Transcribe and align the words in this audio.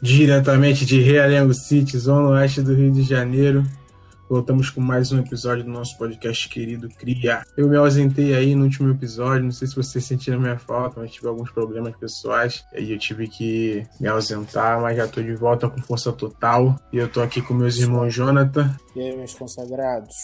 diretamente 0.00 0.84
de 0.84 1.00
Realengo 1.00 1.54
City, 1.54 1.98
zona 1.98 2.30
oeste 2.30 2.62
do 2.62 2.74
Rio 2.74 2.90
de 2.90 3.02
Janeiro. 3.02 3.64
Voltamos 4.28 4.68
com 4.68 4.78
mais 4.78 5.10
um 5.10 5.18
episódio 5.18 5.64
do 5.64 5.70
nosso 5.70 5.96
podcast 5.96 6.50
querido 6.50 6.86
Cria. 6.90 7.42
Eu 7.56 7.66
me 7.66 7.78
ausentei 7.78 8.34
aí 8.34 8.54
no 8.54 8.64
último 8.64 8.90
episódio, 8.90 9.44
não 9.44 9.50
sei 9.50 9.66
se 9.66 9.74
vocês 9.74 10.04
sentiram 10.04 10.38
minha 10.38 10.58
falta, 10.58 11.00
mas 11.00 11.12
tive 11.12 11.28
alguns 11.28 11.50
problemas 11.50 11.96
pessoais. 11.96 12.62
E 12.74 12.76
aí 12.76 12.92
eu 12.92 12.98
tive 12.98 13.26
que 13.26 13.86
me 13.98 14.06
ausentar, 14.06 14.82
mas 14.82 14.98
já 14.98 15.08
tô 15.08 15.22
de 15.22 15.34
volta 15.34 15.70
com 15.70 15.80
força 15.80 16.12
total. 16.12 16.78
E 16.92 16.98
eu 16.98 17.08
tô 17.08 17.22
aqui 17.22 17.40
com 17.40 17.54
meus 17.54 17.78
irmãos 17.78 18.12
Jonathan. 18.12 18.76
E 18.94 19.00
aí, 19.00 19.16
meus 19.16 19.32
consagrados? 19.32 20.14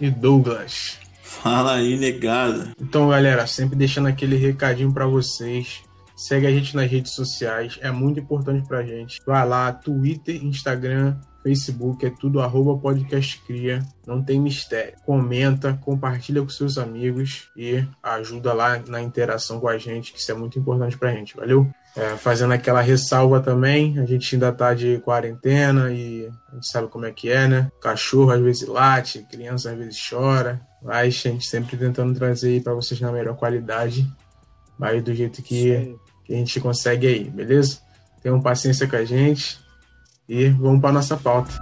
E 0.00 0.08
Douglas. 0.08 0.98
Fala 1.24 1.74
aí, 1.74 1.96
negado. 1.96 2.70
Então, 2.80 3.08
galera, 3.08 3.48
sempre 3.48 3.76
deixando 3.76 4.06
aquele 4.06 4.36
recadinho 4.36 4.92
para 4.92 5.06
vocês. 5.06 5.82
Segue 6.20 6.46
a 6.46 6.50
gente 6.50 6.76
nas 6.76 6.90
redes 6.90 7.12
sociais, 7.12 7.78
é 7.80 7.90
muito 7.90 8.20
importante 8.20 8.68
pra 8.68 8.82
gente. 8.82 9.22
Vai 9.24 9.48
lá, 9.48 9.72
Twitter, 9.72 10.44
Instagram, 10.44 11.16
Facebook, 11.42 12.04
é 12.04 12.10
tudo 12.10 12.42
arroba 12.42 12.76
podcast 12.78 13.40
cria, 13.46 13.82
não 14.06 14.22
tem 14.22 14.38
mistério. 14.38 14.92
Comenta, 15.06 15.80
compartilha 15.82 16.42
com 16.42 16.50
seus 16.50 16.76
amigos 16.76 17.48
e 17.56 17.82
ajuda 18.02 18.52
lá 18.52 18.78
na 18.86 19.00
interação 19.00 19.58
com 19.58 19.66
a 19.66 19.78
gente, 19.78 20.12
que 20.12 20.18
isso 20.18 20.30
é 20.30 20.34
muito 20.34 20.58
importante 20.58 20.98
pra 20.98 21.10
gente, 21.10 21.34
valeu? 21.34 21.66
É, 21.96 22.10
fazendo 22.18 22.52
aquela 22.52 22.82
ressalva 22.82 23.40
também, 23.40 23.98
a 23.98 24.04
gente 24.04 24.34
ainda 24.34 24.52
tá 24.52 24.74
de 24.74 24.98
quarentena 24.98 25.90
e 25.90 26.30
a 26.50 26.54
gente 26.54 26.68
sabe 26.68 26.88
como 26.88 27.06
é 27.06 27.12
que 27.12 27.30
é, 27.30 27.48
né? 27.48 27.72
Cachorro 27.80 28.30
às 28.30 28.40
vezes 28.42 28.68
late, 28.68 29.26
criança 29.30 29.70
às 29.70 29.78
vezes 29.78 29.98
chora, 30.06 30.60
mas 30.82 31.22
a 31.24 31.30
gente 31.30 31.46
sempre 31.46 31.78
tentando 31.78 32.12
trazer 32.12 32.62
pra 32.62 32.74
vocês 32.74 33.00
na 33.00 33.10
melhor 33.10 33.36
qualidade, 33.36 34.06
mas 34.78 35.02
do 35.02 35.14
jeito 35.14 35.42
que 35.42 35.96
que 36.30 36.34
a 36.34 36.38
gente 36.38 36.60
consegue 36.60 37.08
aí, 37.08 37.24
beleza? 37.28 37.80
Tenham 38.22 38.40
paciência 38.40 38.86
com 38.86 38.94
a 38.94 39.04
gente 39.04 39.58
e 40.28 40.48
vamos 40.48 40.80
para 40.80 40.92
nossa 40.92 41.16
pauta. 41.16 41.52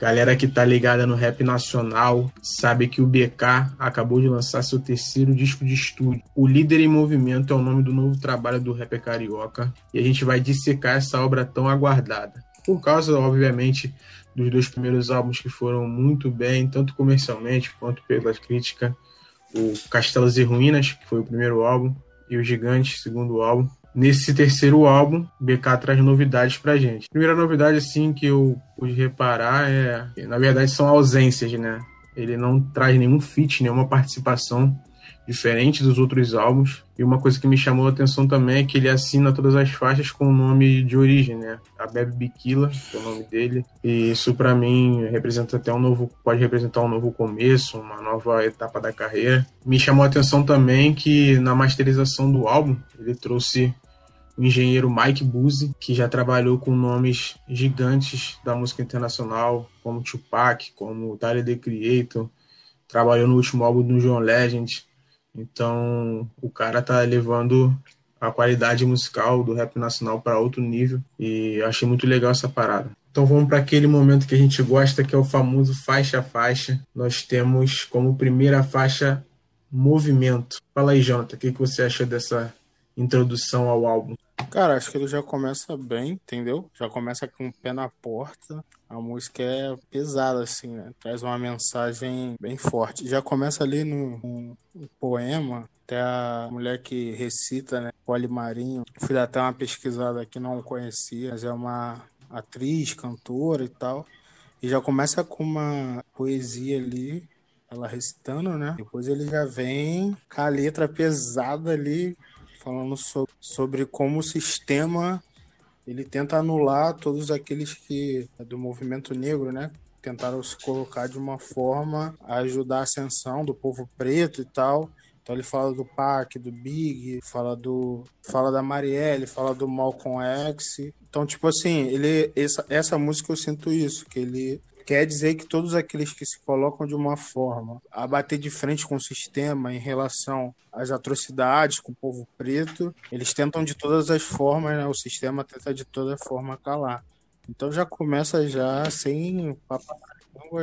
Galera 0.00 0.34
que 0.34 0.48
tá 0.48 0.64
ligada 0.64 1.06
no 1.06 1.14
rap 1.14 1.44
nacional 1.44 2.32
sabe 2.42 2.88
que 2.88 3.00
o 3.00 3.06
BK 3.06 3.74
acabou 3.78 4.20
de 4.20 4.28
lançar 4.28 4.62
seu 4.62 4.80
terceiro 4.80 5.32
disco 5.32 5.64
de 5.64 5.74
estúdio. 5.74 6.22
O 6.34 6.44
Líder 6.44 6.80
em 6.80 6.88
Movimento 6.88 7.52
é 7.52 7.56
o 7.56 7.62
nome 7.62 7.84
do 7.84 7.92
novo 7.92 8.18
trabalho 8.18 8.60
do 8.60 8.72
rap 8.72 8.98
carioca 8.98 9.72
e 9.94 10.00
a 10.00 10.02
gente 10.02 10.24
vai 10.24 10.40
dissecar 10.40 10.96
essa 10.96 11.20
obra 11.20 11.44
tão 11.44 11.68
aguardada. 11.68 12.42
Por 12.66 12.80
causa, 12.80 13.16
obviamente, 13.16 13.94
dos 14.34 14.50
dois 14.50 14.68
primeiros 14.68 15.12
álbuns 15.12 15.38
que 15.40 15.48
foram 15.48 15.86
muito 15.86 16.28
bem, 16.28 16.66
tanto 16.66 16.92
comercialmente 16.96 17.72
quanto 17.78 18.02
pela 18.02 18.34
crítica 18.34 18.96
o 19.54 19.72
Castelos 19.90 20.38
e 20.38 20.42
Ruínas, 20.42 20.92
que 20.92 21.06
foi 21.06 21.20
o 21.20 21.24
primeiro 21.24 21.64
álbum, 21.64 21.94
e 22.30 22.36
o 22.36 22.44
Gigante, 22.44 22.98
segundo 22.98 23.40
álbum. 23.40 23.68
Nesse 23.94 24.34
terceiro 24.34 24.86
álbum, 24.86 25.26
BK 25.40 25.76
traz 25.80 25.98
novidades 25.98 26.58
pra 26.58 26.76
gente. 26.76 27.08
Primeira 27.08 27.34
novidade, 27.34 27.78
assim, 27.78 28.12
que 28.12 28.26
eu 28.26 28.56
pude 28.76 28.92
reparar 28.92 29.68
é, 29.68 30.06
na 30.26 30.38
verdade, 30.38 30.70
são 30.70 30.86
ausências, 30.86 31.52
né? 31.52 31.80
Ele 32.14 32.36
não 32.36 32.60
traz 32.60 32.98
nenhum 32.98 33.20
feat, 33.20 33.62
nenhuma 33.62 33.88
participação 33.88 34.76
diferente 35.28 35.82
dos 35.82 35.98
outros 35.98 36.34
álbuns. 36.34 36.82
E 36.98 37.04
uma 37.04 37.20
coisa 37.20 37.38
que 37.38 37.46
me 37.46 37.56
chamou 37.56 37.86
a 37.86 37.90
atenção 37.90 38.26
também 38.26 38.62
é 38.62 38.64
que 38.64 38.78
ele 38.78 38.88
assina 38.88 39.30
todas 39.30 39.54
as 39.54 39.68
faixas 39.68 40.10
com 40.10 40.26
o 40.26 40.32
nome 40.32 40.82
de 40.82 40.96
origem, 40.96 41.36
né? 41.36 41.58
A 41.78 41.86
Bebe 41.86 42.16
Biquila, 42.16 42.68
que 42.68 42.96
é 42.96 42.98
o 42.98 43.02
nome 43.02 43.24
dele. 43.24 43.64
E 43.84 44.10
isso 44.10 44.34
para 44.34 44.54
mim 44.54 45.04
representa 45.10 45.58
até 45.58 45.72
um 45.72 45.78
novo, 45.78 46.10
pode 46.24 46.40
representar 46.40 46.80
um 46.80 46.88
novo 46.88 47.12
começo, 47.12 47.78
uma 47.78 48.00
nova 48.00 48.42
etapa 48.42 48.80
da 48.80 48.90
carreira. 48.90 49.46
Me 49.66 49.78
chamou 49.78 50.02
a 50.02 50.06
atenção 50.06 50.42
também 50.42 50.94
que 50.94 51.38
na 51.38 51.54
masterização 51.54 52.32
do 52.32 52.48
álbum 52.48 52.74
ele 52.98 53.14
trouxe 53.14 53.74
o 54.36 54.42
engenheiro 54.42 54.88
Mike 54.88 55.24
Buzzi, 55.24 55.74
que 55.78 55.92
já 55.92 56.08
trabalhou 56.08 56.58
com 56.58 56.74
nomes 56.74 57.36
gigantes 57.46 58.38
da 58.42 58.56
música 58.56 58.80
internacional, 58.80 59.68
como 59.82 60.02
Tupac, 60.02 60.72
como 60.74 61.16
Tyler 61.18 61.44
The 61.44 61.56
Creator, 61.56 62.30
trabalhou 62.88 63.28
no 63.28 63.36
último 63.36 63.62
álbum 63.64 63.82
do 63.82 64.00
John 64.00 64.20
Legend, 64.20 64.87
então, 65.40 66.28
o 66.42 66.50
cara 66.50 66.82
tá 66.82 67.00
levando 67.02 67.76
a 68.20 68.30
qualidade 68.32 68.84
musical 68.84 69.44
do 69.44 69.54
rap 69.54 69.78
nacional 69.78 70.20
para 70.20 70.38
outro 70.38 70.60
nível 70.60 71.00
e 71.18 71.62
achei 71.62 71.86
muito 71.86 72.06
legal 72.06 72.32
essa 72.32 72.48
parada. 72.48 72.90
Então 73.10 73.24
vamos 73.24 73.48
para 73.48 73.58
aquele 73.58 73.86
momento 73.86 74.26
que 74.26 74.34
a 74.34 74.38
gente 74.38 74.62
gosta, 74.62 75.04
que 75.04 75.14
é 75.14 75.18
o 75.18 75.24
famoso 75.24 75.74
faixa 75.84 76.18
a 76.18 76.22
faixa. 76.22 76.80
Nós 76.94 77.22
temos 77.22 77.84
como 77.84 78.16
primeira 78.16 78.62
faixa 78.62 79.24
Movimento. 79.70 80.56
Fala 80.74 80.92
aí, 80.92 81.02
Jonathan, 81.02 81.36
o 81.36 81.38
que, 81.38 81.52
que 81.52 81.58
você 81.58 81.82
achou 81.82 82.06
dessa 82.06 82.54
introdução 82.98 83.68
ao 83.68 83.86
álbum? 83.86 84.14
Cara, 84.50 84.76
acho 84.76 84.90
que 84.90 84.96
ele 84.96 85.06
já 85.06 85.22
começa 85.22 85.76
bem, 85.76 86.12
entendeu? 86.12 86.70
Já 86.74 86.88
começa 86.88 87.28
com 87.28 87.48
o 87.48 87.52
pé 87.52 87.72
na 87.72 87.88
porta. 87.88 88.64
A 88.88 88.94
música 88.94 89.42
é 89.42 89.76
pesada, 89.90 90.42
assim, 90.42 90.68
né? 90.68 90.92
Traz 91.00 91.22
uma 91.22 91.38
mensagem 91.38 92.34
bem 92.40 92.56
forte. 92.56 93.06
Já 93.06 93.20
começa 93.20 93.62
ali 93.62 93.84
no, 93.84 94.56
poema, 94.98 95.68
até 95.84 96.00
a 96.00 96.48
mulher 96.50 96.82
que 96.82 97.12
recita, 97.12 97.80
né? 97.80 97.90
Poli 98.06 98.26
Marinho. 98.26 98.84
Fui 98.98 99.14
dar 99.14 99.24
até 99.24 99.40
uma 99.40 99.52
pesquisada 99.52 100.24
que 100.24 100.40
não 100.40 100.62
conhecia, 100.62 101.30
mas 101.30 101.44
é 101.44 101.52
uma 101.52 102.02
atriz, 102.30 102.94
cantora 102.94 103.64
e 103.64 103.68
tal. 103.68 104.06
E 104.62 104.68
já 104.68 104.80
começa 104.80 105.22
com 105.22 105.44
uma 105.44 106.02
poesia 106.16 106.78
ali, 106.78 107.28
ela 107.70 107.86
recitando, 107.86 108.56
né? 108.56 108.74
Depois 108.76 109.08
ele 109.08 109.26
já 109.26 109.44
vem 109.44 110.16
com 110.34 110.40
a 110.40 110.48
letra 110.48 110.88
pesada 110.88 111.72
ali, 111.72 112.16
falando 112.68 112.98
sobre, 112.98 113.32
sobre 113.40 113.86
como 113.86 114.18
o 114.18 114.22
sistema 114.22 115.22
ele 115.86 116.04
tenta 116.04 116.36
anular 116.36 116.94
todos 116.94 117.30
aqueles 117.30 117.72
que 117.72 118.28
do 118.40 118.58
movimento 118.58 119.14
negro, 119.14 119.50
né? 119.50 119.70
Tentaram 120.02 120.42
se 120.42 120.54
colocar 120.58 121.08
de 121.08 121.16
uma 121.16 121.38
forma 121.38 122.14
a 122.20 122.36
ajudar 122.40 122.80
a 122.80 122.82
ascensão 122.82 123.42
do 123.42 123.54
povo 123.54 123.88
preto 123.96 124.42
e 124.42 124.44
tal. 124.44 124.90
Então 125.22 125.34
ele 125.34 125.42
fala 125.42 125.72
do 125.72 125.82
Pac, 125.82 126.38
do 126.38 126.52
Big, 126.52 127.20
fala 127.22 127.56
do 127.56 128.04
fala 128.22 128.52
da 128.52 128.62
Marielle, 128.62 129.26
fala 129.26 129.54
do 129.54 129.66
Malcolm 129.66 130.22
X. 130.22 130.92
Então 131.08 131.24
tipo 131.24 131.48
assim, 131.48 131.86
ele 131.86 132.30
essa, 132.36 132.66
essa 132.68 132.98
música 132.98 133.32
eu 133.32 133.36
sinto 133.36 133.72
isso, 133.72 134.04
que 134.04 134.18
ele 134.18 134.60
quer 134.88 135.04
dizer 135.04 135.34
que 135.34 135.44
todos 135.44 135.74
aqueles 135.74 136.14
que 136.14 136.24
se 136.24 136.40
colocam 136.46 136.86
de 136.86 136.94
uma 136.94 137.14
forma 137.14 137.78
a 137.92 138.06
bater 138.06 138.38
de 138.38 138.48
frente 138.48 138.86
com 138.86 138.96
o 138.96 139.00
sistema 139.00 139.70
em 139.70 139.78
relação 139.78 140.54
às 140.72 140.90
atrocidades 140.90 141.78
com 141.78 141.92
o 141.92 141.94
povo 141.94 142.26
preto, 142.38 142.94
eles 143.12 143.34
tentam 143.34 143.62
de 143.62 143.74
todas 143.74 144.10
as 144.10 144.22
formas, 144.22 144.78
né? 144.78 144.86
o 144.86 144.94
sistema 144.94 145.44
tenta 145.44 145.74
de 145.74 145.84
toda 145.84 146.16
forma 146.16 146.56
calar. 146.56 147.04
Então 147.46 147.70
já 147.70 147.84
começa 147.84 148.48
já 148.48 148.90
sem 148.90 149.54
papo 149.68 149.94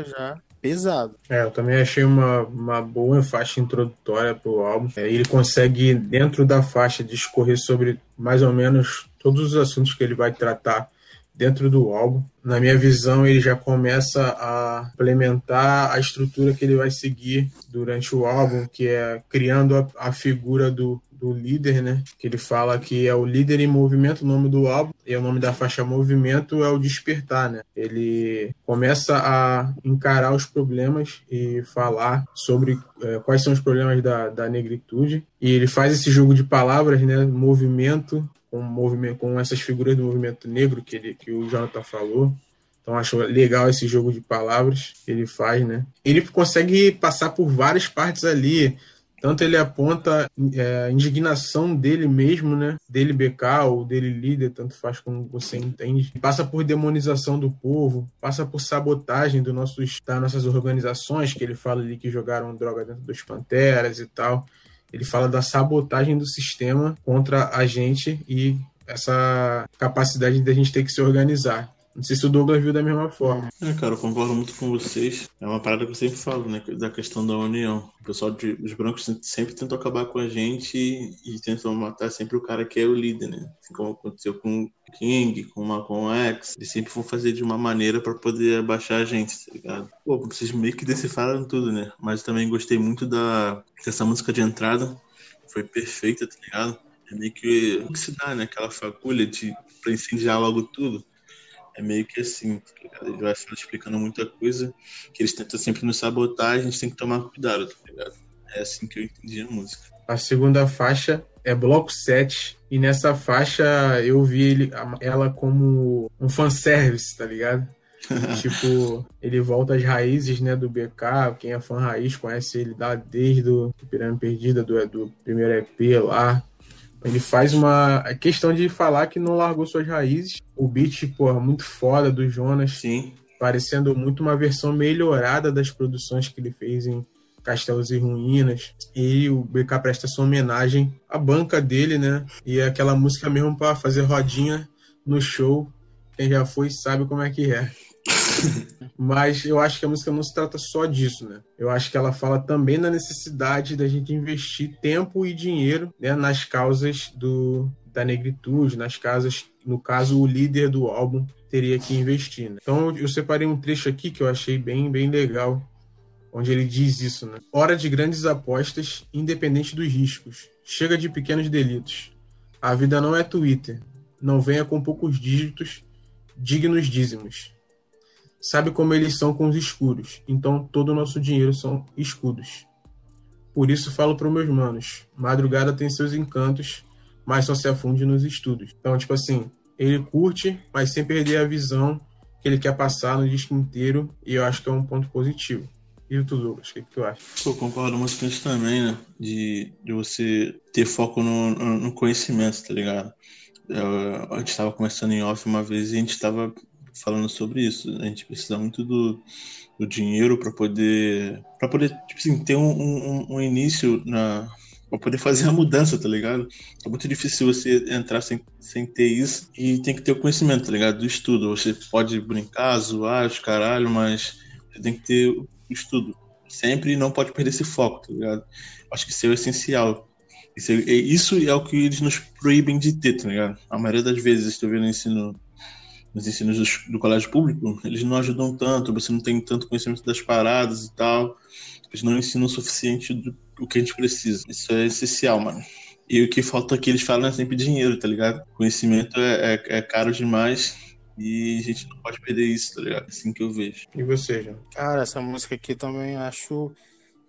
já 0.07 0.41
pesado. 0.59 1.13
É, 1.29 1.43
eu 1.43 1.51
também 1.51 1.79
achei 1.79 2.03
uma, 2.03 2.41
uma 2.45 2.81
boa 2.81 3.21
faixa 3.21 3.59
introdutória 3.59 4.33
para 4.33 4.51
o 4.51 4.65
álbum. 4.65 4.89
É, 4.95 5.07
ele 5.07 5.25
consegue, 5.25 5.93
dentro 5.93 6.47
da 6.47 6.63
faixa, 6.63 7.03
discorrer 7.03 7.59
sobre 7.59 7.99
mais 8.17 8.41
ou 8.41 8.51
menos 8.51 9.07
todos 9.19 9.53
os 9.53 9.55
assuntos 9.55 9.93
que 9.93 10.03
ele 10.03 10.15
vai 10.15 10.31
tratar 10.31 10.89
dentro 11.35 11.69
do 11.69 11.91
álbum. 11.93 12.23
Na 12.43 12.59
minha 12.59 12.77
visão, 12.77 13.25
ele 13.25 13.39
já 13.39 13.55
começa 13.55 14.35
a 14.39 14.91
implementar 14.93 15.91
a 15.91 15.99
estrutura 15.99 16.53
que 16.53 16.63
ele 16.63 16.75
vai 16.75 16.91
seguir 16.91 17.51
durante 17.69 18.15
o 18.15 18.25
álbum, 18.25 18.67
que 18.71 18.87
é 18.87 19.21
criando 19.27 19.75
a, 19.75 19.87
a 19.97 20.11
figura 20.11 20.69
do, 20.71 21.01
do 21.11 21.33
líder, 21.33 21.81
né? 21.81 22.03
Que 22.19 22.27
ele 22.27 22.37
fala 22.37 22.77
que 22.77 23.07
é 23.07 23.15
o 23.15 23.25
líder 23.25 23.59
em 23.59 23.67
movimento, 23.67 24.21
o 24.21 24.27
nome 24.27 24.47
do 24.47 24.67
álbum, 24.67 24.93
e 25.05 25.15
o 25.15 25.21
nome 25.21 25.39
da 25.39 25.53
faixa 25.53 25.83
movimento 25.83 26.63
é 26.63 26.69
o 26.69 26.77
despertar, 26.77 27.49
né? 27.49 27.61
Ele 27.75 28.53
começa 28.65 29.17
a 29.17 29.73
encarar 29.83 30.33
os 30.33 30.45
problemas 30.45 31.21
e 31.29 31.63
falar 31.63 32.25
sobre 32.33 32.77
é, 33.01 33.19
quais 33.19 33.43
são 33.43 33.53
os 33.53 33.59
problemas 33.59 34.01
da, 34.03 34.29
da 34.29 34.47
negritude. 34.47 35.25
E 35.41 35.51
ele 35.51 35.67
faz 35.67 35.93
esse 35.93 36.11
jogo 36.11 36.33
de 36.33 36.43
palavras, 36.43 37.01
né? 37.01 37.25
Movimento, 37.25 38.27
com, 38.55 38.61
movimento, 38.61 39.17
com 39.17 39.37
essas 39.37 39.59
figuras 39.59 39.97
do 39.97 40.03
movimento 40.03 40.47
negro 40.47 40.81
que, 40.81 40.95
ele, 40.95 41.13
que 41.13 41.31
o 41.31 41.49
Jonathan 41.49 41.83
falou. 41.83 42.33
Então 42.81 42.95
acho 42.95 43.17
legal 43.17 43.69
esse 43.69 43.85
jogo 43.87 44.13
de 44.13 44.21
palavras 44.21 44.93
que 45.03 45.11
ele 45.11 45.27
faz, 45.27 45.65
né? 45.67 45.85
Ele 46.05 46.21
consegue 46.21 46.91
passar 46.91 47.31
por 47.31 47.49
várias 47.49 47.87
partes 47.87 48.23
ali. 48.23 48.77
Tanto 49.19 49.43
ele 49.43 49.57
aponta 49.57 50.29
é, 50.53 50.83
a 50.83 50.91
indignação 50.91 51.75
dele 51.75 52.07
mesmo, 52.07 52.55
né? 52.55 52.77
Dele 52.87 53.11
BK 53.11 53.65
ou 53.65 53.83
dele 53.83 54.11
líder, 54.11 54.51
tanto 54.51 54.75
faz 54.75 54.99
como 54.99 55.27
você 55.27 55.57
entende. 55.57 56.13
Passa 56.21 56.45
por 56.45 56.63
demonização 56.63 57.39
do 57.39 57.49
povo, 57.49 58.09
passa 58.21 58.45
por 58.45 58.61
sabotagem 58.61 59.41
do 59.41 59.51
nossos, 59.51 59.99
das 60.05 60.21
nossas 60.21 60.45
organizações, 60.45 61.33
que 61.33 61.43
ele 61.43 61.55
fala 61.55 61.81
ali 61.81 61.97
que 61.97 62.11
jogaram 62.11 62.55
droga 62.55 62.85
dentro 62.85 63.01
dos 63.01 63.21
Panteras 63.23 63.99
e 63.99 64.05
tal. 64.05 64.45
Ele 64.95 65.03
fala 65.03 65.27
da 65.27 65.41
sabotagem 65.41 66.17
do 66.17 66.25
sistema 66.25 66.97
contra 67.03 67.49
a 67.49 67.65
gente 67.65 68.23
e 68.29 68.57
essa 68.87 69.67
capacidade 69.77 70.41
da 70.41 70.53
gente 70.53 70.71
ter 70.71 70.85
que 70.85 70.91
se 70.91 71.01
organizar. 71.01 71.69
Não 71.95 72.03
sei 72.03 72.17
se 72.17 72.25
o 72.25 72.29
Douglas 72.29 72.61
viu 72.61 72.73
da 72.73 72.83
mesma 72.83 73.09
forma. 73.09 73.49
É, 73.61 73.73
cara, 73.73 73.93
eu 73.93 73.97
concordo 73.97 74.35
muito 74.35 74.53
com 74.55 74.69
vocês. 74.69 75.29
É 75.39 75.47
uma 75.47 75.61
parada 75.61 75.85
que 75.85 75.91
eu 75.91 75.95
sempre 75.95 76.17
falo, 76.17 76.49
né? 76.49 76.61
Da 76.77 76.89
questão 76.89 77.25
da 77.25 77.37
união. 77.37 77.89
O 78.01 78.03
pessoal 78.03 78.35
os 78.61 78.73
brancos 78.73 79.09
sempre 79.21 79.55
tentam 79.55 79.77
acabar 79.77 80.05
com 80.07 80.19
a 80.19 80.27
gente 80.27 80.77
e, 80.77 81.35
e 81.35 81.39
tentam 81.39 81.73
matar 81.73 82.11
sempre 82.11 82.35
o 82.35 82.41
cara 82.41 82.65
que 82.65 82.81
é 82.81 82.85
o 82.85 82.93
líder, 82.93 83.29
né? 83.29 83.49
Assim 83.61 83.73
como 83.73 83.91
aconteceu 83.91 84.33
com 84.33 84.63
o 84.63 84.91
King, 84.97 85.45
com 85.45 85.61
o 85.61 85.65
Malcolm 85.65 86.13
X. 86.13 86.55
Eles 86.57 86.69
sempre 86.69 86.91
vão 86.93 87.03
fazer 87.03 87.31
de 87.31 87.41
uma 87.41 87.57
maneira 87.57 88.01
para 88.01 88.13
poder 88.15 88.59
abaixar 88.59 89.01
a 89.01 89.05
gente, 89.05 89.45
tá 89.45 89.53
ligado? 89.53 89.89
Pô, 90.03 90.19
vocês 90.19 90.51
meio 90.51 90.75
que 90.75 90.83
decifraram 90.83 91.45
tudo, 91.47 91.71
né? 91.71 91.93
Mas 91.97 92.23
também 92.23 92.49
gostei 92.49 92.77
muito 92.77 93.05
da, 93.05 93.63
dessa 93.85 94.03
música 94.03 94.33
de 94.33 94.41
entrada. 94.41 94.99
Foi 95.47 95.63
perfeita, 95.63 96.27
tá 96.27 96.35
ligado? 96.43 96.77
É 97.09 97.15
meio 97.15 97.31
que 97.31 97.85
o 97.87 97.93
que 97.93 97.99
se 97.99 98.11
dá, 98.11 98.35
né? 98.35 98.43
Aquela 98.43 98.69
fagulha 98.69 99.25
de, 99.25 99.55
pra 99.81 99.93
incendiar 99.93 100.41
logo 100.41 100.63
tudo. 100.63 101.05
É 101.77 101.81
meio 101.81 102.05
que 102.05 102.21
assim, 102.21 102.59
tá 102.59 102.71
ligado? 102.81 103.07
Ele 103.07 103.21
vai 103.21 103.33
explicando 103.33 103.99
muita 103.99 104.25
coisa, 104.25 104.73
que 105.13 105.21
eles 105.21 105.33
tentam 105.33 105.59
sempre 105.59 105.85
nos 105.85 105.97
sabotar, 105.97 106.51
a 106.51 106.59
gente 106.59 106.79
tem 106.79 106.89
que 106.89 106.95
tomar 106.95 107.21
cuidado, 107.21 107.67
tá 107.67 107.75
ligado? 107.87 108.13
É 108.53 108.61
assim 108.61 108.87
que 108.87 108.99
eu 108.99 109.03
entendi 109.03 109.41
a 109.41 109.47
música. 109.47 109.83
A 110.07 110.17
segunda 110.17 110.67
faixa 110.67 111.25
é 111.43 111.53
bloco 111.53 111.91
7, 111.91 112.57
e 112.71 112.79
nessa 112.79 113.13
faixa 113.13 113.63
eu 114.03 114.23
vi 114.23 114.41
ele, 114.41 114.71
ela 115.01 115.29
como 115.29 116.09
um 116.19 116.29
fanservice, 116.29 117.15
tá 117.17 117.25
ligado? 117.25 117.67
tipo, 118.41 119.05
ele 119.21 119.41
volta 119.41 119.75
às 119.75 119.83
raízes, 119.83 120.39
né, 120.39 120.55
do 120.55 120.69
BK. 120.69 121.35
Quem 121.39 121.53
é 121.53 121.59
fã 121.59 121.79
raiz 121.79 122.15
conhece 122.15 122.59
ele 122.59 122.75
lá 122.77 122.95
desde 122.95 123.49
o 123.49 123.73
Pirâmide 123.89 124.19
Perdida, 124.19 124.63
do, 124.63 124.87
do 124.87 125.13
primeiro 125.23 125.53
EP 125.53 126.03
lá. 126.03 126.43
Ele 127.03 127.19
faz 127.19 127.53
uma 127.53 128.03
questão 128.19 128.53
de 128.53 128.67
falar 128.67 129.07
que 129.07 129.19
não 129.19 129.35
largou 129.35 129.65
suas 129.65 129.87
raízes. 129.87 130.41
O 130.55 130.67
beat, 130.67 131.05
porra, 131.15 131.39
muito 131.39 131.63
foda 131.63 132.11
do 132.11 132.27
Jonas. 132.29 132.79
Sim. 132.79 133.13
Parecendo 133.39 133.95
muito 133.95 134.23
uma 134.23 134.35
versão 134.35 134.73
melhorada 134.73 135.51
das 135.51 135.69
produções 135.69 136.27
que 136.27 136.39
ele 136.39 136.51
fez 136.51 136.87
em 136.87 137.05
Castelos 137.43 137.91
e 137.91 137.97
Ruínas. 137.97 138.73
E 138.95 139.29
o 139.29 139.43
BK 139.43 139.79
presta 139.81 140.07
sua 140.07 140.25
homenagem 140.25 140.99
à 141.07 141.17
banca 141.17 141.61
dele, 141.61 141.97
né? 141.97 142.25
E 142.45 142.59
é 142.59 142.65
aquela 142.65 142.95
música 142.95 143.29
mesmo 143.29 143.55
para 143.55 143.75
fazer 143.75 144.01
rodinha 144.01 144.67
no 145.05 145.21
show. 145.21 145.71
Quem 146.17 146.29
já 146.29 146.45
foi 146.45 146.69
sabe 146.71 147.05
como 147.05 147.21
é 147.21 147.29
que 147.29 147.51
é. 147.51 147.69
Mas 148.97 149.45
eu 149.45 149.59
acho 149.59 149.79
que 149.79 149.85
a 149.85 149.89
música 149.89 150.11
não 150.11 150.23
se 150.23 150.33
trata 150.33 150.57
só 150.57 150.85
disso, 150.85 151.27
né? 151.27 151.41
Eu 151.57 151.69
acho 151.69 151.91
que 151.91 151.97
ela 151.97 152.13
fala 152.13 152.39
também 152.39 152.79
da 152.79 152.89
necessidade 152.89 153.75
da 153.75 153.87
gente 153.87 154.13
investir 154.13 154.77
tempo 154.81 155.25
e 155.25 155.33
dinheiro 155.33 155.93
né, 155.99 156.15
nas 156.15 156.45
causas 156.45 157.11
do, 157.15 157.69
da 157.93 158.05
negritude, 158.05 158.77
nas 158.77 158.97
casas, 158.97 159.45
no 159.65 159.79
caso, 159.79 160.19
o 160.19 160.25
líder 160.25 160.69
do 160.69 160.87
álbum 160.87 161.25
teria 161.49 161.77
que 161.77 161.93
investir. 161.93 162.49
Né? 162.49 162.57
Então 162.61 162.95
eu 162.97 163.07
separei 163.07 163.47
um 163.47 163.59
trecho 163.59 163.89
aqui 163.89 164.09
que 164.09 164.21
eu 164.21 164.29
achei 164.29 164.57
bem, 164.57 164.89
bem 164.89 165.09
legal, 165.09 165.61
onde 166.31 166.51
ele 166.51 166.65
diz 166.65 167.01
isso, 167.01 167.25
né? 167.25 167.37
Hora 167.51 167.75
de 167.75 167.89
grandes 167.89 168.25
apostas, 168.25 169.05
independente 169.13 169.75
dos 169.75 169.87
riscos. 169.87 170.49
Chega 170.63 170.97
de 170.97 171.09
pequenos 171.09 171.49
delitos. 171.49 172.11
A 172.61 172.73
vida 172.73 172.99
não 172.99 173.15
é 173.15 173.23
Twitter. 173.23 173.79
Não 174.21 174.41
venha 174.41 174.65
com 174.65 174.81
poucos 174.81 175.19
dígitos, 175.19 175.83
dignos 176.37 176.87
dízimos 176.87 177.54
sabe 178.49 178.71
como 178.71 178.93
eles 178.93 179.17
são 179.17 179.33
com 179.33 179.49
os 179.49 179.55
escuros, 179.55 180.21
então 180.27 180.67
todo 180.71 180.89
o 180.89 180.95
nosso 180.95 181.19
dinheiro 181.19 181.53
são 181.53 181.85
escudos. 181.97 182.67
Por 183.53 183.71
isso 183.71 183.91
falo 183.91 184.15
para 184.15 184.29
meus 184.29 184.49
manos, 184.49 185.07
madrugada 185.15 185.73
tem 185.73 185.89
seus 185.89 186.13
encantos, 186.13 186.85
mas 187.25 187.45
só 187.45 187.55
se 187.55 187.67
afunde 187.67 188.05
nos 188.05 188.23
estudos. 188.23 188.75
Então, 188.79 188.97
tipo 188.97 189.13
assim, 189.13 189.49
ele 189.79 189.99
curte, 189.99 190.59
mas 190.73 190.93
sem 190.93 191.03
perder 191.03 191.37
a 191.37 191.47
visão 191.47 191.99
que 192.41 192.47
ele 192.47 192.59
quer 192.59 192.75
passar 192.77 193.17
no 193.17 193.27
disco 193.27 193.55
inteiro, 193.55 194.13
e 194.23 194.35
eu 194.35 194.45
acho 194.45 194.61
que 194.61 194.69
é 194.69 194.71
um 194.71 194.83
ponto 194.83 195.09
positivo. 195.09 195.67
E 196.07 196.23
tu, 196.23 196.37
Douglas, 196.37 196.69
o 196.69 196.73
que, 196.75 196.81
que, 196.83 196.91
tu 196.91 197.03
acha? 197.03 197.19
Eu 197.43 197.55
concordo 197.55 197.97
isso 198.05 198.43
também, 198.43 198.83
né? 198.83 198.97
De, 199.19 199.73
de 199.83 199.91
você 199.91 200.55
ter 200.71 200.85
foco 200.85 201.23
no, 201.23 201.55
no 201.79 201.91
conhecimento, 201.91 202.63
tá 202.63 202.73
ligado? 202.73 203.11
Eu, 203.67 204.31
a 204.31 204.37
gente 204.37 204.49
estava 204.49 204.71
conversando 204.71 205.13
em 205.13 205.23
off 205.23 205.47
uma 205.47 205.63
vez 205.63 205.91
e 205.91 205.95
a 205.95 205.99
gente 205.99 206.11
estava 206.11 206.53
falando 207.03 207.29
sobre 207.29 207.65
isso. 207.65 207.89
A 207.99 208.05
gente 208.05 208.25
precisa 208.25 208.57
muito 208.57 208.83
do, 208.83 209.21
do 209.79 209.85
dinheiro 209.85 210.37
para 210.37 210.51
poder 210.51 211.43
para 211.59 211.69
poder 211.69 211.89
tipo 212.07 212.19
assim, 212.19 212.43
ter 212.43 212.55
um, 212.55 212.71
um, 212.71 213.35
um 213.35 213.41
início 213.41 214.01
na 214.05 214.47
para 214.89 214.99
poder 214.99 215.17
fazer 215.17 215.47
a 215.47 215.51
mudança, 215.51 215.97
tá 215.97 216.07
ligado? 216.07 216.47
É 216.85 216.89
muito 216.89 217.07
difícil 217.07 217.47
você 217.47 217.85
entrar 217.89 218.21
sem, 218.21 218.39
sem 218.59 218.85
ter 218.85 219.07
isso 219.07 219.49
e 219.57 219.81
tem 219.81 219.95
que 219.95 220.01
ter 220.01 220.11
o 220.11 220.19
conhecimento, 220.19 220.65
tá 220.65 220.71
ligado? 220.71 220.99
Do 220.99 221.05
estudo. 221.05 221.49
Você 221.49 221.73
pode 221.91 222.19
brincar, 222.21 222.77
zoar, 222.77 223.25
os 223.25 223.39
caralho, 223.39 223.89
mas 223.89 224.37
você 224.71 224.81
tem 224.81 224.93
que 224.93 225.01
ter 225.01 225.29
o 225.29 225.47
estudo. 225.69 226.15
Sempre 226.47 226.95
não 226.95 227.11
pode 227.11 227.33
perder 227.33 227.49
esse 227.49 227.63
foco, 227.63 228.07
tá 228.07 228.13
ligado? 228.13 228.43
Acho 228.91 229.05
que 229.05 229.11
isso 229.11 229.25
é 229.25 229.29
o 229.29 229.33
essencial. 229.33 230.07
Isso 230.55 230.71
é, 230.71 230.75
isso 230.75 231.37
é 231.37 231.53
o 231.53 231.63
que 231.63 231.75
eles 231.75 231.99
nos 231.99 232.19
proíbem 232.19 232.79
de 232.79 232.93
ter, 232.93 233.17
tá 233.17 233.27
ligado? 233.27 233.57
A 233.69 233.77
maioria 233.77 234.03
das 234.03 234.21
vezes, 234.21 234.45
estou 234.45 234.69
vendo 234.69 234.85
ensino 234.85 235.35
nos 236.15 236.25
ensinos 236.25 236.57
do, 236.57 236.93
do, 236.93 236.97
colégio 236.97 237.29
público, 237.29 237.77
eles 237.83 238.01
não 238.01 238.15
ajudam 238.15 238.55
tanto, 238.55 238.93
você 238.93 239.11
não 239.11 239.19
tem 239.19 239.41
tanto 239.41 239.67
conhecimento 239.67 240.01
das 240.01 240.21
paradas 240.21 240.85
e 240.85 240.95
tal. 240.95 241.37
Eles 241.89 242.03
não 242.03 242.17
ensinam 242.17 242.45
o 242.45 242.49
suficiente 242.49 243.13
do, 243.13 243.35
do 243.57 243.67
que 243.67 243.77
a 243.77 243.81
gente 243.81 243.93
precisa. 243.93 244.45
Isso 244.47 244.71
é 244.71 244.85
essencial, 244.85 245.41
mano. 245.41 245.61
E 246.07 246.23
o 246.23 246.29
que 246.29 246.41
falta 246.41 246.75
aqui, 246.75 246.89
eles 246.89 247.01
falam 247.01 247.27
é 247.27 247.31
sempre 247.33 247.57
dinheiro, 247.57 247.99
tá 247.99 248.07
ligado? 248.07 248.41
Conhecimento 248.53 249.19
é, 249.19 249.55
é, 249.55 249.77
é 249.77 249.81
caro 249.81 250.11
demais 250.13 250.95
e 251.17 251.59
a 251.59 251.63
gente 251.63 251.87
não 251.89 251.97
pode 251.97 252.21
perder 252.21 252.45
isso, 252.45 252.75
tá 252.75 252.81
ligado? 252.81 253.03
É 253.03 253.07
assim 253.09 253.33
que 253.33 253.43
eu 253.43 253.51
vejo. 253.51 253.87
E 253.93 254.03
você, 254.03 254.41
João? 254.41 254.59
Cara, 254.73 255.01
essa 255.01 255.19
música 255.19 255.55
aqui 255.55 255.75
também 255.75 256.15
acho. 256.15 256.71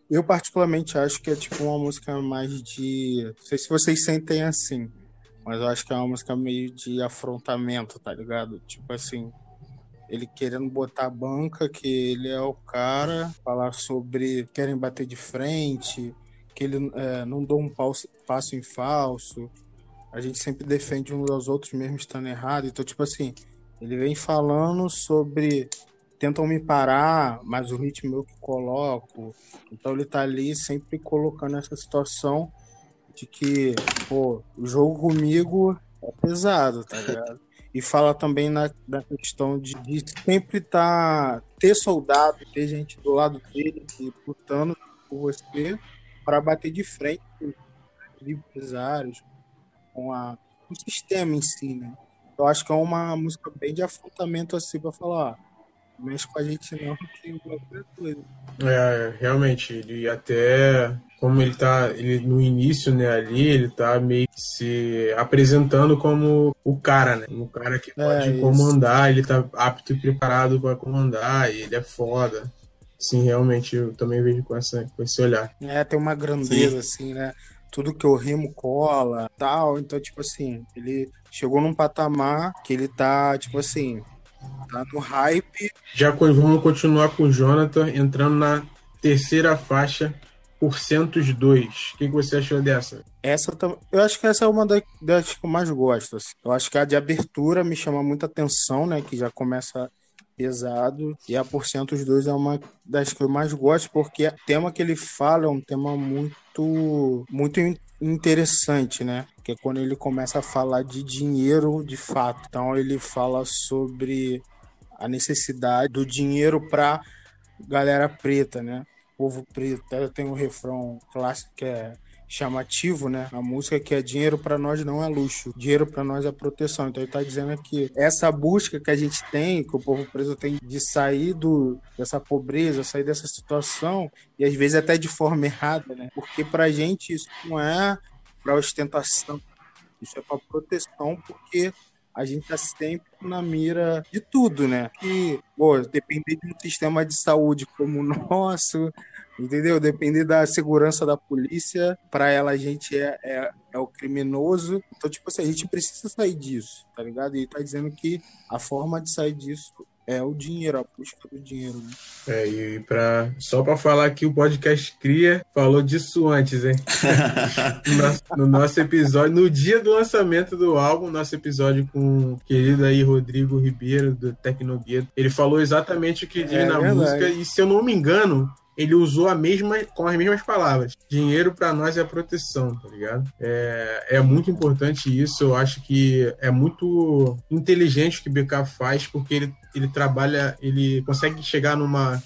Eu, 0.09 0.23
particularmente, 0.23 0.97
acho 0.97 1.21
que 1.21 1.31
é 1.31 1.35
tipo 1.35 1.65
uma 1.65 1.79
música 1.79 2.21
mais 2.21 2.63
de. 2.63 3.33
Não 3.37 3.45
sei 3.45 3.59
se 3.59 3.69
vocês 3.69 4.05
sentem 4.05 4.45
assim 4.45 4.89
mas 5.47 5.61
eu 5.61 5.69
acho 5.69 5.87
que 5.87 5.93
é 5.93 5.97
uma 5.97 6.09
música 6.09 6.35
meio 6.35 6.73
de 6.73 7.01
afrontamento, 7.01 8.01
tá 8.01 8.13
ligado? 8.13 8.59
Tipo 8.67 8.93
assim, 8.93 9.33
ele 10.09 10.27
querendo 10.27 10.69
botar 10.69 11.07
a 11.07 11.11
banca, 11.11 11.69
que 11.69 11.87
ele 11.87 12.29
é 12.29 12.41
o 12.41 12.53
cara, 12.53 13.33
falar 13.45 13.73
sobre 13.73 14.49
querem 14.53 14.77
bater 14.77 15.07
de 15.07 15.15
frente, 15.15 16.13
que 16.53 16.65
ele 16.65 16.91
é, 16.95 17.25
não 17.25 17.45
dá 17.45 17.55
um 17.55 17.69
passo, 17.69 18.09
passo 18.27 18.57
em 18.57 18.63
falso, 18.63 19.49
a 20.13 20.21
gente 20.21 20.39
sempre 20.39 20.67
defende 20.67 21.15
uns 21.15 21.31
aos 21.31 21.47
outros 21.47 21.73
mesmo 21.75 21.97
estando 21.97 22.27
errado. 22.27 22.67
Então, 22.67 22.85
tipo 22.85 23.05
assim, 23.05 23.33
ele 23.81 23.97
vem 23.97 24.17
falando 24.17 24.91
sobre 24.91 25.69
tentam 26.19 26.47
me 26.47 26.59
parar, 26.59 27.41
mas 27.45 27.71
o 27.71 27.77
ritmo 27.77 28.17
eu 28.17 28.25
que 28.25 28.35
coloco. 28.41 29.33
Então 29.71 29.93
ele 29.93 30.05
tá 30.05 30.23
ali 30.23 30.57
sempre 30.57 30.99
colocando 30.99 31.57
essa 31.57 31.77
situação 31.77 32.51
de 33.17 33.27
que, 33.27 33.75
pô, 34.09 34.43
o 34.57 34.67
jogo 34.67 35.01
comigo 35.01 35.79
é 36.03 36.13
pesado, 36.21 36.85
tá 36.85 37.01
ligado? 37.01 37.41
E 37.75 37.81
fala 37.81 38.15
também 38.15 38.51
na, 38.51 38.71
na 38.87 39.03
questão 39.03 39.59
de, 39.59 39.75
de 39.75 40.05
sempre 40.25 40.61
tá, 40.61 41.43
ter 41.59 41.75
soldado, 41.75 42.39
ter 42.53 42.69
gente 42.69 43.01
do 43.01 43.13
lado 43.13 43.41
dele 43.53 43.87
lutando 44.27 44.77
por 45.09 45.19
você 45.19 45.79
para 46.25 46.41
bater 46.41 46.71
de 46.71 46.85
frente 46.85 47.23
com 47.39 47.53
os 48.21 48.29
empresários, 48.29 49.23
com 49.93 50.13
a, 50.13 50.39
o 50.71 50.75
sistema 50.75 51.35
em 51.35 51.43
si, 51.43 51.75
né? 51.75 51.93
Eu 52.39 52.47
acho 52.47 52.67
que 52.67 52.73
é 52.73 52.75
uma 52.75 53.17
música 53.17 53.51
bem 53.59 53.73
de 53.73 53.83
afrontamento 53.83 54.57
assim 54.57 54.79
para 54.79 54.93
falar, 54.93 55.39
mexe 55.99 56.27
com 56.29 56.39
a 56.39 56.43
gente 56.43 56.85
não, 56.85 56.95
que 56.97 57.31
é 57.31 57.83
coisa. 57.97 58.25
É, 58.63 59.17
realmente, 59.19 59.73
ele 59.73 60.07
até 60.07 60.95
como 61.19 61.41
ele 61.41 61.55
tá 61.55 61.91
ele, 61.91 62.21
no 62.21 62.41
início, 62.41 62.95
né, 62.95 63.09
ali, 63.09 63.47
ele 63.47 63.69
tá 63.71 63.99
meio 63.99 64.27
que 64.29 64.41
se 64.41 65.15
apresentando 65.17 65.97
como 65.97 66.55
o 66.63 66.77
cara, 66.77 67.17
né? 67.17 67.27
O 67.31 67.47
cara 67.47 67.79
que 67.79 67.95
pode 67.95 68.29
é, 68.29 68.39
comandar, 68.39 69.11
ele 69.11 69.23
tá 69.23 69.45
apto 69.55 69.93
e 69.93 70.01
preparado 70.01 70.61
para 70.61 70.77
comandar, 70.77 71.53
e 71.53 71.63
ele 71.63 71.75
é 71.75 71.83
foda. 71.83 72.51
Sim, 72.99 73.25
realmente, 73.25 73.77
eu 73.77 73.93
também 73.95 74.23
vejo 74.23 74.43
com, 74.43 74.57
essa, 74.57 74.87
com 74.97 75.03
esse 75.03 75.21
olhar. 75.21 75.51
É, 75.61 75.85
tem 75.85 75.99
uma 75.99 76.15
grandeza, 76.15 76.71
Sim. 76.71 76.79
assim, 76.79 77.15
né? 77.15 77.33
Tudo 77.71 77.95
que 77.95 78.07
eu 78.07 78.15
rimo 78.15 78.53
cola, 78.55 79.31
tal. 79.37 79.79
Então, 79.79 80.01
tipo 80.01 80.21
assim, 80.21 80.65
ele 80.75 81.11
chegou 81.31 81.61
num 81.61 81.75
patamar 81.75 82.53
que 82.65 82.73
ele 82.73 82.89
tá, 82.89 83.37
tipo 83.37 83.59
assim, 83.59 84.03
tá 84.71 84.85
no 84.93 84.99
hype. 84.99 85.71
Já 85.95 86.11
vamos 86.11 86.63
continuar 86.63 87.11
com 87.11 87.25
o 87.25 87.33
Jonathan, 87.33 87.91
entrando 87.91 88.37
na 88.37 88.63
terceira 89.01 89.57
faixa, 89.57 90.15
Porcentos 90.59 91.33
2. 91.33 91.93
O 91.95 91.99
que, 91.99 92.09
você 92.09 92.37
achou 92.37 92.63
dessa? 92.63 93.05
Essa 93.23 93.57
eu 93.93 94.01
acho 94.01 94.19
que 94.19 94.27
essa 94.27 94.45
é 94.45 94.49
uma 94.49 94.67
das, 94.67 95.35
que 95.35 95.45
eu 95.45 95.51
mais 95.51 95.71
gosto. 95.71 96.17
Assim. 96.17 96.33
Eu 96.45 96.53
acho 96.53 96.71
que 96.71 96.79
a 96.79 96.85
de 96.85 96.97
abertura 96.97 97.63
me 97.63 97.77
chama 97.77 98.03
muita 98.03 98.27
atenção, 98.27 98.87
né? 98.87 99.03
Que 99.03 99.17
já 99.17 99.31
começa 99.31 99.91
pesado. 100.37 101.17
E 101.29 101.37
a 101.37 101.45
Porcentos 101.45 102.05
2 102.05 102.27
é 102.27 102.33
uma 102.33 102.61
das 102.85 103.13
que 103.13 103.23
eu 103.23 103.29
mais 103.29 103.53
gosto, 103.53 103.91
porque 103.91 104.29
o 104.29 104.35
tema 104.47 104.73
que 104.73 104.83
ele 104.83 104.97
fala 104.97 105.47
é 105.47 105.49
um 105.49 105.61
tema 105.61 105.97
muito, 105.97 107.25
muito 107.31 107.61
interessante, 108.01 109.03
né? 109.03 109.27
Que 109.43 109.53
é 109.53 109.57
quando 109.57 109.81
ele 109.81 109.97
começa 109.97 110.39
a 110.39 110.43
falar 110.43 110.83
de 110.83 111.03
dinheiro 111.03 111.85
de 111.85 111.97
fato. 111.97 112.43
Então 112.49 112.77
ele 112.77 112.99
fala 112.99 113.45
sobre 113.45 114.43
a 114.99 115.09
necessidade 115.09 115.93
do 115.93 116.07
dinheiro 116.07 116.69
para 116.69 117.01
galera 117.69 118.09
preta, 118.09 118.63
né? 118.63 118.85
Povo 119.17 119.45
preto. 119.53 119.83
Tem 120.13 120.27
um 120.27 120.35
refrão 120.35 120.99
clássico 121.13 121.53
que 121.57 121.65
é 121.65 121.95
chamativo, 122.29 123.09
né? 123.09 123.29
A 123.33 123.41
música 123.41 123.79
que 123.79 123.95
é 123.95 124.03
dinheiro 124.03 124.37
para 124.37 124.59
nós 124.59 124.85
não 124.85 125.03
é 125.03 125.09
luxo, 125.09 125.53
dinheiro 125.57 125.87
para 125.87 126.03
nós 126.03 126.25
é 126.25 126.33
proteção. 126.33 126.89
Então 126.89 127.03
ele 127.03 127.11
tá 127.11 127.23
dizendo 127.23 127.57
que 127.63 127.91
essa 127.97 128.31
busca 128.33 128.81
que 128.81 128.91
a 128.91 128.97
gente 128.97 129.23
tem, 129.31 129.63
que 129.63 129.77
o 129.77 129.81
povo 129.81 130.05
preso 130.07 130.35
tem 130.35 130.59
de 130.63 130.81
sair 130.81 131.33
do, 131.33 131.79
dessa 131.97 132.19
pobreza, 132.19 132.83
sair 132.83 133.05
dessa 133.05 133.27
situação, 133.27 134.11
e 134.39 134.45
às 134.45 134.55
vezes 134.55 134.77
até 134.77 134.99
de 134.99 135.09
forma 135.09 135.47
errada, 135.47 135.95
né? 135.95 136.09
Porque 136.15 136.45
pra 136.45 136.71
gente 136.71 137.13
isso 137.13 137.29
não 137.45 137.61
é 137.61 137.97
para 138.43 138.55
ostentação, 138.55 139.41
isso 140.03 140.19
é 140.19 140.23
para 140.23 140.39
proteção, 140.39 141.17
porque 141.27 141.73
a 142.17 142.25
gente 142.25 142.45
está 142.45 142.57
sempre 142.57 143.07
na 143.21 143.43
mira 143.43 144.03
de 144.11 144.21
tudo, 144.21 144.67
né? 144.67 144.91
Que, 144.99 145.39
pô, 145.55 145.79
depender 145.81 146.37
de 146.37 146.51
um 146.51 146.59
sistema 146.59 147.05
de 147.05 147.15
saúde 147.15 147.67
como 147.67 148.01
o 148.01 148.03
nosso, 148.03 148.91
entendeu? 149.39 149.79
Depender 149.79 150.25
da 150.25 150.47
segurança 150.47 151.05
da 151.05 151.15
polícia, 151.15 151.99
para 152.11 152.31
ela 152.31 152.53
a 152.53 152.57
gente 152.57 152.99
é, 152.99 153.19
é, 153.23 153.51
é, 153.75 153.79
o 153.79 153.87
criminoso. 153.87 154.83
Então, 154.97 155.11
tipo 155.11 155.29
assim, 155.29 155.43
a 155.43 155.47
gente 155.47 155.69
precisa 155.69 156.09
sair 156.09 156.35
disso, 156.35 156.87
tá 156.97 157.03
ligado? 157.03 157.37
E 157.37 157.47
tá 157.47 157.61
dizendo 157.61 157.91
que 157.91 158.23
a 158.51 158.59
forma 158.59 158.99
de 158.99 159.11
sair 159.11 159.35
disso 159.35 159.75
é 160.07 160.23
o 160.23 160.33
dinheiro, 160.33 160.79
a 160.79 160.85
busca 160.97 161.29
do 161.31 161.41
dinheiro. 161.41 161.79
Né? 161.79 161.91
É, 162.29 162.47
e 162.47 162.81
pra, 162.81 163.31
só 163.39 163.63
para 163.63 163.77
falar 163.77 164.11
que 164.11 164.25
o 164.25 164.33
podcast 164.33 164.97
Cria 165.01 165.45
falou 165.53 165.83
disso 165.83 166.29
antes, 166.29 166.65
hein? 166.65 166.77
no, 167.87 167.97
nosso, 167.97 168.23
no, 168.37 168.47
nosso, 168.47 168.81
episódio, 168.81 169.35
no 169.35 169.51
dia 169.51 169.81
do 169.81 169.93
lançamento 169.93 170.57
do 170.57 170.77
álbum, 170.77 171.11
nosso 171.11 171.35
episódio 171.35 171.89
com 171.93 172.35
o 172.35 172.41
querido 172.47 172.85
aí 172.85 173.03
Rodrigo 173.03 173.59
Ribeiro, 173.59 174.15
do 174.15 174.33
Tecnogueto, 174.33 175.09
ele 175.17 175.31
falou 175.31 175.61
exatamente 175.61 176.25
o 176.25 176.29
que 176.29 176.45
diz 176.45 176.53
é, 176.53 176.67
na 176.67 176.79
verdade. 176.79 176.97
música, 176.97 177.29
e 177.29 177.45
se 177.45 177.61
eu 177.61 177.67
não 177.67 177.83
me 177.83 177.93
engano, 177.93 178.49
ele 178.77 178.95
usou 178.95 179.29
a 179.29 179.35
mesma, 179.35 179.79
com 179.95 180.07
as 180.07 180.17
mesmas 180.17 180.43
palavras. 180.43 180.93
Dinheiro 181.09 181.53
para 181.55 181.73
nós 181.73 181.97
é 181.97 182.05
proteção, 182.05 182.75
tá 182.77 182.89
ligado? 182.89 183.31
É, 183.41 184.17
é 184.17 184.21
muito 184.21 184.51
importante 184.51 185.09
isso. 185.09 185.45
Eu 185.45 185.57
acho 185.57 185.83
que 185.83 186.33
é 186.41 186.51
muito 186.51 187.37
inteligente 187.51 188.19
o 188.19 188.23
que 188.23 188.29
o 188.29 188.33
BK 188.33 188.67
faz, 188.67 189.07
porque 189.07 189.35
ele, 189.35 189.55
ele 189.75 189.89
trabalha, 189.89 190.57
ele 190.61 191.03
consegue 191.03 191.43
chegar 191.43 191.77
numa 191.77 192.23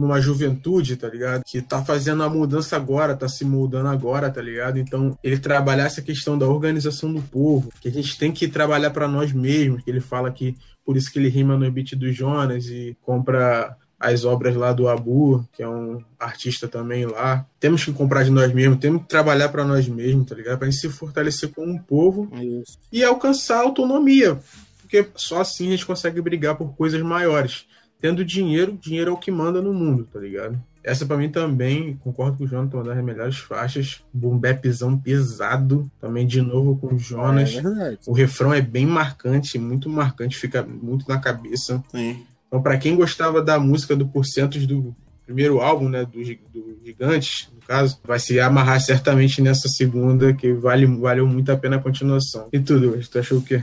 numa 0.00 0.18
juventude, 0.18 0.96
tá 0.96 1.08
ligado? 1.08 1.42
Que 1.44 1.60
tá 1.60 1.84
fazendo 1.84 2.22
a 2.22 2.28
mudança 2.30 2.74
agora, 2.74 3.14
tá 3.14 3.28
se 3.28 3.44
mudando 3.44 3.88
agora, 3.88 4.30
tá 4.30 4.40
ligado? 4.40 4.78
Então, 4.78 5.18
ele 5.22 5.38
trabalhar 5.38 5.84
essa 5.84 6.00
questão 6.00 6.38
da 6.38 6.46
organização 6.46 7.12
do 7.12 7.20
povo, 7.20 7.70
que 7.82 7.88
a 7.88 7.92
gente 7.92 8.16
tem 8.16 8.32
que 8.32 8.48
trabalhar 8.48 8.90
para 8.90 9.06
nós 9.06 9.30
mesmos, 9.30 9.82
que 9.82 9.90
ele 9.90 10.00
fala 10.00 10.30
que 10.30 10.56
por 10.86 10.96
isso 10.96 11.12
que 11.12 11.18
ele 11.18 11.28
rima 11.28 11.56
no 11.56 11.70
beat 11.70 11.94
do 11.94 12.10
Jonas 12.10 12.66
e 12.66 12.96
compra 13.02 13.76
as 14.00 14.24
obras 14.24 14.56
lá 14.56 14.72
do 14.72 14.88
Abu, 14.88 15.46
que 15.52 15.62
é 15.62 15.68
um 15.68 16.02
artista 16.18 16.66
também 16.66 17.04
lá. 17.04 17.44
Temos 17.60 17.84
que 17.84 17.92
comprar 17.92 18.24
de 18.24 18.30
nós 18.30 18.50
mesmos, 18.50 18.78
temos 18.78 19.02
que 19.02 19.08
trabalhar 19.08 19.50
para 19.50 19.62
nós 19.62 19.86
mesmos, 19.86 20.26
tá 20.26 20.34
ligado? 20.34 20.58
Pra 20.58 20.70
gente 20.70 20.80
se 20.80 20.88
fortalecer 20.88 21.50
como 21.50 21.70
um 21.70 21.78
povo 21.78 22.30
Isso. 22.34 22.78
e 22.90 23.04
alcançar 23.04 23.58
a 23.58 23.64
autonomia. 23.64 24.40
Porque 24.80 25.06
só 25.14 25.42
assim 25.42 25.68
a 25.68 25.70
gente 25.72 25.84
consegue 25.84 26.20
brigar 26.22 26.56
por 26.56 26.74
coisas 26.74 27.02
maiores. 27.02 27.66
Tendo 28.00 28.24
dinheiro, 28.24 28.72
dinheiro 28.80 29.10
é 29.10 29.12
o 29.12 29.18
que 29.18 29.30
manda 29.30 29.60
no 29.60 29.74
mundo, 29.74 30.08
tá 30.10 30.18
ligado? 30.18 30.58
Essa 30.82 31.04
para 31.04 31.18
mim 31.18 31.28
também, 31.28 31.94
concordo 32.02 32.38
com 32.38 32.44
o 32.44 32.48
Jonathan, 32.48 32.78
uma 32.78 32.84
das 32.84 33.04
melhores 33.04 33.36
faixas. 33.36 34.02
Bombepzão 34.14 34.96
pesado, 34.96 35.90
também 36.00 36.26
de 36.26 36.40
novo 36.40 36.78
com 36.78 36.94
o 36.94 36.98
Jonas. 36.98 37.54
É, 37.54 37.98
o 38.06 38.14
refrão 38.14 38.54
é 38.54 38.62
bem 38.62 38.86
marcante, 38.86 39.58
muito 39.58 39.90
marcante, 39.90 40.38
fica 40.38 40.62
muito 40.62 41.06
na 41.06 41.18
cabeça. 41.18 41.84
Sim. 41.90 42.24
Então, 42.50 42.60
para 42.60 42.76
quem 42.76 42.96
gostava 42.96 43.40
da 43.40 43.60
música 43.60 43.94
do 43.94 44.08
Porcentos 44.08 44.66
do 44.66 44.94
primeiro 45.24 45.60
álbum, 45.60 45.88
né, 45.88 46.04
do, 46.04 46.18
do 46.18 46.80
Gigantes, 46.84 47.48
no 47.54 47.60
caso, 47.60 48.00
vai 48.04 48.18
se 48.18 48.40
amarrar 48.40 48.80
certamente 48.80 49.40
nessa 49.40 49.68
segunda, 49.68 50.34
que 50.34 50.52
vale, 50.52 50.84
valeu 50.84 51.28
muito 51.28 51.52
a 51.52 51.56
pena 51.56 51.76
a 51.76 51.80
continuação. 51.80 52.48
E 52.52 52.58
tudo, 52.58 52.98
tu 53.08 53.18
achou 53.20 53.38
o 53.38 53.42
quê? 53.42 53.62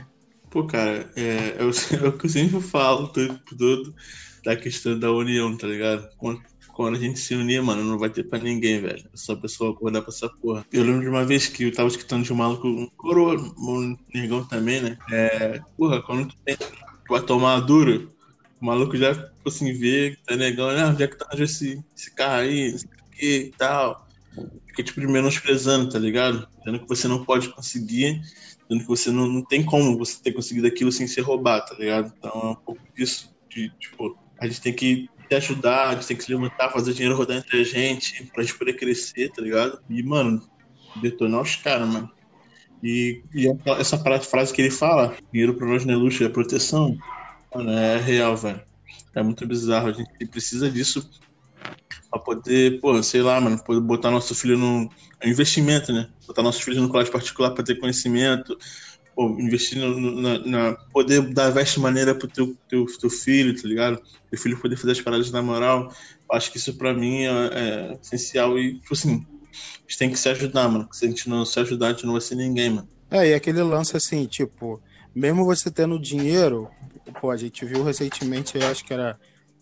Pô, 0.49 0.63
cara, 0.63 1.05
é, 1.17 1.55
é, 1.59 1.63
o, 1.65 1.69
é 2.01 2.07
o 2.07 2.13
que 2.13 2.25
eu 2.25 2.29
sempre 2.29 2.61
falo 2.61 3.03
o 3.03 3.07
tempo 3.09 3.37
todo 3.57 3.93
da 4.45 4.55
questão 4.55 4.97
da 4.97 5.11
união, 5.11 5.57
tá 5.57 5.67
ligado? 5.67 6.07
Quando, 6.17 6.41
quando 6.73 6.95
a 6.95 6.99
gente 6.99 7.19
se 7.19 7.35
unir, 7.35 7.61
mano, 7.61 7.83
não 7.83 7.99
vai 7.99 8.09
ter 8.09 8.23
pra 8.23 8.39
ninguém, 8.39 8.79
velho. 8.79 9.03
É 9.13 9.17
só 9.17 9.33
a 9.33 9.37
pessoa 9.37 9.71
acordar 9.71 10.01
pra 10.01 10.13
essa 10.13 10.29
porra. 10.29 10.65
Eu 10.71 10.85
lembro 10.85 11.01
de 11.01 11.09
uma 11.09 11.25
vez 11.25 11.47
que 11.47 11.63
eu 11.63 11.73
tava 11.73 11.89
escutando 11.89 12.23
de 12.23 12.31
um 12.31 12.37
maluco, 12.37 12.65
um 12.65 12.87
coroa, 12.95 13.35
um 13.35 13.97
negão 14.13 14.45
também, 14.45 14.79
né? 14.79 14.97
É, 15.11 15.59
porra, 15.77 16.01
quando 16.01 16.29
tu 16.29 16.35
tem 16.45 16.55
tua 17.05 17.21
tomar 17.21 17.59
dura, 17.59 18.07
o 18.59 18.65
maluco 18.65 18.97
já, 18.97 19.13
tipo 19.13 19.47
assim, 19.47 19.71
vê, 19.73 20.17
tá 20.25 20.35
negão, 20.35 20.69
ah, 20.69 20.89
onde 20.89 21.03
é 21.03 21.07
que 21.07 21.17
tá 21.17 21.27
esse, 21.37 21.83
esse 21.95 22.13
carro 22.13 22.41
aí, 22.41 22.71
não 22.71 22.77
sei 22.79 22.89
o 22.89 23.11
que 23.11 23.37
e 23.37 23.51
tal. 23.51 24.07
Fica, 24.67 24.83
tipo, 24.83 25.01
menosprezando, 25.01 25.89
tá 25.89 25.99
ligado? 25.99 26.47
Dizendo 26.59 26.79
que 26.79 26.87
você 26.87 27.07
não 27.07 27.23
pode 27.23 27.49
conseguir, 27.49 28.19
dizendo 28.67 28.81
que 28.81 28.87
você 28.87 29.11
não, 29.11 29.27
não 29.27 29.41
tem 29.43 29.63
como 29.63 29.97
você 29.97 30.21
ter 30.21 30.31
conseguido 30.31 30.67
aquilo 30.67 30.91
sem 30.91 31.07
ser 31.07 31.21
roubado, 31.21 31.67
tá 31.67 31.75
ligado? 31.75 32.11
Então 32.17 32.31
é 32.31 32.49
um 32.49 32.55
pouco 32.55 32.81
disso, 32.95 33.33
de, 33.49 33.69
tipo, 33.79 34.17
a 34.39 34.47
gente 34.47 34.61
tem 34.61 34.73
que 34.73 35.09
se 35.29 35.35
ajudar, 35.35 35.89
a 35.89 35.95
gente 35.95 36.07
tem 36.07 36.17
que 36.17 36.23
se 36.23 36.33
levantar, 36.33 36.71
fazer 36.71 36.93
dinheiro 36.93 37.15
rodar 37.15 37.37
entre 37.37 37.61
a 37.61 37.63
gente, 37.63 38.25
pra 38.33 38.43
gente 38.43 38.57
poder 38.57 38.73
crescer, 38.73 39.31
tá 39.31 39.41
ligado? 39.41 39.79
E, 39.89 40.01
mano, 40.01 40.41
detonar 41.01 41.41
os 41.41 41.55
caras, 41.55 41.87
mano. 41.87 42.11
E, 42.83 43.23
e 43.33 43.47
essa 43.79 43.97
frase 43.97 44.53
que 44.53 44.61
ele 44.61 44.71
fala, 44.71 45.15
dinheiro 45.31 45.55
pra 45.55 45.67
nós 45.67 45.85
não 45.85 45.93
é 45.93 45.97
luxo, 45.97 46.23
é 46.23 46.29
proteção 46.29 46.97
Mano, 47.53 47.71
é 47.71 47.97
real, 47.97 48.35
velho. 48.35 48.61
É 49.15 49.23
muito 49.23 49.45
bizarro. 49.47 49.89
A 49.89 49.93
gente 49.93 50.27
precisa 50.27 50.69
disso 50.69 51.09
pra 52.09 52.19
poder, 52.19 52.79
pô, 52.79 53.01
sei 53.01 53.21
lá, 53.21 53.39
mano, 53.39 53.61
poder 53.63 53.81
botar 53.81 54.11
nosso 54.11 54.35
filho 54.35 54.57
no. 54.57 54.89
É 55.19 55.27
um 55.27 55.31
investimento, 55.31 55.91
né? 55.91 56.09
Botar 56.25 56.43
nossos 56.43 56.61
filhos 56.61 56.81
no 56.81 56.89
colégio 56.89 57.11
particular 57.11 57.51
pra 57.51 57.63
ter 57.63 57.79
conhecimento. 57.79 58.57
Pô, 59.15 59.35
investir 59.39 59.79
no, 59.79 60.21
na, 60.21 60.37
na, 60.39 60.73
poder 60.93 61.21
dar 61.33 61.49
veste 61.49 61.79
maneira 61.79 62.13
pro 62.13 62.27
teu, 62.27 62.55
teu, 62.69 62.85
teu 62.85 63.09
filho, 63.09 63.59
tá 63.59 63.67
ligado? 63.67 63.99
Teu 64.29 64.39
filho 64.39 64.59
poder 64.59 64.77
fazer 64.77 64.91
as 64.91 65.01
paradas 65.01 65.31
na 65.31 65.41
moral. 65.41 65.91
Acho 66.31 66.51
que 66.51 66.57
isso 66.57 66.77
pra 66.77 66.93
mim 66.93 67.23
é, 67.23 67.31
é 67.31 67.97
essencial. 67.99 68.59
E, 68.59 68.75
tipo 68.79 68.93
assim, 68.93 69.25
a 69.51 69.81
gente 69.81 69.97
tem 69.97 70.09
que 70.11 70.19
se 70.19 70.29
ajudar, 70.29 70.69
mano. 70.69 70.87
Se 70.91 71.05
a 71.05 71.07
gente 71.09 71.27
não 71.27 71.43
se 71.45 71.59
ajudar, 71.59 71.87
a 71.87 71.91
gente 71.93 72.05
não 72.05 72.13
vai 72.13 72.21
ser 72.21 72.35
ninguém, 72.35 72.69
mano. 72.69 72.87
É, 73.09 73.29
e 73.29 73.33
aquele 73.33 73.63
lance 73.63 73.97
assim, 73.97 74.25
tipo, 74.25 74.81
mesmo 75.15 75.45
você 75.45 75.71
tendo 75.71 75.97
dinheiro, 75.97 76.69
pô, 77.11 77.31
a 77.31 77.37
gente 77.37 77.65
viu 77.65 77.83
recentemente, 77.83 78.57
eu 78.57 78.67
acho 78.69 78.83
que 78.83 78.93
era 78.93 79.19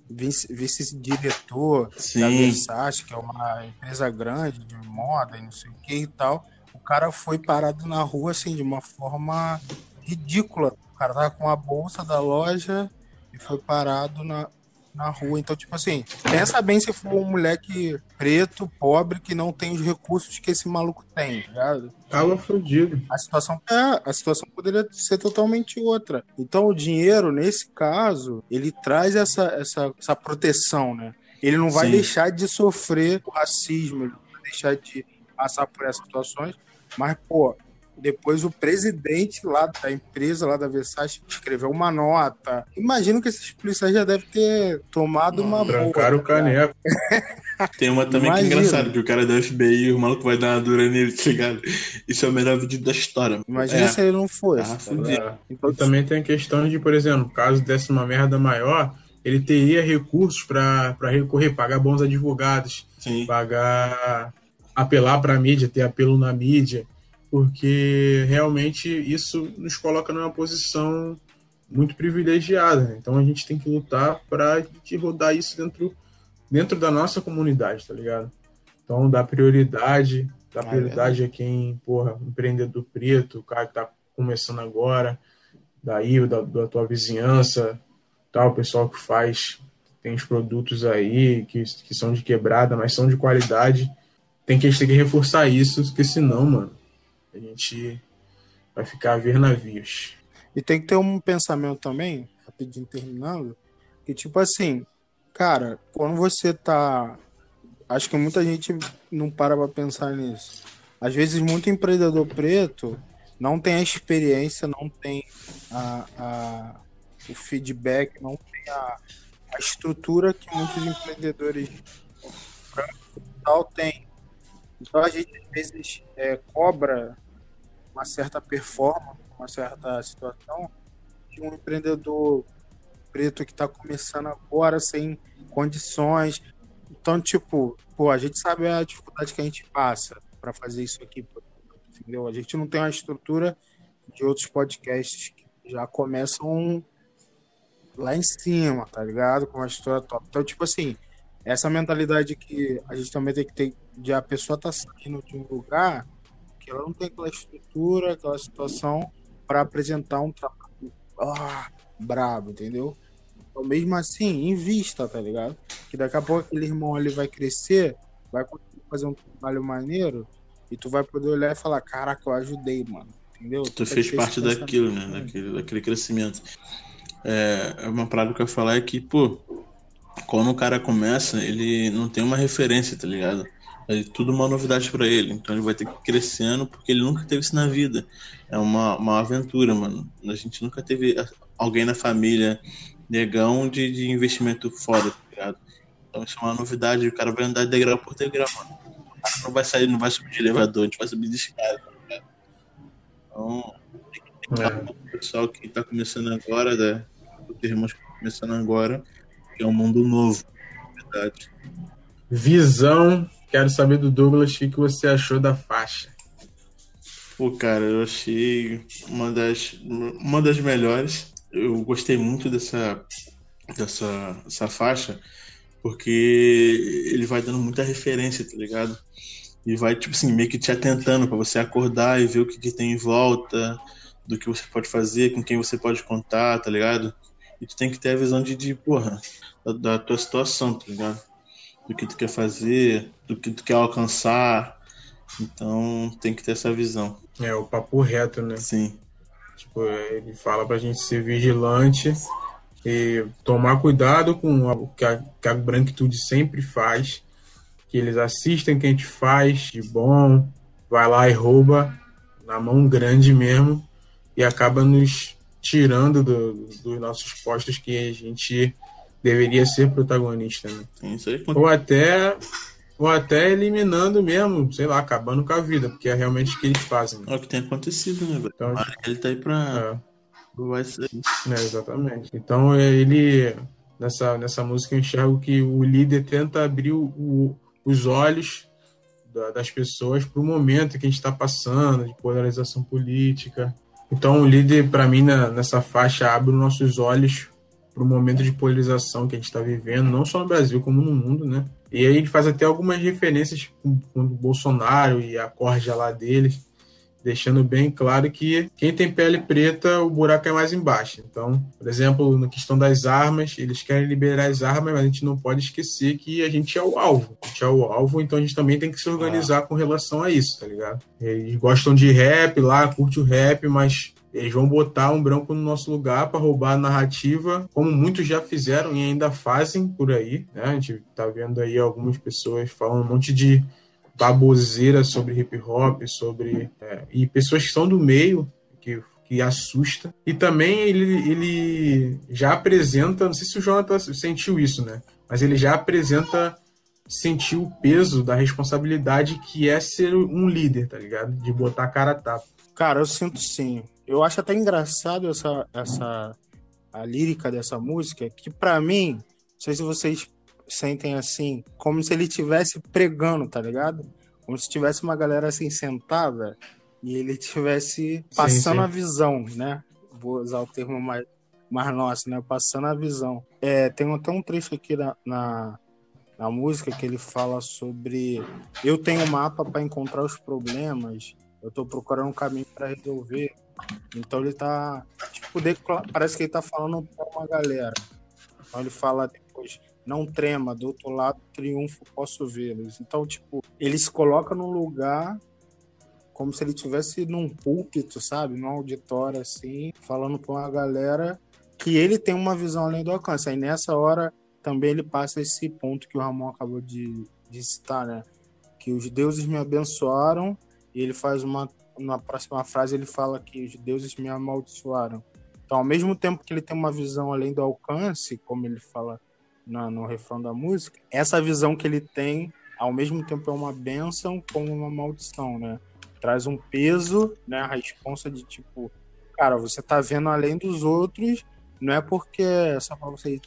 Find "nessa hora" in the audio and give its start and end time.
403.55-404.33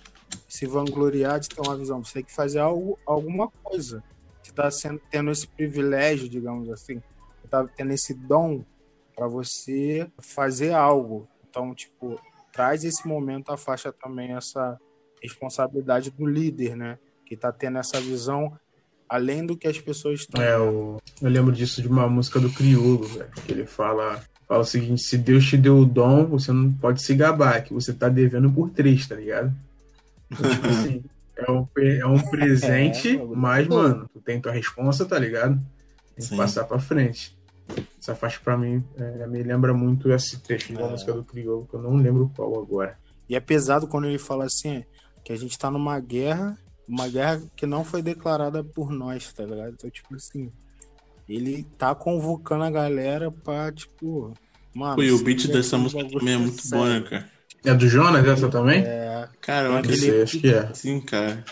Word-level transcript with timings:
se 0.49 0.67
vangloriar 0.67 1.39
de 1.39 1.49
ter 1.49 1.61
uma 1.61 1.77
visão, 1.77 2.03
você 2.03 2.15
tem 2.15 2.25
que 2.25 2.35
fazer 2.35 2.59
algo, 2.59 2.99
alguma 3.07 3.51
coisa. 3.63 4.03
Você 4.43 4.53
tá 4.53 4.71
sendo, 4.71 5.01
tendo 5.11 5.31
esse 5.31 5.47
privilégio, 5.47 6.29
digamos 6.29 6.71
assim, 6.71 7.01
tá 7.49 7.67
tendo 7.77 7.93
esse 7.93 8.15
dom 8.15 8.65
para 9.17 9.27
você 9.27 10.09
fazer 10.21 10.73
algo. 10.73 11.29
Então, 11.49 11.75
tipo, 11.75 12.21
traz 12.53 12.85
esse 12.85 13.07
momento 13.07 13.51
a 13.51 13.57
faixa 13.57 13.93
também 13.93 14.33
essa 14.33 14.79
responsabilidade 15.23 16.11
do 16.11 16.27
líder, 16.27 16.77
né? 16.77 16.99
Que 17.27 17.37
tá 17.37 17.53
tendo 17.53 17.79
essa 17.79 18.01
visão 18.01 18.57
além 19.09 19.45
do 19.45 19.57
que 19.57 19.67
as 19.67 19.81
pessoas 19.81 20.21
estão. 20.21 20.43
É, 20.43 20.55
eu, 20.55 20.99
eu 21.21 21.31
lembro 21.31 21.53
disso 21.53 21.81
de 21.81 21.89
uma 21.89 22.09
música 22.09 22.39
do 22.39 22.51
Criolo, 22.51 23.05
velho, 23.05 23.31
que 23.45 23.53
ele 23.53 23.67
fala, 23.67 24.21
fala 24.47 24.61
o 24.61 24.65
seguinte: 24.65 25.03
se 25.03 25.17
Deus 25.17 25.47
te 25.47 25.57
deu 25.57 25.79
o 25.79 25.87
dom, 25.87 26.27
você 26.27 26.53
não 26.53 26.73
pode 26.73 27.03
se 27.03 27.15
gabar, 27.15 27.63
que 27.65 27.73
você 27.73 27.93
tá 27.93 28.09
devendo 28.09 28.51
por 28.51 28.71
três, 28.71 29.07
tá 29.07 29.15
ligado? 29.15 29.53
Então, 30.31 30.51
tipo 30.51 30.67
assim, 30.69 31.05
é 31.37 31.51
um, 31.51 31.69
é 31.77 32.07
um 32.07 32.19
presente, 32.19 33.17
é, 33.17 33.25
mas, 33.35 33.67
mano, 33.69 34.09
tu 34.13 34.21
tem 34.21 34.41
tua 34.41 34.53
responsa, 34.53 35.07
tá 35.07 35.19
ligado? 35.19 35.55
Tem 35.55 36.17
que 36.17 36.23
Sim. 36.23 36.37
passar 36.37 36.65
pra 36.65 36.79
frente. 36.79 37.38
Essa 37.99 38.15
faixa 38.15 38.41
pra 38.43 38.57
mim 38.57 38.83
é, 38.97 39.27
me 39.27 39.43
lembra 39.43 39.75
muito 39.75 40.11
esse 40.11 40.41
trecho 40.41 40.73
da 40.73 40.83
é. 40.83 40.91
música 40.91 41.13
do 41.13 41.25
Criolo, 41.25 41.67
que 41.67 41.75
eu 41.75 41.83
não 41.83 41.97
lembro 41.97 42.31
qual 42.35 42.61
agora. 42.61 42.99
E 43.29 43.37
é 43.37 43.41
pesado 43.41 43.87
quando 43.87 44.07
ele 44.07 44.19
fala 44.19 44.45
assim, 44.45 44.85
que 45.25 45.33
a 45.33 45.37
gente 45.37 45.59
tá 45.59 45.71
numa 45.71 46.01
guerra 46.01 46.59
uma 46.89 47.07
guerra 47.07 47.43
que 47.55 47.67
não 47.67 47.85
foi 47.85 48.01
declarada 48.01 48.65
por 48.65 48.91
nós, 48.91 49.31
tá 49.33 49.45
ligado? 49.45 49.75
Então, 49.75 49.91
tipo 49.91 50.15
assim, 50.15 50.51
ele 51.29 51.65
tá 51.77 51.95
convocando 51.95 52.65
a 52.65 52.71
galera 52.71 53.31
pra, 53.31 53.71
tipo. 53.71 54.33
Mano, 54.75 55.03
e 55.03 55.13
o 55.13 55.23
beat 55.23 55.47
dessa 55.49 55.77
música 55.77 56.09
também 56.09 56.35
é 56.35 56.39
muito 56.39 56.69
bom, 56.71 56.85
né, 56.87 57.01
cara? 57.03 57.31
É 57.65 57.75
do 57.75 57.87
Jonas 57.87 58.27
essa 58.27 58.49
também? 58.49 58.83
É. 58.83 59.29
Cara, 59.41 59.69
eu 59.69 59.77
acho, 59.77 59.97
sei, 59.97 60.23
acho 60.23 60.41
que 60.41 60.49
é. 60.49 60.75
Sim, 60.75 61.01
cara. 61.01 61.45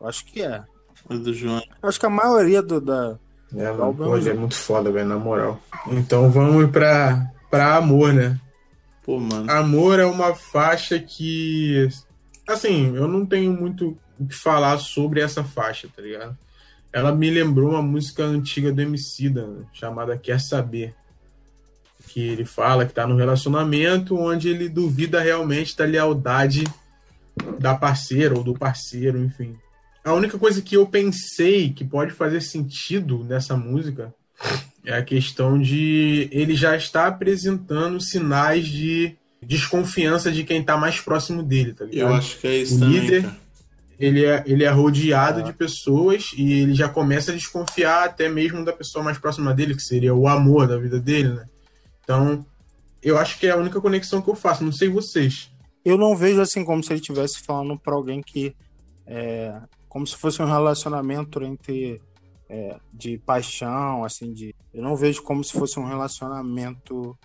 Eu 0.00 0.06
acho 0.06 0.24
que 0.24 0.42
é. 0.42 0.64
É 1.10 1.16
do 1.16 1.34
Jonas. 1.34 1.64
Acho 1.82 2.00
que 2.00 2.06
a 2.06 2.10
maioria 2.10 2.62
do, 2.62 2.80
da. 2.80 3.18
É, 3.54 3.70
mano, 3.70 3.94
pô, 3.94 4.16
é 4.16 4.34
muito 4.34 4.54
foda, 4.54 4.90
velho, 4.90 5.08
na 5.08 5.16
moral. 5.16 5.60
Então 5.88 6.30
vamos 6.30 6.70
pra, 6.70 7.30
pra 7.50 7.76
Amor, 7.76 8.12
né? 8.12 8.38
Pô, 9.04 9.20
mano. 9.20 9.50
Amor 9.50 10.00
é 10.00 10.06
uma 10.06 10.34
faixa 10.34 10.98
que. 10.98 11.88
Assim, 12.48 12.94
eu 12.96 13.06
não 13.06 13.24
tenho 13.24 13.52
muito 13.52 13.96
o 14.18 14.26
que 14.26 14.34
falar 14.34 14.78
sobre 14.78 15.20
essa 15.20 15.44
faixa, 15.44 15.88
tá 15.94 16.02
ligado? 16.02 16.36
Ela 16.92 17.14
me 17.14 17.30
lembrou 17.30 17.70
uma 17.70 17.82
música 17.82 18.24
antiga 18.24 18.72
do 18.72 18.80
Emicida, 18.80 19.46
né, 19.46 19.64
chamada 19.72 20.16
Quer 20.16 20.40
Saber. 20.40 20.94
Que 22.08 22.20
ele 22.20 22.44
fala 22.44 22.86
que 22.86 22.94
tá 22.94 23.06
no 23.06 23.16
relacionamento 23.16 24.16
onde 24.16 24.48
ele 24.48 24.68
duvida 24.68 25.20
realmente 25.20 25.76
da 25.76 25.84
lealdade 25.84 26.64
da 27.58 27.74
parceira 27.74 28.34
ou 28.34 28.42
do 28.42 28.54
parceiro, 28.54 29.18
enfim. 29.18 29.56
A 30.06 30.14
única 30.14 30.38
coisa 30.38 30.62
que 30.62 30.76
eu 30.76 30.86
pensei 30.86 31.72
que 31.72 31.84
pode 31.84 32.12
fazer 32.12 32.40
sentido 32.40 33.24
nessa 33.24 33.56
música 33.56 34.14
é 34.84 34.96
a 34.96 35.02
questão 35.02 35.60
de 35.60 36.28
ele 36.30 36.54
já 36.54 36.76
está 36.76 37.06
apresentando 37.06 38.00
sinais 38.00 38.66
de 38.66 39.16
desconfiança 39.42 40.30
de 40.30 40.44
quem 40.44 40.60
está 40.60 40.76
mais 40.76 41.00
próximo 41.00 41.42
dele, 41.42 41.74
tá 41.74 41.84
ligado? 41.84 42.10
Eu 42.10 42.14
acho 42.14 42.38
que 42.38 42.46
é 42.46 42.56
isso 42.56 42.76
o 42.76 42.80
também, 42.80 43.00
líder, 43.00 43.22
cara 43.22 43.46
ele 43.98 44.24
é, 44.24 44.42
ele 44.46 44.64
é 44.64 44.68
rodeado 44.68 45.40
ah. 45.40 45.42
de 45.42 45.52
pessoas 45.52 46.30
e 46.36 46.52
ele 46.52 46.74
já 46.74 46.88
começa 46.88 47.32
a 47.32 47.34
desconfiar 47.34 48.04
até 48.04 48.28
mesmo 48.28 48.64
da 48.64 48.72
pessoa 48.72 49.02
mais 49.02 49.18
próxima 49.18 49.54
dele, 49.54 49.74
que 49.74 49.82
seria 49.82 50.14
o 50.14 50.28
amor 50.28 50.68
da 50.68 50.78
vida 50.78 51.00
dele, 51.00 51.30
né? 51.30 51.46
Então, 52.04 52.44
eu 53.02 53.18
acho 53.18 53.38
que 53.38 53.46
é 53.46 53.50
a 53.50 53.56
única 53.56 53.80
conexão 53.80 54.20
que 54.20 54.28
eu 54.28 54.34
faço, 54.34 54.64
não 54.64 54.72
sei 54.72 54.88
vocês. 54.88 55.50
Eu 55.84 55.96
não 55.96 56.16
vejo 56.16 56.40
assim 56.40 56.64
como 56.64 56.82
se 56.82 56.92
ele 56.92 57.00
estivesse 57.00 57.40
falando 57.40 57.78
para 57.78 57.94
alguém 57.94 58.20
que 58.20 58.54
é, 59.06 59.54
como 59.88 60.06
se 60.06 60.16
fosse 60.16 60.42
um 60.42 60.46
relacionamento 60.46 61.42
entre 61.42 62.00
é, 62.48 62.78
de 62.92 63.18
paixão, 63.18 64.04
assim, 64.04 64.32
de 64.32 64.54
eu 64.72 64.82
não 64.82 64.96
vejo 64.96 65.22
como 65.22 65.42
se 65.42 65.52
fosse 65.52 65.78
um 65.78 65.84
relacionamento 65.84 67.16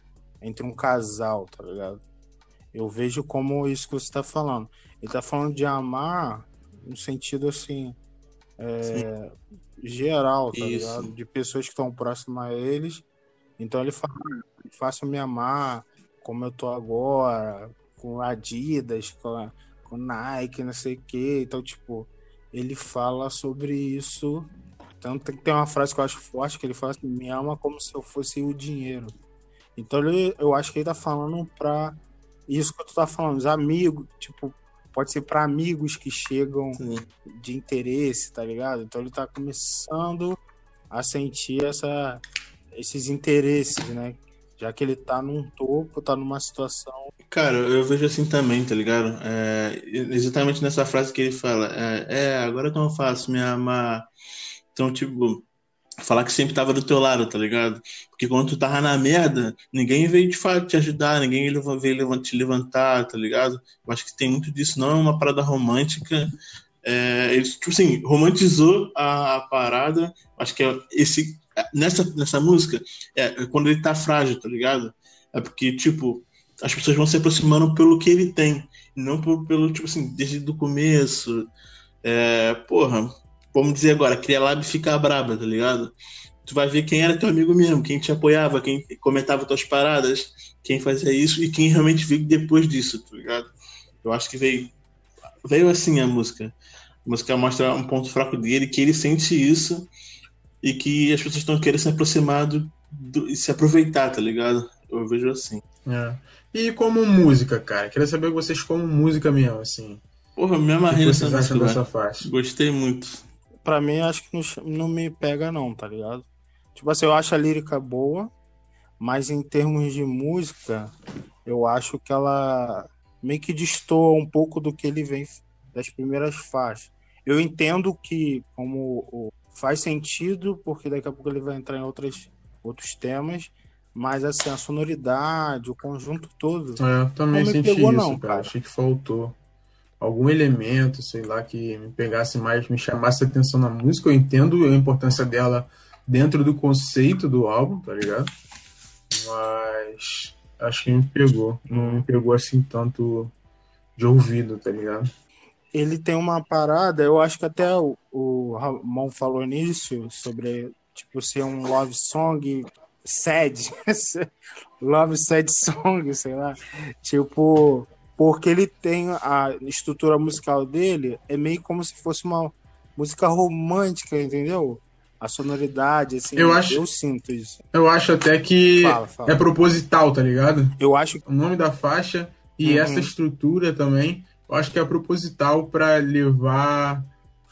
entre 0.41 0.65
um 0.65 0.73
casal, 0.73 1.45
tá 1.45 1.63
ligado? 1.63 2.01
Eu 2.73 2.89
vejo 2.89 3.23
como 3.23 3.67
isso 3.67 3.87
que 3.87 3.93
você 3.93 4.05
está 4.05 4.23
falando. 4.23 4.69
Ele 5.01 5.11
tá 5.11 5.21
falando 5.21 5.53
de 5.53 5.65
amar 5.65 6.47
no 6.83 6.95
sentido 6.95 7.47
assim 7.47 7.93
é, 8.61 9.31
geral, 9.83 10.51
tá 10.51 10.65
Isso. 10.65 10.87
ligado? 10.87 11.11
De 11.11 11.25
pessoas 11.25 11.65
que 11.65 11.71
estão 11.71 11.91
próximas 11.91 12.51
a 12.51 12.53
eles. 12.53 13.03
Então 13.59 13.81
ele 13.81 13.91
fala, 13.91 14.13
faça 14.71 15.05
me 15.05 15.17
amar 15.17 15.83
como 16.23 16.45
eu 16.45 16.51
tô 16.51 16.67
agora, 16.69 17.69
com 17.97 18.21
Adidas, 18.21 19.09
com, 19.11 19.51
com 19.83 19.97
Nike, 19.97 20.63
não 20.63 20.73
sei 20.73 20.95
o 20.95 21.01
quê. 21.01 21.41
Então, 21.43 21.61
tipo, 21.61 22.07
ele 22.53 22.75
fala 22.75 23.29
sobre 23.29 23.75
isso. 23.75 24.45
Tanto 24.99 25.31
que 25.31 25.41
tem 25.41 25.53
uma 25.53 25.65
frase 25.65 25.93
que 25.93 25.99
eu 25.99 26.05
acho 26.05 26.19
forte, 26.19 26.59
que 26.59 26.65
ele 26.65 26.73
fala 26.73 26.91
assim, 26.91 27.07
me 27.07 27.29
ama 27.29 27.57
como 27.57 27.79
se 27.79 27.93
eu 27.95 28.01
fosse 28.01 28.41
o 28.41 28.53
dinheiro. 28.53 29.07
Então 29.75 29.99
ele, 29.99 30.35
eu 30.37 30.53
acho 30.53 30.71
que 30.71 30.79
ele 30.79 30.85
tá 30.85 30.93
falando 30.93 31.49
pra 31.57 31.93
isso 32.47 32.73
que 32.73 32.85
tu 32.85 32.93
tá 32.93 33.07
falando, 33.07 33.37
os 33.37 33.45
amigos, 33.45 34.05
tipo, 34.19 34.53
pode 34.93 35.11
ser 35.11 35.21
para 35.21 35.43
amigos 35.43 35.95
que 35.95 36.11
chegam 36.11 36.73
Sim. 36.73 36.97
de 37.41 37.55
interesse, 37.55 38.31
tá 38.31 38.43
ligado? 38.43 38.83
Então 38.83 39.01
ele 39.01 39.09
tá 39.09 39.25
começando 39.25 40.37
a 40.89 41.01
sentir 41.01 41.63
essa, 41.63 42.19
esses 42.73 43.07
interesses, 43.07 43.87
né? 43.89 44.15
Já 44.61 44.71
que 44.71 44.83
ele 44.83 44.95
tá 44.95 45.23
num 45.23 45.49
topo, 45.57 46.03
tá 46.03 46.15
numa 46.15 46.39
situação. 46.39 47.11
Cara, 47.31 47.57
eu 47.57 47.83
vejo 47.83 48.05
assim 48.05 48.23
também, 48.23 48.63
tá 48.63 48.75
ligado? 48.75 49.17
É, 49.23 49.81
exatamente 49.85 50.61
nessa 50.61 50.85
frase 50.85 51.11
que 51.11 51.19
ele 51.19 51.31
fala: 51.31 51.65
é, 51.73 52.05
é 52.09 52.37
agora 52.37 52.69
como 52.69 52.85
eu 52.85 52.91
faço 52.91 53.31
me 53.31 53.41
amar. 53.41 54.05
Então, 54.71 54.93
tipo, 54.93 55.43
falar 55.97 56.23
que 56.23 56.31
sempre 56.31 56.53
tava 56.53 56.73
do 56.73 56.83
teu 56.83 56.99
lado, 56.99 57.27
tá 57.27 57.39
ligado? 57.39 57.81
Porque 58.11 58.27
quando 58.27 58.49
tu 58.49 58.57
tava 58.57 58.79
na 58.81 58.95
merda, 58.99 59.55
ninguém 59.73 60.07
veio 60.07 60.29
de 60.29 60.37
fato 60.37 60.67
te 60.67 60.77
ajudar, 60.77 61.19
ninguém 61.19 61.51
veio 61.79 62.21
te 62.21 62.37
levantar, 62.37 63.07
tá 63.07 63.17
ligado? 63.17 63.55
Eu 63.55 63.91
acho 63.91 64.05
que 64.05 64.15
tem 64.15 64.29
muito 64.29 64.51
disso, 64.51 64.79
não 64.79 64.91
é 64.91 64.93
uma 64.93 65.17
parada 65.17 65.41
romântica. 65.41 66.29
É, 66.83 67.33
ele, 67.33 67.43
tipo 67.43 67.69
assim, 67.69 68.01
romantizou 68.03 68.91
a, 68.95 69.35
a 69.35 69.41
parada. 69.41 70.13
Acho 70.37 70.55
que 70.55 70.63
é 70.63 70.77
esse. 70.91 71.39
Nessa, 71.73 72.03
nessa 72.15 72.39
música, 72.39 72.81
é, 73.15 73.25
é 73.25 73.45
quando 73.47 73.69
ele 73.69 73.81
tá 73.81 73.93
frágil, 73.93 74.39
tá 74.39 74.47
ligado? 74.47 74.93
É 75.33 75.41
porque, 75.41 75.75
tipo, 75.75 76.23
as 76.61 76.73
pessoas 76.73 76.95
vão 76.95 77.05
se 77.05 77.17
aproximando 77.17 77.73
pelo 77.73 77.99
que 77.99 78.09
ele 78.09 78.31
tem, 78.31 78.67
não 78.95 79.19
por, 79.19 79.45
pelo, 79.45 79.71
tipo 79.71 79.87
assim, 79.87 80.15
desde 80.15 80.49
o 80.49 80.55
começo. 80.55 81.47
É, 82.03 82.53
porra, 82.67 83.13
vamos 83.53 83.73
dizer 83.73 83.91
agora, 83.91 84.17
cria 84.17 84.39
lab 84.39 84.63
fica 84.63 84.97
braba, 84.97 85.35
tá 85.37 85.45
ligado? 85.45 85.93
Tu 86.45 86.55
vai 86.55 86.67
ver 86.67 86.83
quem 86.83 87.01
era 87.01 87.17
teu 87.17 87.29
amigo 87.29 87.53
mesmo, 87.53 87.83
quem 87.83 87.99
te 87.99 88.11
apoiava, 88.11 88.61
quem 88.61 88.85
comentava 88.99 89.45
tuas 89.45 89.63
paradas, 89.63 90.33
quem 90.63 90.79
fazia 90.79 91.11
isso 91.13 91.43
e 91.43 91.49
quem 91.49 91.69
realmente 91.69 92.05
veio 92.05 92.25
depois 92.25 92.67
disso, 92.67 93.03
tá 93.03 93.15
ligado? 93.15 93.49
Eu 94.03 94.11
acho 94.11 94.29
que 94.29 94.37
veio, 94.37 94.69
veio 95.45 95.69
assim 95.69 95.99
a 95.99 96.07
música. 96.07 96.53
A 97.05 97.09
música 97.09 97.35
mostra 97.37 97.73
um 97.73 97.83
ponto 97.83 98.09
fraco 98.09 98.37
dele, 98.37 98.67
que 98.67 98.81
ele 98.81 98.93
sente 98.93 99.35
isso 99.35 99.87
e 100.61 100.73
que 100.73 101.11
as 101.11 101.21
pessoas 101.21 101.37
estão 101.37 101.59
querendo 101.59 101.79
se 101.79 101.89
aproximar 101.89 102.45
do, 102.45 102.71
do, 102.91 103.27
e 103.27 103.35
se 103.35 103.51
aproveitar, 103.51 104.09
tá 104.11 104.21
ligado? 104.21 104.69
Eu 104.89 105.07
vejo 105.07 105.29
assim. 105.29 105.61
É. 105.87 106.13
E 106.53 106.71
como 106.71 107.05
música, 107.05 107.59
cara? 107.59 107.89
Queria 107.89 108.07
saber 108.07 108.29
vocês 108.29 108.61
como 108.61 108.85
música 108.85 109.31
mesmo, 109.31 109.59
assim. 109.59 109.99
Porra, 110.35 110.59
me 110.59 110.71
amarrei 110.71 111.05
nessa 111.05 111.29
música. 111.29 112.29
Gostei 112.29 112.71
muito 112.71 113.31
para 113.63 113.81
mim, 113.81 113.99
acho 113.99 114.23
que 114.23 114.29
não, 114.33 114.43
não 114.65 114.87
me 114.87 115.09
pega, 115.09 115.51
não, 115.51 115.73
tá 115.73 115.87
ligado? 115.87 116.25
Tipo 116.73 116.89
assim, 116.89 117.05
eu 117.05 117.13
acho 117.13 117.33
a 117.35 117.37
lírica 117.37 117.79
boa, 117.79 118.31
mas 118.97 119.29
em 119.29 119.41
termos 119.41 119.93
de 119.93 120.03
música, 120.03 120.91
eu 121.45 121.65
acho 121.65 121.99
que 121.99 122.11
ela 122.11 122.87
meio 123.21 123.39
que 123.39 123.53
destoa 123.53 124.17
um 124.17 124.25
pouco 124.25 124.59
do 124.59 124.73
que 124.73 124.87
ele 124.87 125.03
vem 125.03 125.25
das 125.73 125.89
primeiras 125.89 126.35
faixas. 126.35 126.91
Eu 127.25 127.39
entendo 127.39 127.93
que 127.93 128.43
como 128.55 129.31
faz 129.53 129.81
sentido, 129.81 130.59
porque 130.63 130.89
daqui 130.89 131.07
a 131.07 131.11
pouco 131.11 131.29
ele 131.29 131.39
vai 131.39 131.55
entrar 131.55 131.77
em 131.77 131.83
outras, 131.83 132.29
outros 132.63 132.95
temas, 132.95 133.51
mas 133.93 134.23
assim, 134.23 134.49
a 134.49 134.57
sonoridade, 134.57 135.69
o 135.69 135.75
conjunto 135.75 136.29
todo. 136.39 136.73
É, 136.83 137.01
eu 137.01 137.09
também 137.11 137.45
senti 137.45 137.75
pegou, 137.75 137.91
isso, 137.91 138.01
não, 138.01 138.17
cara. 138.17 138.35
cara. 138.35 138.39
Achei 138.41 138.61
que 138.61 138.69
faltou 138.69 139.35
algum 139.99 140.29
elemento, 140.29 141.03
sei 141.03 141.21
lá, 141.21 141.43
que 141.43 141.77
me 141.77 141.91
pegasse 141.91 142.37
mais, 142.37 142.67
me 142.69 142.77
chamasse 142.77 143.23
a 143.23 143.27
atenção 143.27 143.59
na 143.59 143.69
música. 143.69 144.09
Eu 144.09 144.13
entendo 144.13 144.65
a 144.65 144.75
importância 144.75 145.25
dela 145.25 145.67
dentro 146.07 146.43
do 146.43 146.55
conceito 146.55 147.29
do 147.29 147.47
álbum, 147.47 147.79
tá 147.79 147.93
ligado? 147.93 148.31
Mas 149.27 150.35
acho 150.59 150.83
que 150.85 150.91
me 150.91 151.03
pegou. 151.03 151.59
Não 151.69 151.93
me 151.93 152.01
pegou 152.01 152.33
assim 152.33 152.61
tanto 152.61 153.29
de 153.95 154.05
ouvido, 154.05 154.57
tá 154.57 154.71
ligado? 154.71 155.09
Ele 155.73 155.97
tem 155.97 156.15
uma 156.15 156.43
parada, 156.43 157.01
eu 157.03 157.21
acho 157.21 157.39
que 157.39 157.45
até 157.45 157.75
o, 157.75 157.97
o 158.11 158.57
Ramon 158.57 159.09
falou 159.09 159.45
nisso, 159.45 160.07
sobre 160.09 160.71
tipo 160.93 161.21
ser 161.21 161.43
um 161.43 161.63
love 161.65 161.93
song 161.93 162.65
sad, 163.03 163.71
love 164.81 165.17
sad 165.17 165.49
song, 165.49 166.13
sei 166.13 166.35
lá. 166.35 166.53
Tipo, 167.01 167.87
porque 168.17 168.49
ele 168.49 168.67
tem 168.67 169.09
a 169.09 169.55
estrutura 169.61 170.17
musical 170.19 170.65
dele 170.65 171.19
é 171.27 171.35
meio 171.35 171.61
como 171.61 171.83
se 171.83 171.95
fosse 171.95 172.23
uma 172.25 172.51
música 172.95 173.27
romântica, 173.27 174.21
entendeu? 174.21 174.79
A 175.19 175.27
sonoridade, 175.27 176.17
assim, 176.17 176.35
eu, 176.35 176.51
acho, 176.51 176.73
eu 176.73 176.85
sinto 176.85 177.31
isso. 177.31 177.63
Eu 177.71 177.87
acho 177.87 178.13
até 178.13 178.39
que 178.39 178.81
fala, 178.83 179.07
fala. 179.07 179.31
é 179.31 179.35
proposital, 179.35 180.11
tá 180.11 180.21
ligado? 180.21 180.69
Eu 180.79 180.95
acho 180.95 181.21
o 181.25 181.31
nome 181.31 181.55
da 181.55 181.71
faixa 181.71 182.29
e 182.57 182.73
uhum. 182.73 182.79
essa 182.79 182.99
estrutura 182.99 183.73
também, 183.73 184.23
eu 184.51 184.57
acho 184.57 184.69
que 184.69 184.77
é 184.77 184.83
proposital 184.83 185.67
para 185.67 185.95
levar 185.95 187.03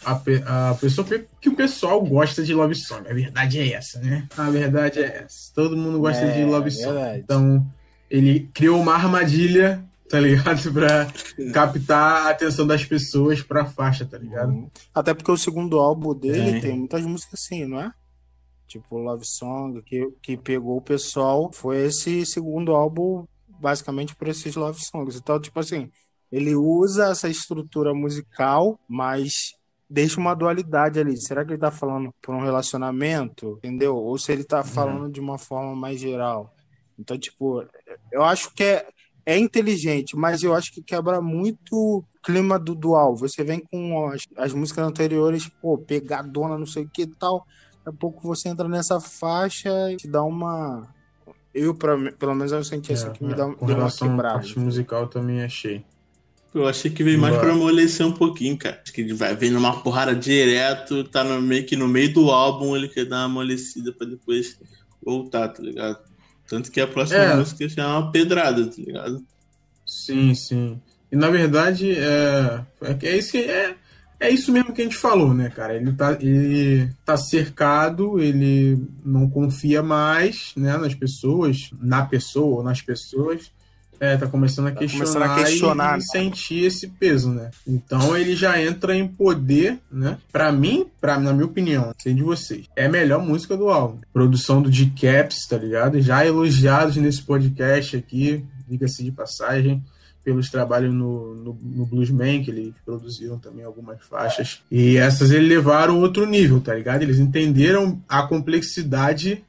a, 0.06 0.70
a 0.70 0.76
pessoa 0.76 1.08
que 1.40 1.48
o 1.48 1.56
pessoal 1.56 2.04
gosta 2.04 2.44
de 2.44 2.54
love 2.54 2.76
song. 2.76 3.10
A 3.10 3.14
verdade 3.14 3.60
é 3.60 3.74
essa, 3.74 4.00
né? 4.02 4.28
A 4.38 4.50
verdade 4.50 5.00
é 5.00 5.24
essa. 5.24 5.54
Todo 5.56 5.78
mundo 5.78 6.00
gosta 6.00 6.26
é, 6.26 6.38
de 6.38 6.44
love 6.44 6.70
song. 6.70 6.94
Verdade. 6.94 7.20
Então, 7.20 7.66
ele 8.10 8.50
criou 8.54 8.82
uma 8.82 8.94
armadilha, 8.96 9.82
tá 10.10 10.20
ligado? 10.20 10.60
pra 10.74 11.08
captar 11.54 12.28
a 12.28 12.30
atenção 12.32 12.68
das 12.68 12.84
pessoas 12.84 13.42
pra 13.42 13.66
faixa, 13.66 14.06
tá 14.06 14.18
ligado? 14.18 14.52
Uhum. 14.52 14.70
Até 14.94 15.14
porque 15.14 15.32
o 15.32 15.38
segundo 15.38 15.80
álbum 15.80 16.14
dele 16.14 16.58
é. 16.58 16.60
tem 16.60 16.78
muitas 16.78 17.06
músicas 17.06 17.40
assim, 17.42 17.66
não 17.66 17.80
é? 17.80 17.94
Tipo, 18.68 18.98
Love 18.98 19.26
Song, 19.26 19.82
que, 19.84 20.12
que 20.22 20.36
pegou 20.36 20.78
o 20.78 20.82
pessoal. 20.82 21.50
Foi 21.52 21.78
esse 21.86 22.26
segundo 22.26 22.74
álbum, 22.74 23.26
basicamente, 23.48 24.14
por 24.16 24.28
esses 24.28 24.54
Love 24.56 24.84
Songs. 24.84 25.16
Então, 25.16 25.40
tipo 25.40 25.60
assim, 25.60 25.90
ele 26.32 26.56
usa 26.56 27.10
essa 27.10 27.28
estrutura 27.28 27.94
musical, 27.94 28.80
mas 28.88 29.54
deixa 29.90 30.20
uma 30.20 30.36
dualidade 30.36 31.00
ali. 31.00 31.18
Será 31.18 31.44
que 31.44 31.52
ele 31.52 31.60
tá 31.60 31.72
falando 31.72 32.14
por 32.22 32.36
um 32.36 32.42
relacionamento, 32.42 33.58
entendeu? 33.58 33.96
Ou 33.96 34.18
se 34.18 34.32
ele 34.32 34.44
tá 34.44 34.58
uhum. 34.60 34.64
falando 34.64 35.04
uhum. 35.04 35.12
de 35.12 35.20
uma 35.20 35.38
forma 35.38 35.76
mais 35.76 36.00
geral. 36.00 36.54
Então, 36.98 37.18
tipo, 37.18 37.66
eu 38.12 38.24
acho 38.24 38.54
que 38.54 38.64
é, 38.64 38.88
é 39.26 39.38
inteligente, 39.38 40.16
mas 40.16 40.44
eu 40.44 40.54
acho 40.54 40.72
que 40.72 40.84
quebra 40.84 41.22
muito 41.22 41.74
o 41.74 42.04
clima 42.22 42.60
do 42.60 42.76
dual. 42.76 43.16
Você 43.16 43.44
vem 43.44 43.60
com 43.60 44.08
as, 44.08 44.28
as 44.38 44.54
músicas 44.54 44.86
anteriores, 44.86 45.50
pô, 45.62 45.78
pegadona, 45.78 46.58
não 46.58 46.66
sei 46.66 46.84
o 46.84 46.90
que 46.90 47.04
e 47.04 47.08
tal. 47.08 47.46
Daqui 47.84 47.90
a 47.90 48.00
pouco 48.00 48.22
você 48.22 48.50
entra 48.50 48.68
nessa 48.68 49.00
faixa 49.00 49.92
e 49.92 49.98
te 49.98 50.08
dá 50.08 50.22
uma. 50.22 50.88
Eu, 51.54 51.74
pra, 51.74 51.98
pelo 52.12 52.36
menos, 52.36 52.52
eu 52.52 52.64
senti 52.64 52.92
é, 52.92 52.96
assim 52.96 53.12
que 53.12 53.24
me 53.24 53.34
dá, 53.34 53.52
com 53.52 53.66
deu 53.66 53.78
uma 53.78 53.92
quebrada. 53.92 54.30
A 54.30 54.34
parte 54.34 54.60
musical 54.60 55.08
também 55.08 55.42
achei. 55.42 55.84
Eu 56.54 56.68
achei 56.68 56.90
que 56.90 57.04
veio 57.04 57.20
mais 57.20 57.38
pra 57.38 57.52
amolecer 57.52 58.06
um 58.06 58.12
pouquinho, 58.12 58.58
cara. 58.58 58.80
Acho 58.84 58.92
que 58.92 59.02
ele 59.02 59.14
vai 59.14 59.36
vir 59.36 59.52
numa 59.52 59.82
porrada 59.82 60.16
direto, 60.16 61.04
tá 61.04 61.24
no 61.24 61.40
meio 61.42 61.66
que 61.66 61.76
no 61.76 61.88
meio 61.88 62.12
do 62.12 62.32
álbum 62.32 62.76
ele 62.76 62.88
quer 62.88 63.06
dar 63.06 63.18
uma 63.18 63.26
amolecida 63.26 63.94
pra 63.94 64.08
depois 64.08 64.58
voltar, 65.04 65.50
tá 65.50 65.62
ligado? 65.62 66.00
Tanto 66.48 66.72
que 66.72 66.82
a 66.82 66.88
próxima 66.88 67.20
é. 67.20 67.36
música 67.36 67.70
já 67.70 67.84
é 67.84 67.88
uma 67.88 68.12
pedrada, 68.12 68.66
tá 68.66 68.76
ligado? 68.78 69.24
Sim, 69.86 70.34
sim. 70.34 70.82
E 71.12 71.16
na 71.16 71.30
verdade, 71.30 71.92
é, 71.92 72.66
é, 72.82 72.98
é 73.04 73.18
isso 73.18 73.32
que 73.32 73.38
é, 73.38 73.76
é 74.20 74.30
isso 74.30 74.52
mesmo 74.52 74.74
que 74.74 74.82
a 74.82 74.84
gente 74.84 74.98
falou, 74.98 75.34
né, 75.34 75.50
cara? 75.50 75.76
Ele 75.76 75.94
tá, 75.94 76.12
ele 76.20 76.90
tá 77.06 77.16
cercado, 77.16 78.20
ele 78.20 78.78
não 79.06 79.30
confia 79.30 79.82
mais 79.82 80.52
né, 80.58 80.78
nas 80.78 80.94
pessoas, 80.94 81.70
na 81.80 82.06
pessoa 82.06 82.58
ou 82.58 82.64
nas 82.64 82.82
pessoas. 82.82 83.52
É, 84.00 84.16
tá 84.18 84.28
começando 84.28 84.68
a, 84.68 84.72
tá 84.72 84.80
questionar, 84.80 85.06
começando 85.06 85.24
a 85.24 85.44
questionar 85.44 85.98
e, 85.98 86.00
e, 86.00 86.04
sentir 86.04 86.64
esse 86.64 86.88
peso, 86.88 87.32
né? 87.32 87.52
Então 87.68 88.16
ele 88.16 88.36
já 88.36 88.62
entra 88.62 88.96
em 88.96 89.08
poder, 89.08 89.78
né? 89.92 90.18
Pra 90.32 90.52
mim, 90.52 90.88
pra, 91.02 91.20
na 91.20 91.34
minha 91.34 91.46
opinião, 91.46 91.94
sei 91.98 92.14
de 92.14 92.24
vocês, 92.24 92.66
é 92.76 92.86
a 92.86 92.90
melhor 92.90 93.22
música 93.22 93.58
do 93.58 93.70
álbum. 93.70 94.00
Produção 94.14 94.62
do 94.62 94.70
D-Caps, 94.70 95.46
tá 95.48 95.58
ligado? 95.58 96.02
Já 96.02 96.26
elogiados 96.26 96.96
nesse 96.96 97.22
podcast 97.22 97.98
aqui, 97.98 98.44
diga-se 98.68 99.04
de 99.04 99.12
passagem 99.12 99.84
pelos 100.24 100.50
trabalhos 100.50 100.94
no, 100.94 101.36
no, 101.36 101.60
no, 101.62 101.86
Bluesman, 101.86 102.44
que 102.44 102.52
eles 102.52 102.74
produziram 102.86 103.40
também 103.40 103.66
algumas 103.66 104.00
faixas. 104.02 104.62
E 104.70 104.98
essas 104.98 105.32
eles 105.32 105.48
levaram 105.48 106.00
outro 106.00 106.26
nível, 106.26 106.60
tá 106.60 106.76
ligado? 106.76 107.02
Eles 107.02 107.20
entenderam 107.20 108.00
a 108.08 108.24
complexidade 108.24 109.44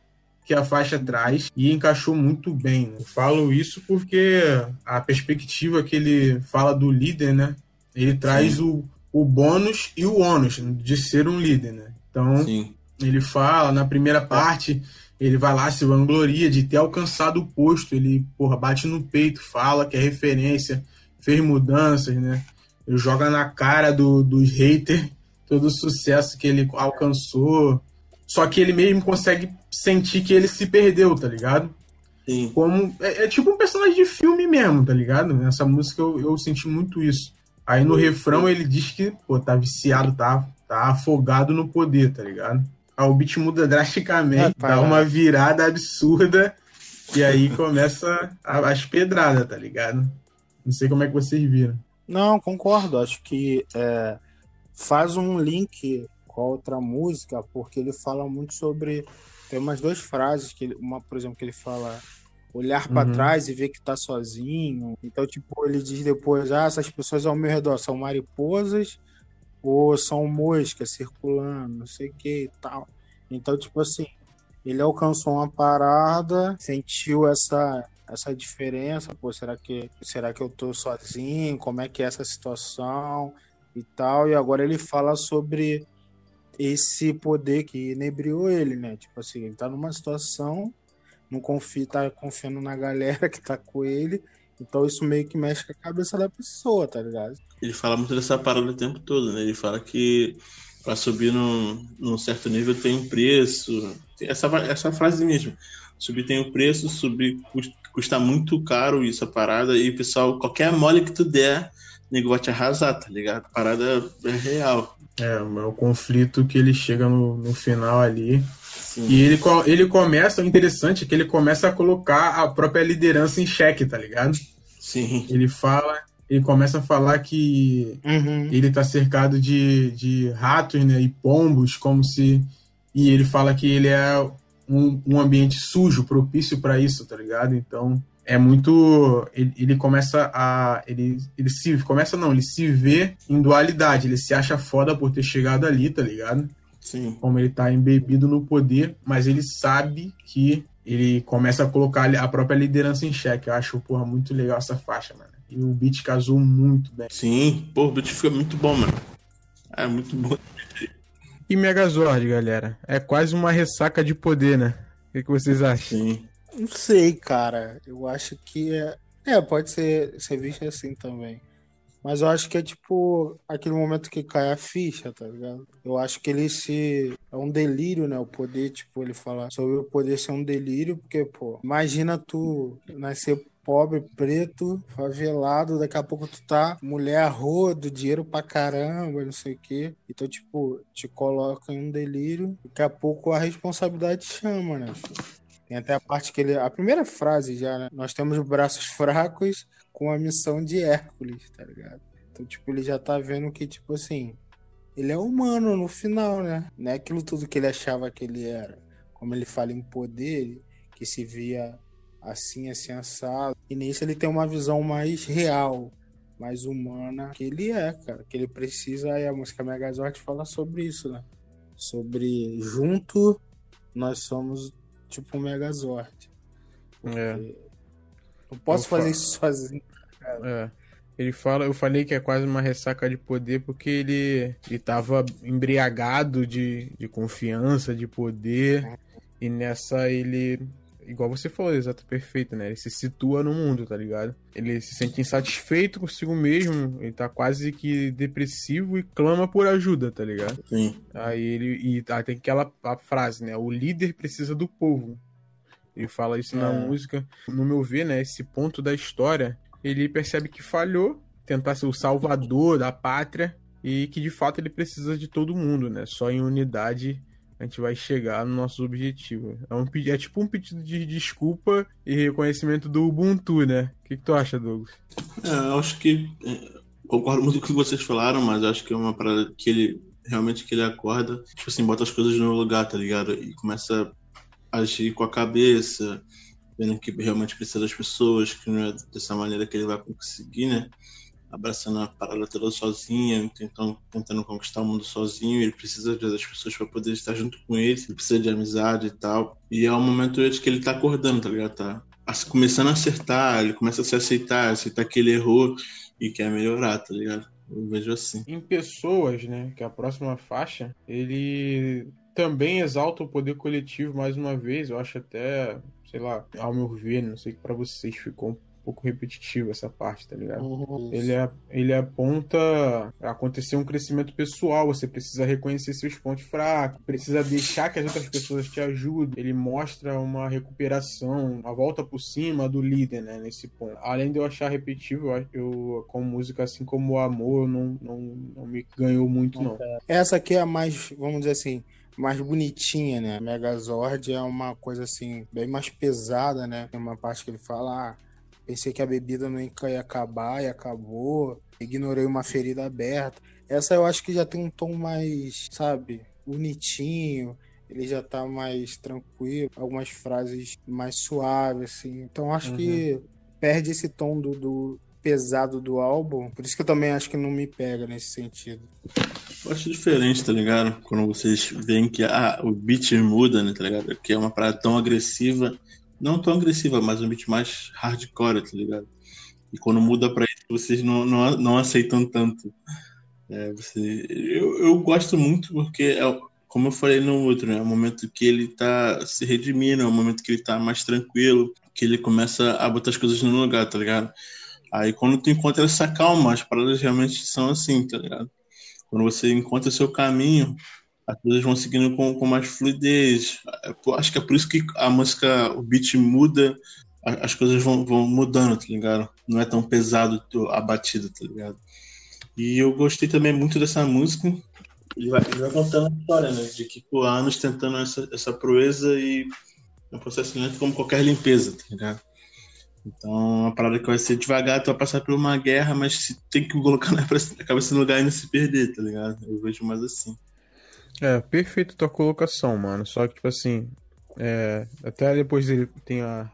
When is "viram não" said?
51.50-52.38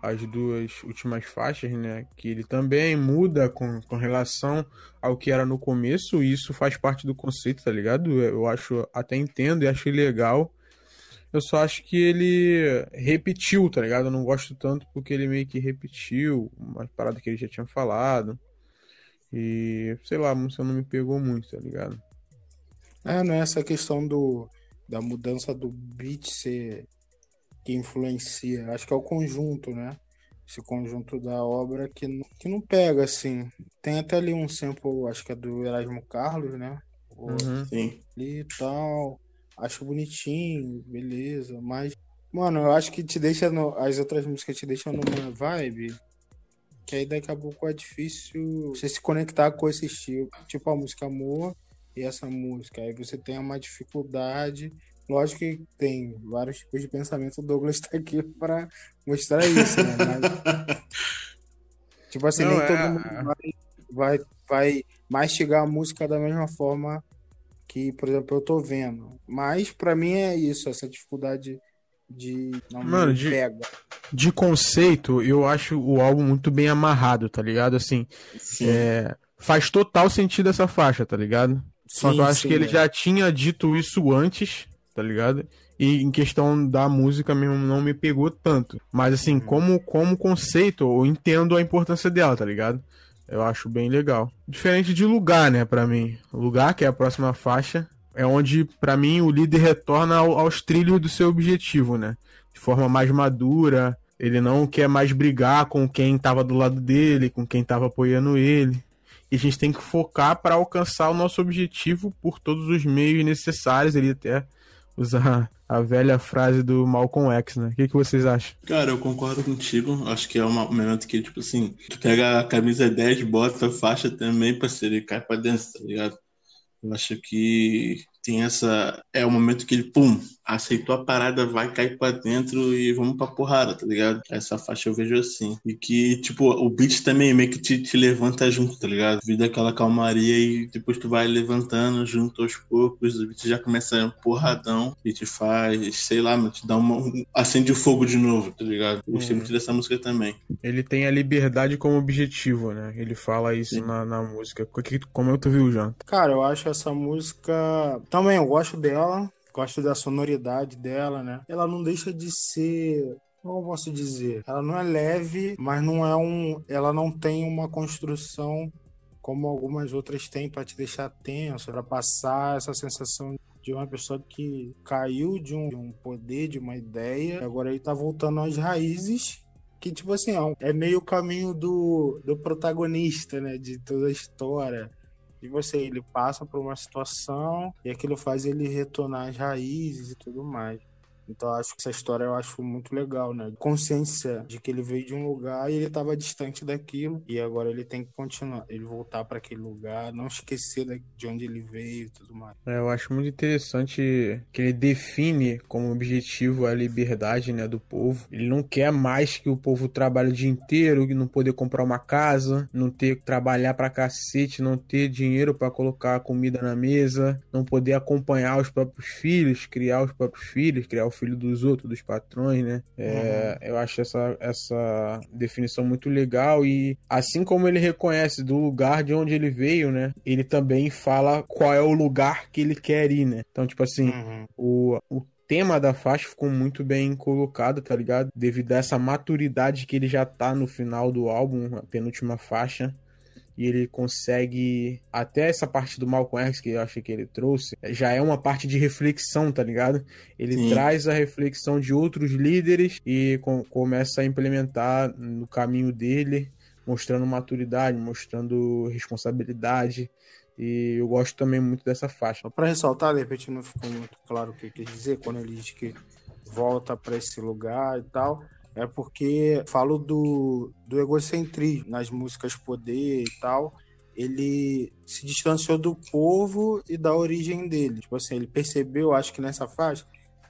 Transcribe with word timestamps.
as 0.00 0.20
duas 0.26 0.82
últimas 0.84 1.24
faixas, 1.24 1.72
né? 1.72 2.06
Que 2.16 2.28
ele 2.28 2.44
também 2.44 2.96
muda 2.96 3.48
com, 3.48 3.80
com 3.82 3.96
relação 3.96 4.64
ao 5.02 5.16
que 5.16 5.32
era 5.32 5.44
no 5.44 5.58
começo, 5.58 6.22
e 6.22 6.32
isso 6.32 6.54
faz 6.54 6.76
parte 6.76 7.06
do 7.06 7.14
conceito, 7.14 7.64
tá 7.64 7.72
ligado? 7.72 8.20
Eu 8.20 8.46
acho, 8.46 8.86
até 8.94 9.16
entendo 9.16 9.64
e 9.64 9.68
achei 9.68 9.90
legal. 9.90 10.52
Eu 11.32 11.40
só 11.40 11.64
acho 11.64 11.82
que 11.82 11.96
ele 11.96 12.86
repetiu, 12.92 13.68
tá 13.68 13.80
ligado? 13.80 14.06
Eu 14.06 14.10
não 14.12 14.24
gosto 14.24 14.54
tanto 14.54 14.86
porque 14.94 15.12
ele 15.12 15.26
meio 15.26 15.46
que 15.46 15.58
repetiu 15.58 16.52
uma 16.56 16.88
parada 16.96 17.20
que 17.20 17.28
ele 17.28 17.36
já 17.36 17.48
tinha 17.48 17.66
falado. 17.66 18.38
E, 19.32 19.98
sei 20.04 20.18
lá, 20.18 20.30
a 20.30 20.34
música 20.34 20.62
não 20.62 20.74
me 20.74 20.84
pegou 20.84 21.18
muito, 21.18 21.50
tá 21.50 21.58
ligado? 21.58 22.00
É, 23.04 23.22
não 23.22 23.34
é 23.34 23.38
essa 23.38 23.62
questão 23.62 24.06
do, 24.06 24.48
da 24.88 25.00
mudança 25.00 25.54
do 25.54 25.68
beat 25.68 26.28
ser 26.28 26.86
que 27.64 27.72
influencia. 27.72 28.70
Acho 28.72 28.86
que 28.86 28.92
é 28.92 28.96
o 28.96 29.02
conjunto, 29.02 29.70
né? 29.70 29.96
Esse 30.46 30.62
conjunto 30.62 31.18
da 31.18 31.42
obra 31.42 31.88
que, 31.88 32.06
que 32.38 32.48
não 32.48 32.60
pega, 32.60 33.04
assim. 33.04 33.50
Tem 33.82 33.98
até 33.98 34.16
ali 34.16 34.32
um 34.32 34.48
sample, 34.48 35.08
acho 35.08 35.24
que 35.24 35.32
é 35.32 35.34
do 35.34 35.64
Erasmo 35.64 36.02
Carlos, 36.06 36.58
né? 36.58 36.78
Uhum. 37.16 37.64
Sim. 37.66 38.00
E 38.16 38.44
tal 38.58 39.20
acho 39.56 39.84
bonitinho, 39.84 40.82
beleza, 40.86 41.60
mas, 41.60 41.94
mano, 42.32 42.60
eu 42.60 42.72
acho 42.72 42.90
que 42.90 43.02
te 43.02 43.18
deixa, 43.18 43.50
no, 43.50 43.76
as 43.78 43.98
outras 43.98 44.26
músicas 44.26 44.56
te 44.56 44.66
deixam 44.66 44.92
numa 44.92 45.30
vibe 45.30 45.94
que 46.86 46.96
aí 46.96 47.06
daqui 47.06 47.30
a 47.30 47.36
pouco 47.36 47.66
é 47.66 47.72
difícil 47.72 48.74
você 48.74 48.88
se 48.88 49.00
conectar 49.00 49.50
com 49.52 49.68
esse 49.68 49.86
estilo, 49.86 50.28
tipo 50.46 50.68
a 50.68 50.76
música 50.76 51.06
Amor 51.06 51.56
e 51.96 52.02
essa 52.02 52.26
música, 52.26 52.80
aí 52.80 52.92
você 52.92 53.16
tem 53.16 53.38
uma 53.38 53.58
dificuldade, 53.58 54.72
lógico 55.08 55.40
que 55.40 55.60
tem 55.78 56.16
vários 56.24 56.58
tipos 56.58 56.80
de 56.80 56.88
pensamento, 56.88 57.38
o 57.38 57.42
Douglas 57.42 57.80
tá 57.80 57.96
aqui 57.96 58.22
para 58.22 58.68
mostrar 59.06 59.44
isso, 59.46 59.82
né, 59.82 59.96
mas, 59.98 60.80
tipo 62.10 62.26
assim, 62.26 62.44
Não, 62.44 62.50
nem 62.50 62.60
é... 62.60 62.66
todo 62.66 62.78
mundo 62.78 63.24
vai, 63.24 64.18
vai, 64.18 64.18
vai 64.48 64.84
mastigar 65.08 65.62
a 65.62 65.66
música 65.66 66.08
da 66.08 66.18
mesma 66.18 66.48
forma 66.48 67.02
que, 67.66 67.92
por 67.92 68.08
exemplo, 68.08 68.36
eu 68.36 68.40
tô 68.40 68.60
vendo. 68.60 69.18
Mas 69.26 69.72
para 69.72 69.96
mim 69.96 70.12
é 70.12 70.36
isso, 70.36 70.68
essa 70.68 70.88
dificuldade 70.88 71.58
de 72.08 72.52
não 72.70 72.82
Mano, 72.84 73.14
de, 73.14 73.30
pega. 73.30 73.66
de 74.12 74.30
conceito, 74.30 75.22
eu 75.22 75.46
acho 75.46 75.80
o 75.80 76.00
álbum 76.00 76.22
muito 76.22 76.50
bem 76.50 76.68
amarrado, 76.68 77.28
tá 77.28 77.42
ligado? 77.42 77.76
Assim, 77.76 78.06
é, 78.60 79.16
faz 79.38 79.70
total 79.70 80.08
sentido 80.08 80.48
essa 80.48 80.68
faixa, 80.68 81.04
tá 81.04 81.16
ligado? 81.16 81.62
Só 81.86 82.10
sim, 82.10 82.14
que 82.14 82.20
eu 82.20 82.24
acho 82.24 82.40
sim, 82.42 82.48
que 82.48 82.54
ele 82.54 82.64
é. 82.64 82.68
já 82.68 82.88
tinha 82.88 83.30
dito 83.32 83.76
isso 83.76 84.12
antes, 84.12 84.66
tá 84.94 85.02
ligado? 85.02 85.46
E 85.78 86.02
em 86.02 86.10
questão 86.10 86.68
da 86.68 86.88
música 86.88 87.34
mesmo 87.34 87.56
não 87.56 87.80
me 87.80 87.92
pegou 87.92 88.30
tanto. 88.30 88.80
Mas 88.92 89.14
assim, 89.14 89.36
hum. 89.36 89.40
como, 89.40 89.80
como 89.80 90.16
conceito, 90.16 90.84
eu 90.84 91.04
entendo 91.04 91.56
a 91.56 91.62
importância 91.62 92.10
dela, 92.10 92.36
tá 92.36 92.44
ligado? 92.44 92.82
Eu 93.28 93.42
acho 93.42 93.68
bem 93.68 93.88
legal. 93.88 94.30
Diferente 94.46 94.92
de 94.92 95.04
lugar, 95.04 95.50
né, 95.50 95.64
para 95.64 95.86
mim. 95.86 96.16
Lugar, 96.32 96.74
que 96.74 96.84
é 96.84 96.88
a 96.88 96.92
próxima 96.92 97.32
faixa, 97.32 97.88
é 98.14 98.24
onde, 98.24 98.64
para 98.80 98.96
mim, 98.96 99.20
o 99.20 99.30
líder 99.30 99.58
retorna 99.58 100.16
ao, 100.16 100.38
aos 100.38 100.62
trilhos 100.62 101.00
do 101.00 101.08
seu 101.08 101.28
objetivo, 101.28 101.96
né? 101.96 102.16
De 102.52 102.60
forma 102.60 102.88
mais 102.88 103.10
madura. 103.10 103.96
Ele 104.18 104.40
não 104.40 104.66
quer 104.66 104.88
mais 104.88 105.10
brigar 105.10 105.66
com 105.66 105.88
quem 105.88 106.16
tava 106.16 106.44
do 106.44 106.54
lado 106.54 106.80
dele, 106.80 107.28
com 107.28 107.46
quem 107.46 107.64
tava 107.64 107.86
apoiando 107.86 108.36
ele. 108.36 108.82
E 109.34 109.36
a 109.36 109.40
gente 109.40 109.58
tem 109.58 109.72
que 109.72 109.82
focar 109.82 110.40
para 110.40 110.54
alcançar 110.54 111.10
o 111.10 111.14
nosso 111.14 111.40
objetivo 111.40 112.14
por 112.22 112.38
todos 112.38 112.68
os 112.68 112.84
meios 112.84 113.24
necessários. 113.24 113.96
Ele 113.96 114.10
até 114.10 114.46
usar 114.96 115.50
a 115.68 115.80
velha 115.80 116.20
frase 116.20 116.62
do 116.62 116.86
Malcolm 116.86 117.34
X, 117.38 117.56
né? 117.56 117.70
O 117.70 117.74
que, 117.74 117.88
que 117.88 117.94
vocês 117.94 118.24
acham? 118.24 118.56
Cara, 118.64 118.92
eu 118.92 118.98
concordo 118.98 119.42
contigo. 119.42 120.06
Acho 120.06 120.28
que 120.28 120.38
é 120.38 120.46
um 120.46 120.52
momento 120.52 121.08
que, 121.08 121.20
tipo 121.20 121.40
assim, 121.40 121.74
tu 121.90 121.98
pega 121.98 122.38
a 122.38 122.44
camisa 122.44 122.88
10, 122.88 123.24
bota 123.24 123.66
a 123.66 123.72
faixa 123.72 124.08
também, 124.08 124.56
parceiro, 124.56 124.94
e 124.94 125.00
cai 125.00 125.20
pra 125.20 125.34
dentro, 125.34 125.66
tá 125.72 125.80
ligado? 125.82 126.16
Eu 126.80 126.94
acho 126.94 127.16
que 127.20 128.04
tem 128.24 128.42
essa. 128.42 129.02
É 129.12 129.24
o 129.24 129.30
momento 129.30 129.66
que 129.66 129.74
ele, 129.74 129.84
pum, 129.84 130.18
aceitou 130.44 130.94
a 130.94 131.04
parada, 131.04 131.46
vai 131.46 131.72
cair 131.72 131.98
pra 131.98 132.10
dentro 132.10 132.74
e 132.74 132.92
vamos 132.92 133.16
pra 133.16 133.26
porrada, 133.26 133.74
tá 133.74 133.86
ligado? 133.86 134.20
Essa 134.30 134.58
faixa 134.58 134.88
eu 134.88 134.94
vejo 134.94 135.14
assim. 135.14 135.56
E 135.64 135.74
que, 135.74 136.16
tipo, 136.20 136.50
o 136.50 136.68
beat 136.68 137.02
também 137.02 137.32
meio 137.32 137.50
que 137.50 137.58
te, 137.58 137.82
te 137.82 137.96
levanta 137.96 138.50
junto, 138.50 138.78
tá 138.78 138.86
ligado? 138.86 139.20
Vida 139.24 139.46
aquela 139.46 139.72
calmaria 139.72 140.38
e 140.38 140.66
depois 140.66 140.98
tu 140.98 141.08
vai 141.08 141.26
levantando 141.26 142.04
junto 142.06 142.42
aos 142.42 142.56
poucos, 142.56 143.18
o 143.18 143.26
beat 143.26 143.46
já 143.46 143.58
começa 143.58 144.14
porradão 144.22 144.96
e 145.04 145.12
te 145.12 145.26
faz, 145.26 145.96
sei 145.96 146.20
lá, 146.20 146.38
te 146.50 146.66
dá 146.66 146.76
uma. 146.76 147.02
acende 147.34 147.72
o 147.72 147.76
fogo 147.76 148.04
de 148.04 148.16
novo, 148.16 148.50
tá 148.52 148.64
ligado? 148.64 149.02
Eu 149.06 149.14
gostei 149.14 149.34
hum. 149.34 149.38
muito 149.38 149.52
dessa 149.52 149.72
música 149.72 149.98
também. 149.98 150.34
Ele 150.62 150.82
tem 150.82 151.06
a 151.06 151.10
liberdade 151.10 151.76
como 151.76 151.96
objetivo, 151.96 152.72
né? 152.72 152.94
Ele 152.96 153.14
fala 153.14 153.54
isso 153.54 153.84
na, 153.84 154.04
na 154.04 154.22
música. 154.22 154.66
Como 155.12 155.30
é 155.30 155.32
que 155.32 155.38
tu 155.38 155.50
viu, 155.50 155.70
Janta? 155.70 156.04
Cara, 156.06 156.32
eu 156.32 156.42
acho 156.42 156.68
essa 156.68 156.92
música. 156.92 157.52
Também 158.14 158.36
eu 158.36 158.46
gosto 158.46 158.76
dela 158.76 159.28
gosto 159.52 159.82
da 159.82 159.94
sonoridade 159.94 160.76
dela, 160.76 161.22
né? 161.22 161.40
Ela 161.48 161.66
não 161.66 161.82
deixa 161.82 162.12
de 162.12 162.28
ser 162.30 163.16
como 163.42 163.58
eu 163.58 163.64
posso 163.64 163.92
dizer? 163.92 164.42
Ela 164.46 164.62
não 164.62 164.78
é 164.78 164.82
leve, 164.82 165.54
mas 165.58 165.82
não 165.82 166.06
é 166.06 166.16
um. 166.16 166.62
Ela 166.68 166.92
não 166.92 167.10
tem 167.10 167.44
uma 167.44 167.68
construção 167.68 168.72
como 169.20 169.48
algumas 169.48 169.92
outras 169.92 170.28
têm 170.28 170.48
para 170.48 170.64
te 170.64 170.76
deixar 170.76 171.10
tenso, 171.10 171.72
para 171.72 171.82
passar 171.82 172.56
essa 172.56 172.72
sensação 172.72 173.36
de 173.62 173.72
uma 173.74 173.86
pessoa 173.86 174.22
que 174.28 174.74
caiu 174.84 175.38
de 175.38 175.54
um, 175.54 175.68
de 175.68 175.76
um 175.76 175.92
poder, 175.92 176.48
de 176.48 176.58
uma 176.58 176.76
ideia, 176.76 177.40
e 177.40 177.44
agora 177.44 177.70
ele 177.70 177.80
tá 177.80 177.92
voltando 177.92 178.40
às 178.40 178.56
raízes. 178.56 179.42
Que, 179.80 179.92
tipo 179.92 180.12
assim, 180.12 180.32
é, 180.32 180.70
é 180.70 180.72
meio 180.72 180.98
o 180.98 181.04
caminho 181.04 181.52
do, 181.52 182.20
do 182.24 182.38
protagonista, 182.38 183.40
né? 183.40 183.58
De 183.58 183.78
toda 183.78 184.06
a 184.06 184.12
história 184.12 184.90
de 185.44 185.50
você. 185.50 185.78
Ele 185.78 186.02
passa 186.12 186.44
por 186.44 186.60
uma 186.60 186.74
situação 186.74 187.72
e 187.84 187.90
aquilo 187.90 188.16
faz 188.16 188.44
ele 188.44 188.66
retornar 188.66 189.28
às 189.28 189.36
raízes 189.36 190.10
e 190.10 190.16
tudo 190.16 190.42
mais. 190.42 190.80
Então 191.28 191.52
acho 191.54 191.70
que 191.70 191.80
essa 191.80 191.90
história 191.90 192.24
eu 192.24 192.34
acho 192.34 192.62
muito 192.62 192.94
legal, 192.94 193.34
né? 193.34 193.52
Consciência 193.58 194.44
de 194.46 194.60
que 194.60 194.70
ele 194.70 194.82
veio 194.82 195.06
de 195.06 195.14
um 195.14 195.26
lugar 195.26 195.70
e 195.70 195.74
ele 195.74 195.86
estava 195.86 196.16
distante 196.16 196.64
daquilo 196.64 197.22
e 197.28 197.40
agora 197.40 197.70
ele 197.70 197.84
tem 197.84 198.04
que 198.04 198.12
continuar, 198.16 198.64
ele 198.68 198.84
voltar 198.84 199.24
para 199.24 199.38
aquele 199.38 199.60
lugar, 199.60 200.12
não 200.12 200.26
esquecer 200.26 201.02
de 201.16 201.26
onde 201.26 201.44
ele 201.44 201.60
veio 201.60 202.06
e 202.06 202.10
tudo 202.10 202.34
mais. 202.34 202.56
É, 202.66 202.78
eu 202.78 202.88
acho 202.88 203.12
muito 203.12 203.28
interessante 203.28 204.42
que 204.52 204.62
ele 204.62 204.72
define 204.72 205.58
como 205.60 205.90
objetivo 205.90 206.66
a 206.66 206.74
liberdade, 206.74 207.52
né, 207.52 207.66
do 207.66 207.80
povo. 207.80 208.26
Ele 208.30 208.48
não 208.48 208.62
quer 208.62 208.90
mais 208.92 209.36
que 209.36 209.48
o 209.48 209.56
povo 209.56 209.88
trabalhe 209.88 210.30
o 210.30 210.32
dia 210.32 210.48
inteiro, 210.48 211.06
não 211.14 211.26
poder 211.26 211.52
comprar 211.52 211.84
uma 211.84 211.98
casa, 211.98 212.68
não 212.72 212.90
ter 212.90 213.16
que 213.16 213.22
trabalhar 213.22 213.74
para 213.74 213.90
cacete, 213.90 214.62
não 214.62 214.76
ter 214.76 215.08
dinheiro 215.08 215.54
para 215.54 215.70
colocar 215.70 216.20
comida 216.20 216.60
na 216.60 216.74
mesa, 216.74 217.40
não 217.52 217.64
poder 217.64 217.94
acompanhar 217.94 218.60
os 218.60 218.70
próprios 218.70 219.06
filhos, 219.06 219.66
criar 219.66 220.02
os 220.02 220.12
próprios 220.12 220.46
filhos, 220.46 220.86
criar 220.86 221.06
o 221.06 221.10
filho 221.14 221.36
dos 221.36 221.64
outros, 221.64 221.88
dos 221.88 222.02
patrões, 222.02 222.64
né? 222.64 222.82
É, 222.96 223.58
uhum. 223.60 223.68
Eu 223.68 223.78
acho 223.78 224.00
essa, 224.00 224.36
essa 224.40 225.20
definição 225.32 225.84
muito 225.84 226.08
legal 226.08 226.64
e 226.64 226.98
assim 227.08 227.44
como 227.44 227.68
ele 227.68 227.78
reconhece 227.78 228.42
do 228.42 228.56
lugar 228.56 229.02
de 229.02 229.14
onde 229.14 229.34
ele 229.34 229.50
veio, 229.50 229.90
né? 229.90 230.12
Ele 230.24 230.44
também 230.44 230.90
fala 230.90 231.42
qual 231.42 231.72
é 231.72 231.80
o 231.80 231.92
lugar 231.92 232.50
que 232.50 232.60
ele 232.60 232.74
quer 232.74 233.10
ir, 233.10 233.24
né? 233.24 233.42
Então, 233.50 233.66
tipo 233.66 233.82
assim, 233.82 234.10
uhum. 234.10 234.44
o, 234.56 234.98
o 235.08 235.26
tema 235.46 235.78
da 235.78 235.92
faixa 235.92 236.28
ficou 236.28 236.50
muito 236.50 236.84
bem 236.84 237.14
colocado, 237.14 237.80
tá 237.80 237.94
ligado? 237.94 238.30
Devido 238.34 238.72
a 238.72 238.76
essa 238.76 238.98
maturidade 238.98 239.86
que 239.86 239.96
ele 239.96 240.08
já 240.08 240.24
tá 240.24 240.54
no 240.54 240.66
final 240.66 241.12
do 241.12 241.28
álbum, 241.28 241.76
a 241.76 241.82
penúltima 241.82 242.36
faixa 242.36 242.94
e 243.56 243.66
ele 243.66 243.86
consegue 243.86 245.00
até 245.12 245.48
essa 245.48 245.66
parte 245.66 245.98
do 245.98 246.06
Malcolm 246.06 246.46
X 246.48 246.60
que 246.60 246.70
eu 246.70 246.80
achei 246.80 247.00
que 247.00 247.12
ele 247.12 247.26
trouxe, 247.26 247.76
já 247.84 248.10
é 248.10 248.20
uma 248.20 248.36
parte 248.36 248.66
de 248.66 248.78
reflexão, 248.78 249.52
tá 249.52 249.62
ligado? 249.62 250.04
Ele 250.38 250.54
Sim. 250.54 250.70
traz 250.70 251.06
a 251.06 251.12
reflexão 251.12 251.78
de 251.78 251.94
outros 251.94 252.32
líderes 252.32 253.00
e 253.06 253.38
com, 253.42 253.62
começa 253.64 254.20
a 254.20 254.24
implementar 254.24 255.14
no 255.16 255.46
caminho 255.46 255.92
dele, 255.92 256.50
mostrando 256.86 257.24
maturidade, 257.26 257.96
mostrando 257.96 258.88
responsabilidade. 258.88 260.10
E 260.58 260.96
eu 260.98 261.08
gosto 261.08 261.36
também 261.36 261.60
muito 261.60 261.84
dessa 261.84 262.08
faixa. 262.08 262.48
Para 262.50 262.68
ressaltar, 262.68 263.14
de 263.14 263.20
repente 263.20 263.50
não 263.50 263.62
ficou 263.62 263.90
muito 263.90 264.16
claro 264.26 264.50
o 264.50 264.54
que 264.54 264.70
quer 264.70 264.84
dizer 264.84 265.18
quando 265.18 265.40
ele 265.40 265.54
diz 265.54 265.70
que 265.70 265.94
volta 266.52 266.96
para 266.96 267.16
esse 267.16 267.40
lugar 267.40 267.98
e 267.98 268.02
tal 268.04 268.42
é 268.74 268.86
porque 268.86 269.62
falo 269.66 269.98
do, 269.98 270.72
do 270.86 271.00
egocentrismo 271.00 271.90
nas 271.90 272.10
músicas 272.10 272.56
Poder 272.56 273.22
e 273.22 273.40
tal. 273.40 273.74
Ele 274.16 274.92
se 275.06 275.26
distanciou 275.26 275.76
do 275.76 275.96
povo 276.10 276.82
e 276.88 276.96
da 276.96 277.14
origem 277.14 277.68
dele. 277.68 278.00
Tipo 278.00 278.16
assim, 278.16 278.36
ele 278.36 278.46
percebeu, 278.46 279.12
acho 279.12 279.32
que 279.32 279.40
nessa 279.40 279.66
faixa, 279.66 280.06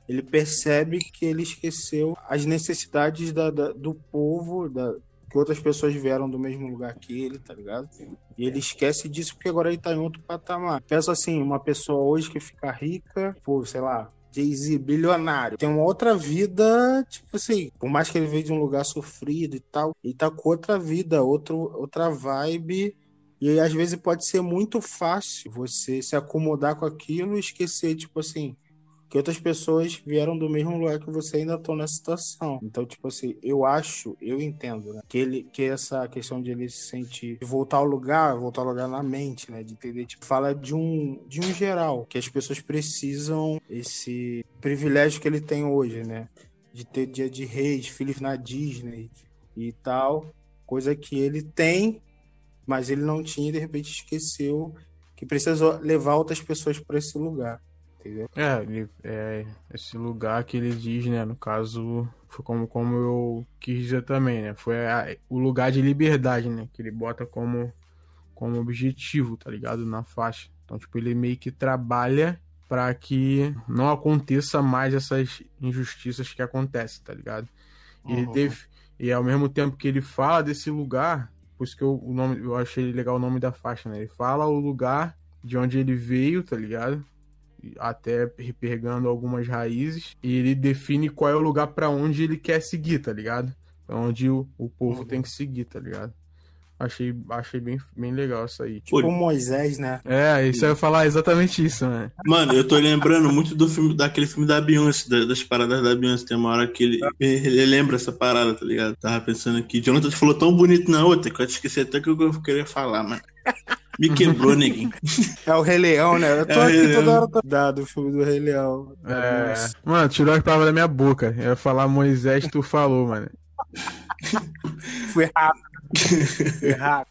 ele 0.09 0.22
percebe 0.22 0.99
que 0.99 1.25
ele 1.25 1.43
esqueceu 1.43 2.16
as 2.29 2.45
necessidades 2.45 3.33
da, 3.33 3.51
da 3.51 3.72
do 3.72 3.95
povo, 3.95 4.68
da, 4.68 4.95
que 5.31 5.39
outras 5.39 5.59
pessoas 5.59 5.95
vieram 5.95 6.29
do 6.29 6.39
mesmo 6.39 6.68
lugar 6.68 6.95
que 6.95 7.25
ele, 7.25 7.39
tá 7.39 7.55
ligado? 7.55 7.89
E 8.37 8.47
ele 8.47 8.59
esquece 8.59 9.09
disso 9.09 9.35
porque 9.35 9.49
agora 9.49 9.68
ele 9.68 9.79
tá 9.79 9.93
em 9.93 9.99
outro 9.99 10.22
patamar. 10.22 10.83
Pensa 10.83 11.11
assim, 11.12 11.43
uma 11.43 11.59
pessoa 11.59 12.03
hoje 12.03 12.31
que 12.31 12.39
fica 12.39 12.70
rica, 12.70 13.35
por, 13.43 13.66
sei 13.66 13.81
lá, 13.81 14.12
Jay-Z, 14.35 14.78
bilionário, 14.78 15.57
tem 15.57 15.68
uma 15.68 15.82
outra 15.82 16.16
vida, 16.16 17.07
tipo 17.09 17.37
assim, 17.37 17.70
por 17.78 17.89
mais 17.89 18.11
que 18.11 18.18
ele 18.18 18.26
veio 18.26 18.43
de 18.43 18.53
um 18.53 18.59
lugar 18.59 18.85
sofrido 18.85 19.55
e 19.57 19.61
tal, 19.61 19.95
ele 20.03 20.14
tá 20.14 20.30
com 20.30 20.49
outra 20.49 20.78
vida, 20.78 21.22
outro, 21.22 21.57
outra 21.57 22.11
vibe. 22.11 22.97
E 23.41 23.49
aí, 23.51 23.61
às 23.61 23.72
vezes 23.72 23.97
pode 23.97 24.26
ser 24.26 24.41
muito 24.41 24.80
fácil 24.80 25.51
você 25.51 26.01
se 26.01 26.16
acomodar 26.16 26.76
com 26.76 26.87
aquilo 26.87 27.37
e 27.37 27.41
esquecer, 27.41 27.95
tipo 27.95 28.20
assim, 28.20 28.57
que 29.15 29.19
outras 29.19 29.39
pessoas 29.39 30.03
vieram 30.05 30.37
do 30.37 30.51
mesmo 30.51 30.77
lugar 30.77 30.99
que 30.99 31.09
você 31.09 31.37
ainda 31.37 31.55
estão 31.55 31.77
nessa 31.77 31.95
situação. 31.95 32.59
Então, 32.61 32.85
tipo 32.85 33.07
assim, 33.07 33.39
eu 33.45 33.65
acho, 33.65 34.17
eu 34.21 34.43
entendo, 34.43 34.93
né? 34.93 35.03
Que, 35.07 35.19
ele, 35.19 35.45
que 35.53 35.62
essa 35.62 36.09
questão 36.09 36.43
de 36.43 36.51
ele 36.51 36.69
se 36.69 36.89
sentir, 36.89 37.39
de 37.39 37.47
voltar 37.47 37.77
ao 37.77 37.85
lugar, 37.85 38.37
voltar 38.37 38.62
ao 38.62 38.67
lugar 38.71 38.89
na 38.89 39.05
mente, 39.05 39.53
né? 39.53 39.62
De 39.62 39.75
entender, 39.75 40.05
tipo, 40.05 40.25
fala 40.25 40.53
de 40.53 40.75
um, 40.75 41.25
de 41.29 41.39
um 41.39 41.55
geral, 41.55 42.05
que 42.07 42.19
as 42.19 42.29
pessoas 42.29 42.59
precisam 42.59 43.61
esse 43.71 44.45
privilégio 44.61 45.21
que 45.21 45.29
ele 45.29 45.41
tem 45.41 45.65
hoje, 45.65 46.03
né? 46.03 46.29
De 46.73 46.85
ter 46.85 47.07
dia 47.07 47.31
de 47.31 47.45
reis, 47.45 47.87
filhos 47.87 48.21
na 48.21 48.35
Disney 48.35 49.12
e 49.57 49.71
tal, 49.75 50.27
coisa 50.67 50.93
que 50.97 51.21
ele 51.21 51.41
tem, 51.41 52.03
mas 52.67 52.91
ele 52.91 53.03
não 53.03 53.23
tinha 53.23 53.51
e 53.51 53.53
de 53.53 53.61
repente 53.61 53.93
esqueceu 53.93 54.75
que 55.15 55.25
precisou 55.25 55.79
levar 55.79 56.17
outras 56.17 56.41
pessoas 56.41 56.81
para 56.81 56.99
esse 56.99 57.17
lugar 57.17 57.62
entendeu? 58.05 58.28
É, 58.36 58.62
ele, 58.62 58.88
é, 59.02 59.46
esse 59.72 59.96
lugar 59.96 60.42
que 60.44 60.57
ele 60.57 60.74
diz, 60.74 61.07
né? 61.07 61.24
No 61.24 61.34
caso, 61.34 62.09
foi 62.28 62.44
como, 62.44 62.66
como 62.66 62.94
eu 62.94 63.46
quis 63.59 63.78
dizer 63.78 64.02
também, 64.02 64.42
né? 64.42 64.55
Foi 64.55 64.86
a, 64.86 65.16
o 65.28 65.38
lugar 65.38 65.72
de 65.72 65.80
liberdade, 65.80 66.48
né? 66.48 66.68
Que 66.72 66.82
ele 66.82 66.90
bota 66.90 67.24
como, 67.24 67.72
como 68.34 68.61
objetivo, 68.61 69.36
tá 69.36 69.50
ligado? 69.50 69.86
Na 69.86 70.02
faixa. 70.02 70.48
Então, 70.64 70.78
tipo, 70.78 70.96
ele 70.98 71.14
meio 71.14 71.36
que 71.36 71.50
trabalha 71.50 72.40
para 72.68 72.92
que 72.94 73.55
não 73.68 73.90
aconteça 73.90 74.62
mais 74.62 74.94
essas 74.94 75.42
injustiças 75.61 76.32
que 76.32 76.42
acontecem, 76.42 77.02
tá 77.05 77.14
ligado? 77.14 77.48
E 78.07 78.12
uhum. 78.12 78.18
ele 78.18 78.32
teve, 78.32 78.57
e 78.98 79.12
ao 79.12 79.22
mesmo 79.22 79.48
tempo 79.48 79.76
que 79.76 79.88
ele 79.88 80.00
fala 80.00 80.42
desse 80.42 80.70
lugar, 80.70 81.32
por 81.57 81.64
isso 81.64 81.76
que 81.76 81.82
eu, 81.82 82.00
o 82.02 82.12
nome, 82.12 82.40
eu 82.40 82.57
achei 82.57 82.90
legal 82.92 83.16
o 83.16 83.18
nome 83.18 83.38
da 83.38 83.52
faixa, 83.52 83.88
né? 83.88 83.98
Ele 83.98 84.09
fala 84.09 84.46
o 84.46 84.59
lugar 84.59 85.16
de 85.42 85.57
onde 85.59 85.78
ele 85.78 85.94
veio, 85.94 86.42
tá 86.42 86.57
ligado? 86.57 87.05
Até 87.79 88.27
pegando 88.27 89.09
algumas 89.09 89.47
raízes, 89.47 90.17
e 90.23 90.37
ele 90.37 90.55
define 90.55 91.09
qual 91.09 91.31
é 91.31 91.35
o 91.35 91.41
lugar 91.41 91.69
para 91.69 91.89
onde 91.89 92.23
ele 92.23 92.37
quer 92.37 92.61
seguir, 92.61 92.99
tá 93.01 93.12
ligado? 93.12 93.55
Pra 93.87 93.97
onde 93.97 94.29
o, 94.29 94.49
o 94.57 94.69
povo 94.69 95.01
uhum. 95.01 95.07
tem 95.07 95.23
que 95.23 95.29
seguir, 95.29 95.65
tá 95.65 95.79
ligado? 95.79 96.12
Achei, 96.79 97.15
achei 97.31 97.61
bem, 97.61 97.79
bem 97.97 98.12
legal 98.12 98.47
isso 98.47 98.62
aí. 98.62 98.81
Tipo 98.81 99.01
Pô, 99.01 99.11
Moisés, 99.11 99.79
né? 99.79 100.01
É, 100.05 100.47
isso 100.49 100.65
aí 100.65 100.71
eu 100.71 100.75
ia 100.75 100.77
falar 100.77 101.07
exatamente 101.07 101.65
isso, 101.65 101.87
né? 101.87 102.11
Mano, 102.27 102.53
eu 102.53 102.67
tô 102.67 102.77
lembrando 102.77 103.33
muito 103.33 103.55
do 103.55 103.69
filme, 103.69 103.97
daquele 103.97 104.27
filme 104.27 104.47
da 104.47 104.61
Beyoncé, 104.61 105.25
das 105.25 105.43
paradas 105.43 105.83
da 105.83 105.95
Beyoncé. 105.95 106.27
Tem 106.27 106.37
uma 106.37 106.51
hora 106.51 106.67
que 106.67 106.83
ele, 106.83 107.01
ele 107.21 107.65
lembra 107.67 107.95
essa 107.95 108.11
parada, 108.11 108.55
tá 108.55 108.67
ligado? 108.67 108.97
Tava 108.97 109.25
pensando 109.25 109.59
aqui. 109.59 109.81
Jonathan 109.81 110.11
falou 110.11 110.35
tão 110.35 110.55
bonito 110.55 110.91
na 110.91 111.05
outra 111.05 111.31
que 111.31 111.41
eu 111.41 111.47
esqueci 111.47 111.81
até 111.81 111.99
o 111.99 112.03
que 112.03 112.11
eu 112.11 112.43
queria 112.43 112.67
falar, 112.67 113.05
mano. 113.05 113.23
Me 113.99 114.09
quebrou, 114.11 114.55
neguinho. 114.57 114.92
É 115.47 115.55
o 115.55 115.62
Rei 115.62 115.78
Leão, 115.78 116.18
né? 116.18 116.40
Eu 116.40 116.47
tô 116.47 116.53
é 116.53 116.66
aqui 116.66 116.95
toda 116.95 117.11
hora 117.12 117.28
da, 117.45 117.70
do 117.70 117.86
filme 117.86 118.12
do 118.12 118.24
Rei 118.24 118.40
Leão. 118.40 118.92
É... 119.07 119.55
Mano, 119.84 120.09
tirou 120.09 120.34
as 120.34 120.42
palavras 120.42 120.68
da 120.68 120.72
minha 120.72 120.88
boca. 120.88 121.34
Eu 121.36 121.51
ia 121.51 121.57
falar 121.57 121.86
Moisés, 121.86 122.47
tu 122.49 122.62
falou, 122.62 123.09
mano. 123.09 123.28
Fui 125.12 125.24
rápido. 125.26 125.74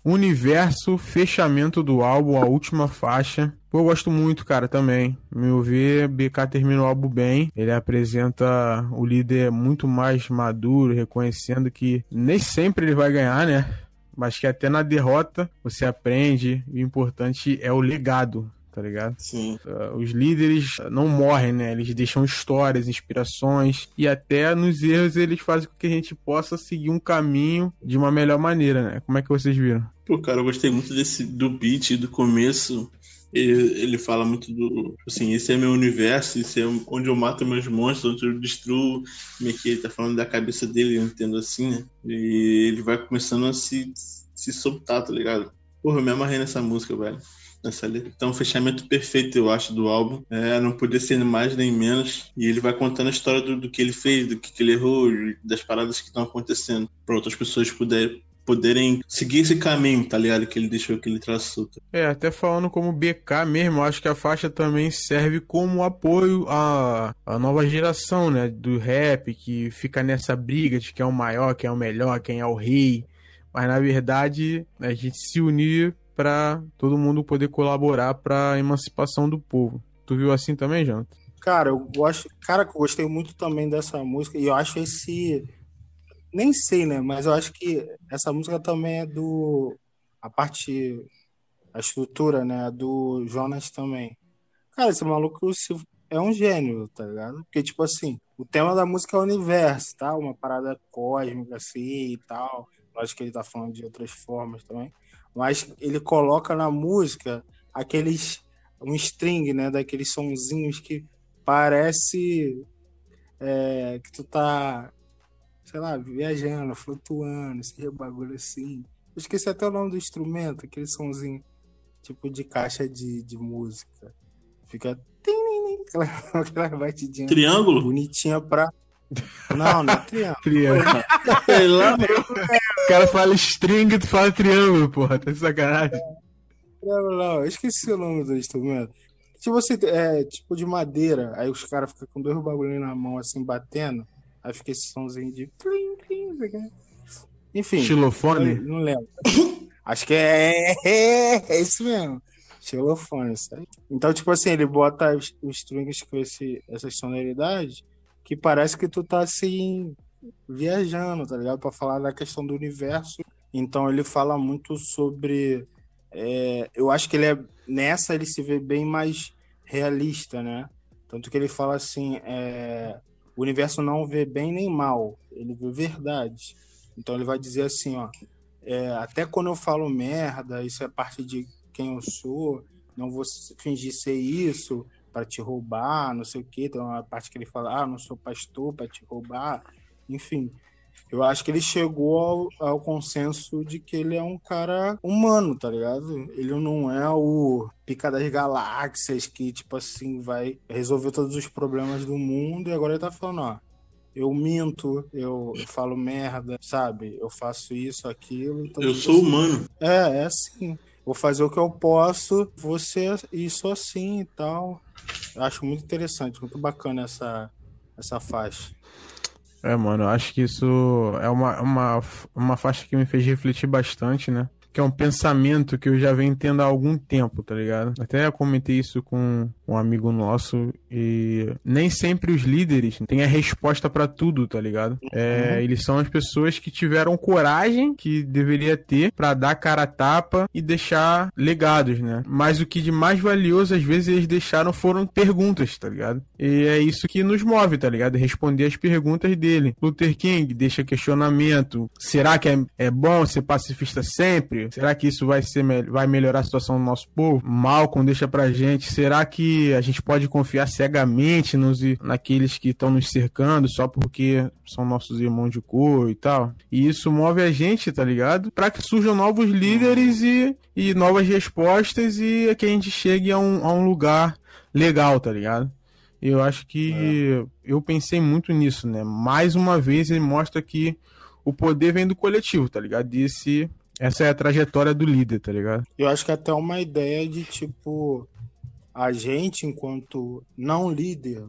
Universo, 0.03 0.97
fechamento 0.97 1.81
do 1.81 2.01
álbum, 2.01 2.41
a 2.41 2.45
última 2.45 2.87
faixa. 2.87 3.53
Pô, 3.69 3.79
eu 3.79 3.85
gosto 3.85 4.11
muito, 4.11 4.45
cara, 4.45 4.67
também. 4.67 5.17
Meu 5.33 5.61
ver, 5.61 6.07
BK 6.07 6.47
termina 6.51 6.81
o 6.81 6.85
álbum 6.85 7.07
bem. 7.07 7.51
Ele 7.55 7.71
apresenta 7.71 8.85
o 8.91 9.05
líder 9.05 9.51
muito 9.51 9.87
mais 9.87 10.29
maduro, 10.29 10.93
reconhecendo 10.93 11.71
que 11.71 12.03
nem 12.11 12.37
sempre 12.37 12.85
ele 12.85 12.95
vai 12.95 13.11
ganhar, 13.11 13.47
né? 13.47 13.65
Mas 14.15 14.37
que 14.37 14.47
até 14.47 14.69
na 14.69 14.83
derrota 14.83 15.49
você 15.63 15.85
aprende. 15.85 16.63
o 16.71 16.77
importante 16.77 17.59
é 17.61 17.71
o 17.71 17.79
legado, 17.79 18.51
tá 18.71 18.81
ligado? 18.81 19.15
Sim. 19.17 19.57
Uh, 19.65 19.97
os 19.97 20.11
líderes 20.11 20.77
não 20.89 21.07
morrem, 21.07 21.53
né? 21.53 21.71
Eles 21.71 21.93
deixam 21.93 22.25
histórias, 22.25 22.87
inspirações 22.87 23.89
e 23.97 24.07
até 24.07 24.53
nos 24.55 24.81
erros 24.83 25.15
eles 25.15 25.39
fazem 25.39 25.67
com 25.67 25.75
que 25.77 25.87
a 25.87 25.91
gente 25.91 26.15
possa 26.15 26.57
seguir 26.57 26.89
um 26.89 26.99
caminho 26.99 27.71
de 27.83 27.97
uma 27.97 28.11
melhor 28.11 28.39
maneira, 28.39 28.83
né? 28.83 29.01
Como 29.05 29.17
é 29.17 29.21
que 29.21 29.29
vocês 29.29 29.55
viram? 29.55 29.85
Pô, 30.05 30.19
cara, 30.19 30.39
eu 30.39 30.43
gostei 30.43 30.69
muito 30.69 30.93
desse 30.93 31.23
do 31.23 31.49
beat 31.49 31.95
do 31.97 32.09
começo. 32.09 32.91
Ele, 33.33 33.81
ele 33.81 33.97
fala 33.97 34.23
muito 34.23 34.53
do. 34.53 34.95
Assim, 35.07 35.33
esse 35.33 35.51
é 35.51 35.57
meu 35.57 35.71
universo, 35.71 36.39
esse 36.39 36.61
é 36.61 36.65
onde 36.87 37.09
eu 37.09 37.15
mato 37.15 37.45
meus 37.45 37.67
monstros, 37.67 38.13
onde 38.13 38.25
eu 38.27 38.39
destruo. 38.39 39.01
Meio 39.41 39.57
que 39.57 39.69
ele 39.69 39.81
tá 39.81 39.89
falando 39.89 40.15
da 40.15 40.25
cabeça 40.25 40.67
dele, 40.67 40.99
entendo 40.99 41.35
assim, 41.37 41.71
né? 41.71 41.85
E 42.05 42.67
ele 42.67 42.83
vai 42.83 42.97
começando 42.97 43.47
a 43.47 43.53
se, 43.53 43.91
se 44.35 44.53
soltar, 44.53 45.03
tá 45.03 45.11
ligado? 45.11 45.51
Porra, 45.81 45.97
eu 45.97 46.03
me 46.03 46.11
amarrei 46.11 46.37
nessa 46.37 46.61
música, 46.61 46.95
velho. 46.95 47.17
Nessa 47.63 47.87
letra. 47.87 48.11
Então, 48.15 48.29
um 48.29 48.33
fechamento 48.33 48.87
perfeito, 48.87 49.37
eu 49.37 49.49
acho, 49.49 49.73
do 49.73 49.87
álbum. 49.87 50.23
É, 50.29 50.59
não 50.59 50.73
podia 50.73 50.99
ser 50.99 51.17
mais 51.23 51.55
nem 51.55 51.71
menos. 51.71 52.31
E 52.37 52.45
ele 52.45 52.59
vai 52.59 52.73
contando 52.73 53.07
a 53.07 53.09
história 53.09 53.41
do, 53.41 53.59
do 53.59 53.69
que 53.69 53.81
ele 53.81 53.93
fez, 53.93 54.27
do 54.27 54.37
que, 54.37 54.51
que 54.51 54.61
ele 54.61 54.73
errou, 54.73 55.09
das 55.43 55.63
paradas 55.63 55.99
que 55.99 56.07
estão 56.07 56.23
acontecendo. 56.23 56.89
para 57.05 57.15
outras 57.15 57.35
pessoas 57.35 57.71
poderem 57.71 58.21
poderem 58.45 59.01
seguir 59.07 59.39
esse 59.39 59.55
caminho, 59.55 60.07
tá 60.07 60.17
ligado? 60.17 60.45
Que 60.45 60.59
ele 60.59 60.69
deixou, 60.69 60.97
que 60.97 61.09
ele 61.09 61.19
traçou. 61.19 61.67
Tá? 61.67 61.81
É, 61.91 62.05
até 62.05 62.31
falando 62.31 62.69
como 62.69 62.91
BK 62.91 63.45
mesmo, 63.47 63.83
acho 63.83 64.01
que 64.01 64.07
a 64.07 64.15
faixa 64.15 64.49
também 64.49 64.91
serve 64.91 65.39
como 65.39 65.83
apoio 65.83 66.45
à, 66.47 67.15
à 67.25 67.39
nova 67.39 67.67
geração, 67.67 68.29
né? 68.29 68.47
Do 68.47 68.77
rap, 68.77 69.33
que 69.33 69.71
fica 69.71 70.03
nessa 70.03 70.35
briga 70.35 70.79
de 70.79 70.93
quem 70.93 71.03
é 71.03 71.07
o 71.07 71.11
maior, 71.11 71.55
quem 71.55 71.67
é 71.67 71.71
o 71.71 71.77
melhor, 71.77 72.19
quem 72.19 72.39
é 72.39 72.45
o 72.45 72.55
rei. 72.55 73.05
Mas 73.53 73.67
na 73.67 73.79
verdade, 73.79 74.65
a 74.79 74.93
gente 74.93 75.17
se 75.17 75.39
unir 75.39 75.95
para 76.15 76.61
todo 76.77 76.97
mundo 76.97 77.23
poder 77.23 77.47
colaborar 77.47 78.13
para 78.15 78.53
a 78.53 78.59
emancipação 78.59 79.29
do 79.29 79.39
povo. 79.39 79.81
Tu 80.05 80.15
viu 80.15 80.31
assim 80.31 80.55
também, 80.55 80.85
Jonathan? 80.85 81.15
Cara, 81.41 81.69
eu 81.69 81.79
gosto, 81.79 82.29
cara, 82.41 82.63
eu 82.63 82.71
gostei 82.71 83.05
muito 83.05 83.35
também 83.35 83.69
dessa 83.69 84.03
música 84.03 84.37
e 84.37 84.45
eu 84.45 84.53
acho 84.53 84.79
esse 84.79 85.43
nem 86.33 86.51
sei, 86.51 86.85
né? 86.85 86.99
Mas 86.99 87.25
eu 87.25 87.33
acho 87.33 87.53
que 87.53 87.87
essa 88.11 88.33
música 88.33 88.59
também 88.59 89.01
é 89.01 89.05
do. 89.05 89.77
A 90.21 90.29
parte. 90.29 90.99
A 91.73 91.79
estrutura, 91.79 92.43
né? 92.43 92.69
Do 92.71 93.25
Jonas 93.27 93.69
também. 93.69 94.17
Cara, 94.71 94.89
esse 94.89 95.03
maluco 95.03 95.51
é 96.09 96.19
um 96.19 96.33
gênio, 96.33 96.87
tá 96.89 97.05
ligado? 97.05 97.43
Porque, 97.43 97.63
tipo 97.63 97.83
assim, 97.83 98.19
o 98.37 98.45
tema 98.45 98.75
da 98.75 98.85
música 98.85 99.17
é 99.17 99.19
o 99.19 99.23
universo, 99.23 99.95
tá? 99.97 100.15
Uma 100.15 100.35
parada 100.35 100.79
cósmica 100.91 101.55
assim 101.55 102.13
e 102.13 102.17
tal. 102.27 102.67
Acho 102.97 103.15
que 103.15 103.23
ele 103.23 103.31
tá 103.31 103.43
falando 103.43 103.73
de 103.73 103.83
outras 103.83 104.11
formas 104.11 104.63
também. 104.63 104.93
Mas 105.35 105.73
ele 105.79 105.99
coloca 105.99 106.55
na 106.55 106.69
música 106.69 107.43
aqueles. 107.73 108.41
Um 108.81 108.95
string, 108.95 109.53
né? 109.53 109.71
Daqueles 109.71 110.11
sonzinhos 110.11 110.79
que 110.79 111.05
parece. 111.45 112.65
É, 113.39 113.99
que 114.03 114.11
tu 114.11 114.23
tá 114.23 114.91
sei 115.73 115.79
lá, 115.79 115.97
viajando, 115.97 116.75
flutuando, 116.75 117.59
esse 117.59 117.89
bagulho 117.89 118.35
assim. 118.35 118.83
Eu 119.15 119.19
esqueci 119.19 119.49
até 119.49 119.65
o 119.67 119.71
nome 119.71 119.89
do 119.89 119.97
instrumento, 119.97 120.65
aquele 120.65 120.85
somzinho 120.85 121.43
tipo 122.03 122.29
de 122.29 122.43
caixa 122.43 122.87
de, 122.87 123.23
de 123.23 123.35
música. 123.35 124.13
Fica. 124.67 124.99
Aquela, 125.87 126.05
aquela 126.45 126.69
batidinha. 126.77 127.27
Triângulo? 127.27 127.81
Bonitinha 127.81 128.39
pra. 128.39 128.71
Não, 129.55 129.81
não 129.81 129.93
é 129.93 129.97
triângulo. 129.97 130.41
triângulo. 130.43 131.03
Sei 131.45 131.67
lá, 131.67 131.95
O 131.95 132.87
cara 132.87 133.07
fala 133.07 133.33
string, 133.33 133.97
tu 133.97 134.07
fala 134.07 134.31
triângulo, 134.31 134.91
porra. 134.91 135.17
Tá 135.17 135.31
de 135.31 135.39
sacanagem. 135.39 135.99
Não, 136.83 137.17
não, 137.17 137.35
eu 137.39 137.45
esqueci 137.45 137.91
o 137.91 137.97
nome 137.97 138.23
do 138.23 138.37
instrumento. 138.37 138.93
Tipo 139.39 139.57
assim, 139.57 139.73
é 139.81 140.23
tipo 140.23 140.55
de 140.55 140.65
madeira, 140.65 141.33
aí 141.35 141.49
os 141.49 141.63
caras 141.63 141.91
ficam 141.91 142.07
com 142.13 142.21
dois 142.21 142.37
bagulhinhos 142.43 142.81
na 142.81 142.93
mão, 142.93 143.17
assim, 143.17 143.43
batendo. 143.43 144.07
Aí 144.43 144.53
fica 144.53 144.71
esse 144.71 144.87
somzinho 144.87 145.31
de. 145.31 145.49
Enfim. 147.55 147.81
Xilofone? 147.81 148.55
Não, 148.55 148.63
não 148.63 148.77
lembro. 148.77 149.07
Acho 149.85 150.07
que 150.07 150.13
é, 150.13 150.73
é, 150.85 151.55
é 151.55 151.61
isso 151.61 151.83
mesmo. 151.83 152.21
Xilofone, 152.59 153.35
sabe? 153.37 153.67
Então, 153.91 154.13
tipo 154.13 154.31
assim, 154.31 154.51
ele 154.51 154.65
bota 154.65 155.15
os, 155.15 155.35
os 155.41 155.57
strings 155.57 156.01
com 156.03 156.17
esse, 156.17 156.63
essas 156.69 156.95
sonoridades 156.95 157.83
que 158.23 158.35
parece 158.35 158.77
que 158.77 158.87
tu 158.87 159.03
tá 159.03 159.19
assim 159.19 159.95
viajando, 160.47 161.27
tá 161.27 161.35
ligado? 161.35 161.59
Pra 161.59 161.71
falar 161.71 161.99
da 161.99 162.13
questão 162.13 162.45
do 162.45 162.55
universo. 162.55 163.21
Então 163.53 163.89
ele 163.89 164.03
fala 164.03 164.37
muito 164.37 164.77
sobre. 164.77 165.67
É, 166.11 166.69
eu 166.73 166.89
acho 166.89 167.09
que 167.09 167.17
ele 167.17 167.25
é. 167.25 167.37
Nessa 167.67 168.15
ele 168.15 168.25
se 168.25 168.41
vê 168.41 168.59
bem 168.59 168.85
mais 168.85 169.33
realista, 169.63 170.41
né? 170.41 170.69
Tanto 171.07 171.29
que 171.29 171.37
ele 171.37 171.47
fala 171.47 171.75
assim. 171.75 172.17
É, 172.23 172.99
o 173.35 173.41
universo 173.41 173.81
não 173.81 174.05
vê 174.05 174.25
bem 174.25 174.51
nem 174.51 174.69
mal, 174.69 175.17
ele 175.31 175.53
vê 175.53 175.71
verdade. 175.71 176.55
Então 176.97 177.15
ele 177.15 177.23
vai 177.23 177.39
dizer 177.39 177.63
assim, 177.63 177.95
ó, 177.95 178.09
é, 178.63 178.89
até 178.93 179.25
quando 179.25 179.47
eu 179.47 179.55
falo 179.55 179.89
merda, 179.89 180.63
isso 180.63 180.83
é 180.83 180.87
parte 180.87 181.23
de 181.23 181.47
quem 181.73 181.95
eu 181.95 182.01
sou, 182.01 182.63
não 182.95 183.09
vou 183.09 183.23
fingir 183.57 183.93
ser 183.93 184.15
isso 184.15 184.85
para 185.11 185.25
te 185.25 185.41
roubar, 185.41 186.13
não 186.13 186.23
sei 186.23 186.41
o 186.41 186.45
que. 186.45 186.69
Tem 186.69 186.81
uma 186.81 187.03
parte 187.03 187.29
que 187.29 187.37
ele 187.37 187.45
fala, 187.45 187.81
ah, 187.81 187.87
não 187.87 187.97
sou 187.97 188.15
pastor 188.17 188.73
para 188.73 188.87
te 188.87 189.03
roubar, 189.05 189.63
enfim. 190.07 190.51
Eu 191.11 191.21
acho 191.21 191.43
que 191.43 191.51
ele 191.51 191.61
chegou 191.61 192.49
ao, 192.59 192.69
ao, 192.69 192.79
consenso 192.79 193.63
de 193.63 193.79
que 193.79 193.95
ele 193.95 194.15
é 194.15 194.23
um 194.23 194.37
cara 194.37 194.97
humano, 195.03 195.55
tá 195.57 195.69
ligado? 195.69 196.11
Ele 196.31 196.55
não 196.55 196.91
é 196.91 197.07
o 197.09 197.69
pica 197.85 198.09
das 198.09 198.27
galáxias 198.29 199.27
que, 199.27 199.53
tipo 199.53 199.77
assim, 199.77 200.21
vai 200.21 200.57
resolver 200.67 201.11
todos 201.11 201.35
os 201.35 201.47
problemas 201.47 202.03
do 202.03 202.17
mundo 202.17 202.69
e 202.69 202.73
agora 202.73 202.93
ele 202.93 202.99
tá 202.99 203.11
falando, 203.11 203.41
ó, 203.41 203.59
eu 204.15 204.33
minto, 204.33 205.07
eu, 205.13 205.53
eu 205.55 205.67
falo 205.67 205.95
merda, 205.97 206.57
sabe? 206.61 207.17
Eu 207.19 207.29
faço 207.29 207.73
isso, 207.73 208.07
aquilo. 208.07 208.65
Então, 208.65 208.83
eu 208.83 208.93
sou 208.93 209.15
assim, 209.15 209.25
humano. 209.25 209.69
É, 209.79 210.19
é 210.19 210.25
assim. 210.25 210.77
Vou 211.05 211.13
fazer 211.13 211.43
o 211.43 211.49
que 211.49 211.59
eu 211.59 211.69
posso, 211.69 212.51
você 212.55 213.13
isso 213.31 213.67
assim 213.69 214.21
e 214.21 214.25
tal. 214.25 214.81
Eu 215.35 215.43
acho 215.43 215.65
muito 215.65 215.83
interessante, 215.83 216.39
muito 216.39 216.57
bacana 216.57 217.03
essa, 217.03 217.51
essa 217.97 218.19
faixa. 218.19 218.73
É, 219.63 219.75
mano, 219.77 220.03
eu 220.03 220.09
acho 220.09 220.33
que 220.33 220.41
isso 220.41 221.13
é 221.21 221.29
uma, 221.29 221.61
uma, 221.61 222.01
uma 222.35 222.57
faixa 222.57 222.85
que 222.85 222.97
me 222.97 223.05
fez 223.05 223.25
refletir 223.25 223.65
bastante, 223.65 224.29
né? 224.29 224.49
que 224.73 224.79
é 224.79 224.83
um 224.83 224.89
pensamento 224.89 225.77
que 225.77 225.87
eu 225.87 225.99
já 225.99 226.11
venho 226.13 226.35
tendo 226.35 226.63
há 226.63 226.65
algum 226.65 226.97
tempo, 226.97 227.43
tá 227.43 227.53
ligado? 227.53 227.93
Até 228.01 228.29
comentei 228.31 228.79
isso 228.79 229.03
com 229.03 229.47
um 229.67 229.77
amigo 229.77 230.11
nosso 230.11 230.73
e 230.91 231.53
nem 231.63 231.89
sempre 231.89 232.31
os 232.31 232.43
líderes 232.43 232.99
têm 233.07 233.23
a 233.23 233.27
resposta 233.27 233.89
para 233.89 234.07
tudo, 234.07 234.47
tá 234.47 234.59
ligado? 234.59 234.99
É, 235.11 235.53
uhum. 235.53 235.59
Eles 235.61 235.83
são 235.83 235.97
as 235.97 236.09
pessoas 236.09 236.59
que 236.59 236.69
tiveram 236.69 237.17
coragem 237.17 237.95
que 237.95 238.23
deveria 238.23 238.77
ter 238.77 239.11
para 239.11 239.33
dar 239.33 239.55
cara 239.55 239.83
a 239.83 239.87
tapa 239.87 240.49
e 240.53 240.61
deixar 240.61 241.31
legados, 241.35 241.99
né? 241.99 242.23
Mas 242.27 242.59
o 242.59 242.65
que 242.65 242.81
de 242.81 242.91
mais 242.91 243.19
valioso 243.19 243.73
às 243.73 243.83
vezes 243.83 244.09
eles 244.09 244.27
deixaram 244.27 244.73
foram 244.73 245.07
perguntas, 245.07 245.77
tá 245.77 245.89
ligado? 245.89 246.21
E 246.37 246.67
é 246.67 246.79
isso 246.79 247.07
que 247.07 247.23
nos 247.23 247.41
move, 247.41 247.77
tá 247.77 247.89
ligado? 247.89 248.17
Responder 248.17 248.65
as 248.65 248.75
perguntas 248.75 249.35
dele. 249.35 249.75
Luther 249.81 250.15
King 250.15 250.53
deixa 250.53 250.83
questionamento. 250.83 251.89
Será 251.97 252.37
que 252.37 252.49
é, 252.49 252.59
é 252.77 252.91
bom 252.91 253.25
ser 253.25 253.41
pacifista 253.41 254.03
sempre? 254.03 254.69
Será 254.71 254.93
que 254.93 255.07
isso 255.07 255.25
vai, 255.25 255.41
ser, 255.41 255.63
vai 255.89 256.05
melhorar 256.05 256.39
a 256.39 256.43
situação 256.43 256.77
do 256.77 256.83
nosso 256.83 257.07
povo? 257.15 257.41
Malcolm 257.45 258.05
deixa 258.05 258.27
pra 258.27 258.51
gente. 258.51 258.91
Será 258.91 259.25
que 259.25 259.52
a 259.75 259.81
gente 259.81 260.01
pode 260.01 260.27
confiar 260.27 260.67
cegamente 260.67 261.57
nos, 261.57 261.79
naqueles 262.01 262.57
que 262.57 262.69
estão 262.69 262.89
nos 262.89 263.09
cercando 263.09 263.67
só 263.69 263.87
porque 263.87 264.49
são 264.65 264.85
nossos 264.85 265.19
irmãos 265.19 265.49
de 265.49 265.61
cor 265.61 266.09
e 266.09 266.15
tal? 266.15 266.53
E 266.71 266.87
isso 266.87 267.11
move 267.11 267.41
a 267.41 267.51
gente, 267.51 267.91
tá 267.91 268.03
ligado? 268.03 268.51
Para 268.51 268.71
que 268.71 268.81
surjam 268.81 269.15
novos 269.15 269.49
líderes 269.49 270.21
e, 270.21 270.55
e 270.75 270.93
novas 270.93 271.27
respostas 271.27 272.19
e 272.19 272.53
que 272.57 272.65
a 272.65 272.69
gente 272.69 272.89
chegue 272.89 273.31
a 273.31 273.37
um, 273.37 273.65
a 273.65 273.73
um 273.73 273.85
lugar 273.85 274.37
legal, 274.73 275.19
tá 275.19 275.31
ligado? 275.31 275.71
Eu 276.21 276.41
acho 276.41 276.65
que 276.65 276.93
é. 276.93 277.45
eu 277.65 277.81
pensei 277.81 278.21
muito 278.21 278.53
nisso, 278.53 278.87
né? 278.87 279.03
Mais 279.03 279.55
uma 279.55 279.79
vez 279.79 280.09
ele 280.09 280.21
mostra 280.21 280.61
que 280.61 280.97
o 281.43 281.51
poder 281.51 281.91
vem 281.91 282.07
do 282.07 282.15
coletivo, 282.15 282.69
tá 282.69 282.79
ligado? 282.79 283.09
Desse 283.09 283.69
essa 283.99 284.23
é 284.23 284.29
a 284.29 284.33
trajetória 284.33 284.93
do 284.93 285.05
líder, 285.05 285.39
tá 285.39 285.51
ligado? 285.51 285.85
Eu 285.97 286.07
acho 286.07 286.25
que 286.25 286.31
é 286.31 286.33
até 286.33 286.51
uma 286.51 286.81
ideia 286.81 287.27
de 287.27 287.43
tipo 287.43 288.27
a 288.93 289.11
gente 289.11 289.65
enquanto 289.65 290.45
não 290.55 290.91
líder, 290.91 291.45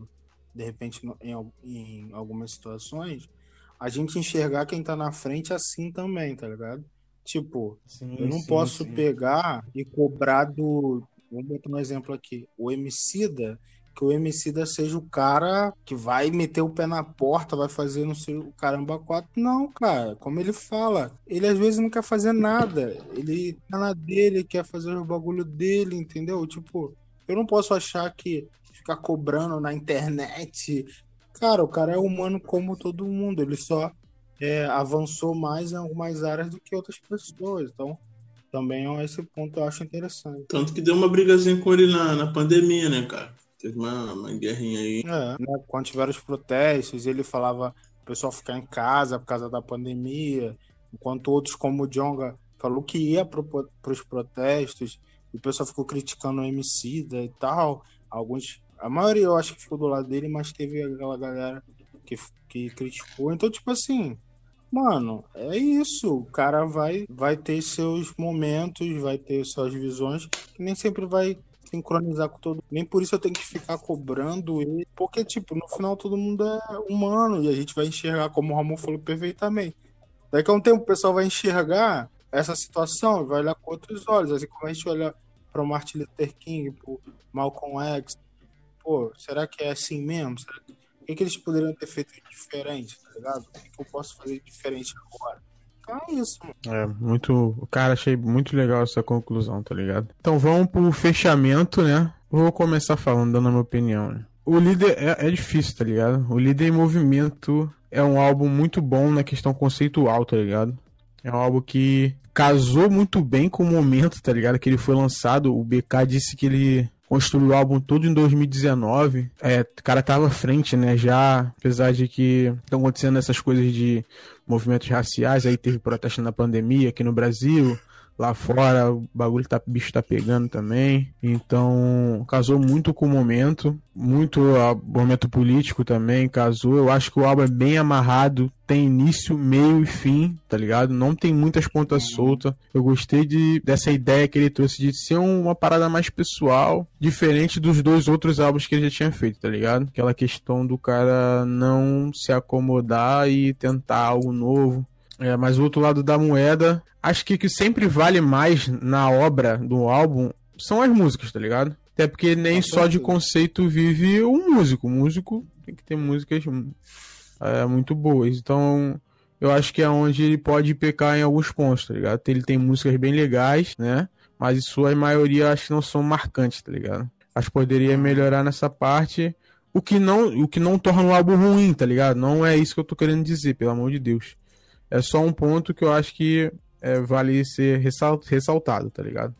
de 0.54 0.64
repente 0.64 1.00
em, 1.20 1.52
em 1.62 2.12
algumas 2.12 2.52
situações, 2.52 3.28
a 3.78 3.88
gente 3.88 4.18
enxergar 4.18 4.66
quem 4.66 4.82
tá 4.82 4.96
na 4.96 5.12
frente 5.12 5.52
assim 5.52 5.90
também, 5.92 6.34
tá 6.34 6.48
ligado? 6.48 6.84
Tipo, 7.24 7.78
sim, 7.86 8.16
eu 8.18 8.26
não 8.26 8.40
sim, 8.40 8.46
posso 8.46 8.84
sim. 8.84 8.92
pegar 8.92 9.64
e 9.74 9.84
cobrar 9.84 10.44
do. 10.44 11.02
Vamos 11.30 11.48
botar 11.48 11.70
um 11.70 11.78
exemplo 11.78 12.14
aqui. 12.14 12.46
O 12.56 12.70
Emicida 12.70 13.58
que 13.94 14.04
o 14.04 14.12
Emicida 14.12 14.66
seja 14.66 14.98
o 14.98 15.02
cara 15.02 15.72
que 15.84 15.94
vai 15.94 16.30
meter 16.30 16.60
o 16.60 16.68
pé 16.68 16.86
na 16.86 17.04
porta, 17.04 17.56
vai 17.56 17.68
fazer 17.68 18.04
não 18.04 18.14
sei 18.14 18.36
o 18.36 18.52
caramba 18.52 18.98
quatro. 18.98 19.30
Não, 19.36 19.70
cara, 19.70 20.16
como 20.16 20.40
ele 20.40 20.52
fala, 20.52 21.12
ele 21.26 21.46
às 21.46 21.56
vezes 21.56 21.78
não 21.78 21.88
quer 21.88 22.02
fazer 22.02 22.32
nada. 22.32 22.98
Ele 23.14 23.56
tá 23.70 23.78
na 23.78 23.92
dele, 23.92 24.42
quer 24.42 24.64
fazer 24.64 24.94
o 24.96 25.04
bagulho 25.04 25.44
dele, 25.44 25.96
entendeu? 25.96 26.44
Tipo, 26.46 26.92
eu 27.26 27.36
não 27.36 27.46
posso 27.46 27.74
achar 27.74 28.12
que 28.14 28.46
ficar 28.72 28.96
cobrando 28.96 29.60
na 29.60 29.72
internet. 29.72 30.84
Cara, 31.34 31.62
o 31.62 31.68
cara 31.68 31.92
é 31.92 31.98
humano 31.98 32.40
como 32.40 32.76
todo 32.76 33.06
mundo, 33.06 33.42
ele 33.42 33.56
só 33.56 33.90
é, 34.40 34.66
avançou 34.66 35.34
mais 35.34 35.72
em 35.72 35.76
algumas 35.76 36.22
áreas 36.22 36.50
do 36.50 36.60
que 36.60 36.74
outras 36.76 36.98
pessoas. 36.98 37.70
Então, 37.72 37.98
também 38.50 39.02
esse 39.02 39.22
ponto 39.22 39.58
eu 39.58 39.64
acho 39.64 39.82
interessante. 39.82 40.44
Tanto 40.48 40.72
que 40.72 40.80
deu 40.80 40.94
uma 40.94 41.08
brigazinha 41.08 41.60
com 41.60 41.72
ele 41.72 41.92
na, 41.92 42.14
na 42.14 42.32
pandemia, 42.32 42.88
né, 42.88 43.04
cara? 43.06 43.34
Teve 43.58 43.78
uma, 43.78 44.12
uma 44.12 44.32
guerrinha 44.34 44.80
aí. 44.80 45.00
É, 45.00 45.42
né? 45.42 45.64
Quando 45.66 45.86
tiveram 45.86 46.10
os 46.10 46.20
protestos, 46.20 47.06
ele 47.06 47.22
falava 47.22 47.74
o 48.02 48.04
pessoal 48.04 48.30
ficar 48.30 48.58
em 48.58 48.66
casa 48.66 49.18
por 49.18 49.24
causa 49.24 49.48
da 49.48 49.62
pandemia, 49.62 50.56
enquanto 50.92 51.28
outros, 51.28 51.56
como 51.56 51.84
o 51.84 51.86
Jonga, 51.88 52.38
falou 52.58 52.82
que 52.82 52.98
ia 52.98 53.24
para 53.24 53.40
os 53.90 54.02
protestos, 54.02 55.00
o 55.36 55.40
pessoal 55.40 55.66
ficou 55.66 55.84
criticando 55.84 56.40
o 56.40 56.44
Emicida 56.44 57.22
e 57.22 57.28
tal. 57.28 57.84
Alguns, 58.10 58.62
a 58.78 58.88
maioria 58.88 59.24
eu 59.24 59.36
acho 59.36 59.54
que 59.54 59.62
ficou 59.62 59.78
do 59.78 59.86
lado 59.86 60.08
dele, 60.08 60.28
mas 60.28 60.52
teve 60.52 60.82
aquela 60.82 61.16
galera 61.16 61.62
que, 62.04 62.16
que 62.48 62.70
criticou. 62.70 63.32
Então, 63.32 63.50
tipo 63.50 63.70
assim, 63.70 64.16
mano, 64.70 65.24
é 65.34 65.56
isso. 65.56 66.14
O 66.14 66.24
cara 66.24 66.64
vai, 66.64 67.06
vai 67.08 67.36
ter 67.36 67.60
seus 67.62 68.14
momentos, 68.16 69.00
vai 69.00 69.18
ter 69.18 69.44
suas 69.44 69.72
visões, 69.72 70.26
que 70.26 70.62
nem 70.62 70.74
sempre 70.74 71.06
vai 71.06 71.38
sincronizar 71.64 72.28
com 72.28 72.38
todo 72.38 72.64
Nem 72.70 72.84
por 72.84 73.02
isso 73.02 73.14
eu 73.14 73.18
tenho 73.18 73.34
que 73.34 73.44
ficar 73.44 73.78
cobrando 73.78 74.62
ele. 74.62 74.86
Porque, 74.94 75.24
tipo, 75.24 75.54
no 75.54 75.68
final 75.68 75.96
todo 75.96 76.16
mundo 76.16 76.44
é 76.44 76.78
humano 76.88 77.42
e 77.42 77.48
a 77.48 77.52
gente 77.52 77.74
vai 77.74 77.86
enxergar, 77.86 78.30
como 78.30 78.52
o 78.52 78.56
Ramon 78.56 78.76
falou 78.76 78.98
perfeitamente. 78.98 79.76
Daqui 80.30 80.50
a 80.50 80.54
um 80.54 80.60
tempo 80.60 80.82
o 80.82 80.86
pessoal 80.86 81.14
vai 81.14 81.26
enxergar 81.26 82.10
essa 82.34 82.56
situação 82.56 83.24
vai 83.24 83.40
olhar 83.40 83.54
com 83.54 83.70
outros 83.70 84.08
olhos. 84.08 84.32
Assim 84.32 84.48
como 84.48 84.66
a 84.66 84.72
gente 84.72 84.88
olha 84.88 85.14
para 85.54 85.62
o 85.62 85.66
Martin 85.66 85.98
Luther 85.98 86.34
King, 86.34 86.72
para 86.72 86.94
Malcolm 87.32 87.80
X. 87.98 88.18
Pô, 88.82 89.12
será 89.16 89.46
que 89.46 89.62
é 89.62 89.70
assim 89.70 90.02
mesmo? 90.02 90.34
Que... 90.34 90.72
O 90.72 91.06
que, 91.06 91.14
que 91.14 91.22
eles 91.22 91.36
poderiam 91.36 91.72
ter 91.74 91.86
feito 91.86 92.12
diferente, 92.28 92.98
tá 93.00 93.10
ligado? 93.14 93.42
O 93.42 93.52
que, 93.52 93.70
que 93.70 93.80
eu 93.80 93.84
posso 93.84 94.16
fazer 94.16 94.42
diferente 94.44 94.92
agora? 95.06 95.40
Então 95.80 96.00
é 96.08 96.14
isso. 96.14 96.38
É, 96.66 96.86
muito. 96.86 97.68
Cara, 97.70 97.92
achei 97.92 98.16
muito 98.16 98.56
legal 98.56 98.82
essa 98.82 99.02
conclusão, 99.02 99.62
tá 99.62 99.74
ligado? 99.74 100.08
Então 100.18 100.38
vamos 100.38 100.66
pro 100.68 100.90
fechamento, 100.90 101.82
né? 101.82 102.12
Vou 102.30 102.50
começar 102.50 102.96
falando, 102.96 103.32
dando 103.32 103.48
a 103.48 103.50
minha 103.50 103.62
opinião, 103.62 104.10
né? 104.10 104.26
O 104.46 104.58
líder 104.58 104.96
é, 104.98 105.28
é 105.28 105.30
difícil, 105.30 105.76
tá 105.76 105.84
ligado? 105.84 106.26
O 106.30 106.38
líder 106.38 106.68
em 106.68 106.72
movimento 106.72 107.72
é 107.90 108.02
um 108.02 108.18
álbum 108.18 108.48
muito 108.48 108.82
bom 108.82 109.10
na 109.10 109.22
questão 109.22 109.54
conceitual, 109.54 110.24
tá 110.24 110.36
ligado? 110.36 110.76
É 111.22 111.30
um 111.30 111.36
álbum 111.36 111.60
que 111.60 112.16
casou 112.34 112.90
muito 112.90 113.22
bem 113.22 113.48
com 113.48 113.62
o 113.62 113.70
momento, 113.70 114.20
tá 114.20 114.32
ligado? 114.32 114.58
Que 114.58 114.68
ele 114.68 114.76
foi 114.76 114.96
lançado. 114.96 115.56
O 115.56 115.62
BK 115.62 116.04
disse 116.06 116.36
que 116.36 116.46
ele 116.46 116.90
construiu 117.08 117.48
o 117.48 117.54
álbum 117.54 117.78
todo 117.78 118.06
em 118.06 118.12
2019. 118.12 119.30
É, 119.40 119.60
o 119.60 119.82
cara 119.84 120.02
tava 120.02 120.26
à 120.26 120.30
frente, 120.30 120.76
né? 120.76 120.96
Já, 120.96 121.52
apesar 121.56 121.92
de 121.92 122.08
que 122.08 122.52
estão 122.64 122.80
acontecendo 122.80 123.18
essas 123.18 123.38
coisas 123.38 123.72
de 123.72 124.04
movimentos 124.46 124.88
raciais, 124.88 125.46
aí 125.46 125.56
teve 125.56 125.78
protesto 125.78 126.20
na 126.20 126.32
pandemia 126.32 126.88
aqui 126.88 127.04
no 127.04 127.12
Brasil. 127.12 127.78
Lá 128.16 128.32
fora 128.32 128.92
o 128.92 129.04
bagulho 129.12 129.46
tá, 129.48 129.60
bicho 129.66 129.92
tá 129.92 130.02
pegando 130.02 130.48
também. 130.48 131.12
Então, 131.22 132.24
casou 132.28 132.58
muito 132.60 132.94
com 132.94 133.06
o 133.06 133.08
momento. 133.08 133.78
Muito 133.94 134.40
o 134.40 134.82
momento 134.86 135.28
político 135.28 135.84
também 135.84 136.28
casou. 136.28 136.76
Eu 136.76 136.90
acho 136.90 137.10
que 137.10 137.18
o 137.18 137.24
álbum 137.24 137.42
é 137.42 137.48
bem 137.48 137.76
amarrado. 137.76 138.52
Tem 138.66 138.86
início, 138.86 139.36
meio 139.36 139.82
e 139.82 139.86
fim, 139.86 140.38
tá 140.48 140.56
ligado? 140.56 140.94
Não 140.94 141.14
tem 141.14 141.34
muitas 141.34 141.68
pontas 141.68 142.10
soltas. 142.10 142.54
Eu 142.72 142.82
gostei 142.82 143.26
de, 143.26 143.60
dessa 143.64 143.90
ideia 143.90 144.26
que 144.26 144.38
ele 144.38 144.48
trouxe 144.48 144.80
de 144.80 144.96
ser 144.96 145.18
uma 145.18 145.54
parada 145.54 145.88
mais 145.88 146.08
pessoal, 146.08 146.88
diferente 146.98 147.60
dos 147.60 147.82
dois 147.82 148.08
outros 148.08 148.40
álbuns 148.40 148.66
que 148.66 148.74
ele 148.74 148.88
já 148.88 148.96
tinha 148.96 149.12
feito, 149.12 149.40
tá 149.40 149.48
ligado? 149.48 149.88
Aquela 149.88 150.14
questão 150.14 150.66
do 150.66 150.78
cara 150.78 151.44
não 151.44 152.10
se 152.14 152.32
acomodar 152.32 153.28
e 153.28 153.52
tentar 153.52 153.98
algo 153.98 154.32
novo. 154.32 154.86
É, 155.18 155.36
mas 155.36 155.58
o 155.58 155.62
outro 155.62 155.80
lado 155.80 156.02
da 156.02 156.18
moeda, 156.18 156.82
acho 157.02 157.24
que 157.24 157.34
o 157.34 157.38
que 157.38 157.48
sempre 157.48 157.86
vale 157.86 158.20
mais 158.20 158.68
na 158.68 159.08
obra 159.10 159.56
do 159.58 159.88
álbum 159.88 160.30
são 160.58 160.82
as 160.82 160.90
músicas, 160.90 161.32
tá 161.32 161.38
ligado? 161.38 161.76
Até 161.92 162.08
porque 162.08 162.34
nem 162.34 162.60
só 162.60 162.86
de 162.86 162.98
conceito 162.98 163.68
vive 163.68 164.22
um 164.24 164.50
músico. 164.54 164.88
O 164.88 164.90
músico 164.90 165.46
tem 165.64 165.74
que 165.74 165.84
ter 165.84 165.96
músicas 165.96 166.42
é, 167.40 167.64
muito 167.66 167.94
boas. 167.94 168.36
Então, 168.36 169.00
eu 169.40 169.50
acho 169.50 169.72
que 169.72 169.82
é 169.82 169.88
onde 169.88 170.22
ele 170.22 170.38
pode 170.38 170.74
pecar 170.74 171.16
em 171.16 171.22
alguns 171.22 171.52
pontos, 171.52 171.86
tá 171.86 171.94
ligado? 171.94 172.20
Ele 172.26 172.42
tem 172.42 172.58
músicas 172.58 172.96
bem 172.96 173.12
legais, 173.12 173.74
né? 173.78 174.08
Mas 174.38 174.58
em 174.58 174.62
sua 174.62 174.94
maioria 174.94 175.52
acho 175.52 175.66
que 175.66 175.72
não 175.72 175.82
são 175.82 176.02
marcantes, 176.02 176.62
tá 176.62 176.72
ligado? 176.72 177.08
Acho 177.34 177.48
que 177.48 177.52
poderia 177.52 177.96
melhorar 177.96 178.42
nessa 178.42 178.68
parte. 178.68 179.34
O 179.72 179.82
que 179.82 179.98
não, 179.98 180.28
o 180.28 180.48
que 180.48 180.60
não 180.60 180.78
torna 180.78 181.02
o 181.02 181.14
álbum 181.14 181.36
ruim, 181.36 181.72
tá 181.72 181.84
ligado? 181.84 182.16
Não 182.16 182.44
é 182.44 182.56
isso 182.56 182.74
que 182.74 182.80
eu 182.80 182.84
tô 182.84 182.96
querendo 182.96 183.24
dizer, 183.24 183.54
pelo 183.54 183.70
amor 183.70 183.90
de 183.90 183.98
Deus. 183.98 184.36
É 184.94 185.02
só 185.02 185.20
um 185.20 185.32
ponto 185.32 185.74
que 185.74 185.82
eu 185.82 185.92
acho 185.92 186.14
que 186.14 186.52
é, 186.80 187.00
vale 187.00 187.44
ser 187.44 187.80
ressaltado, 187.80 188.88
tá 188.90 189.02
ligado? 189.02 189.34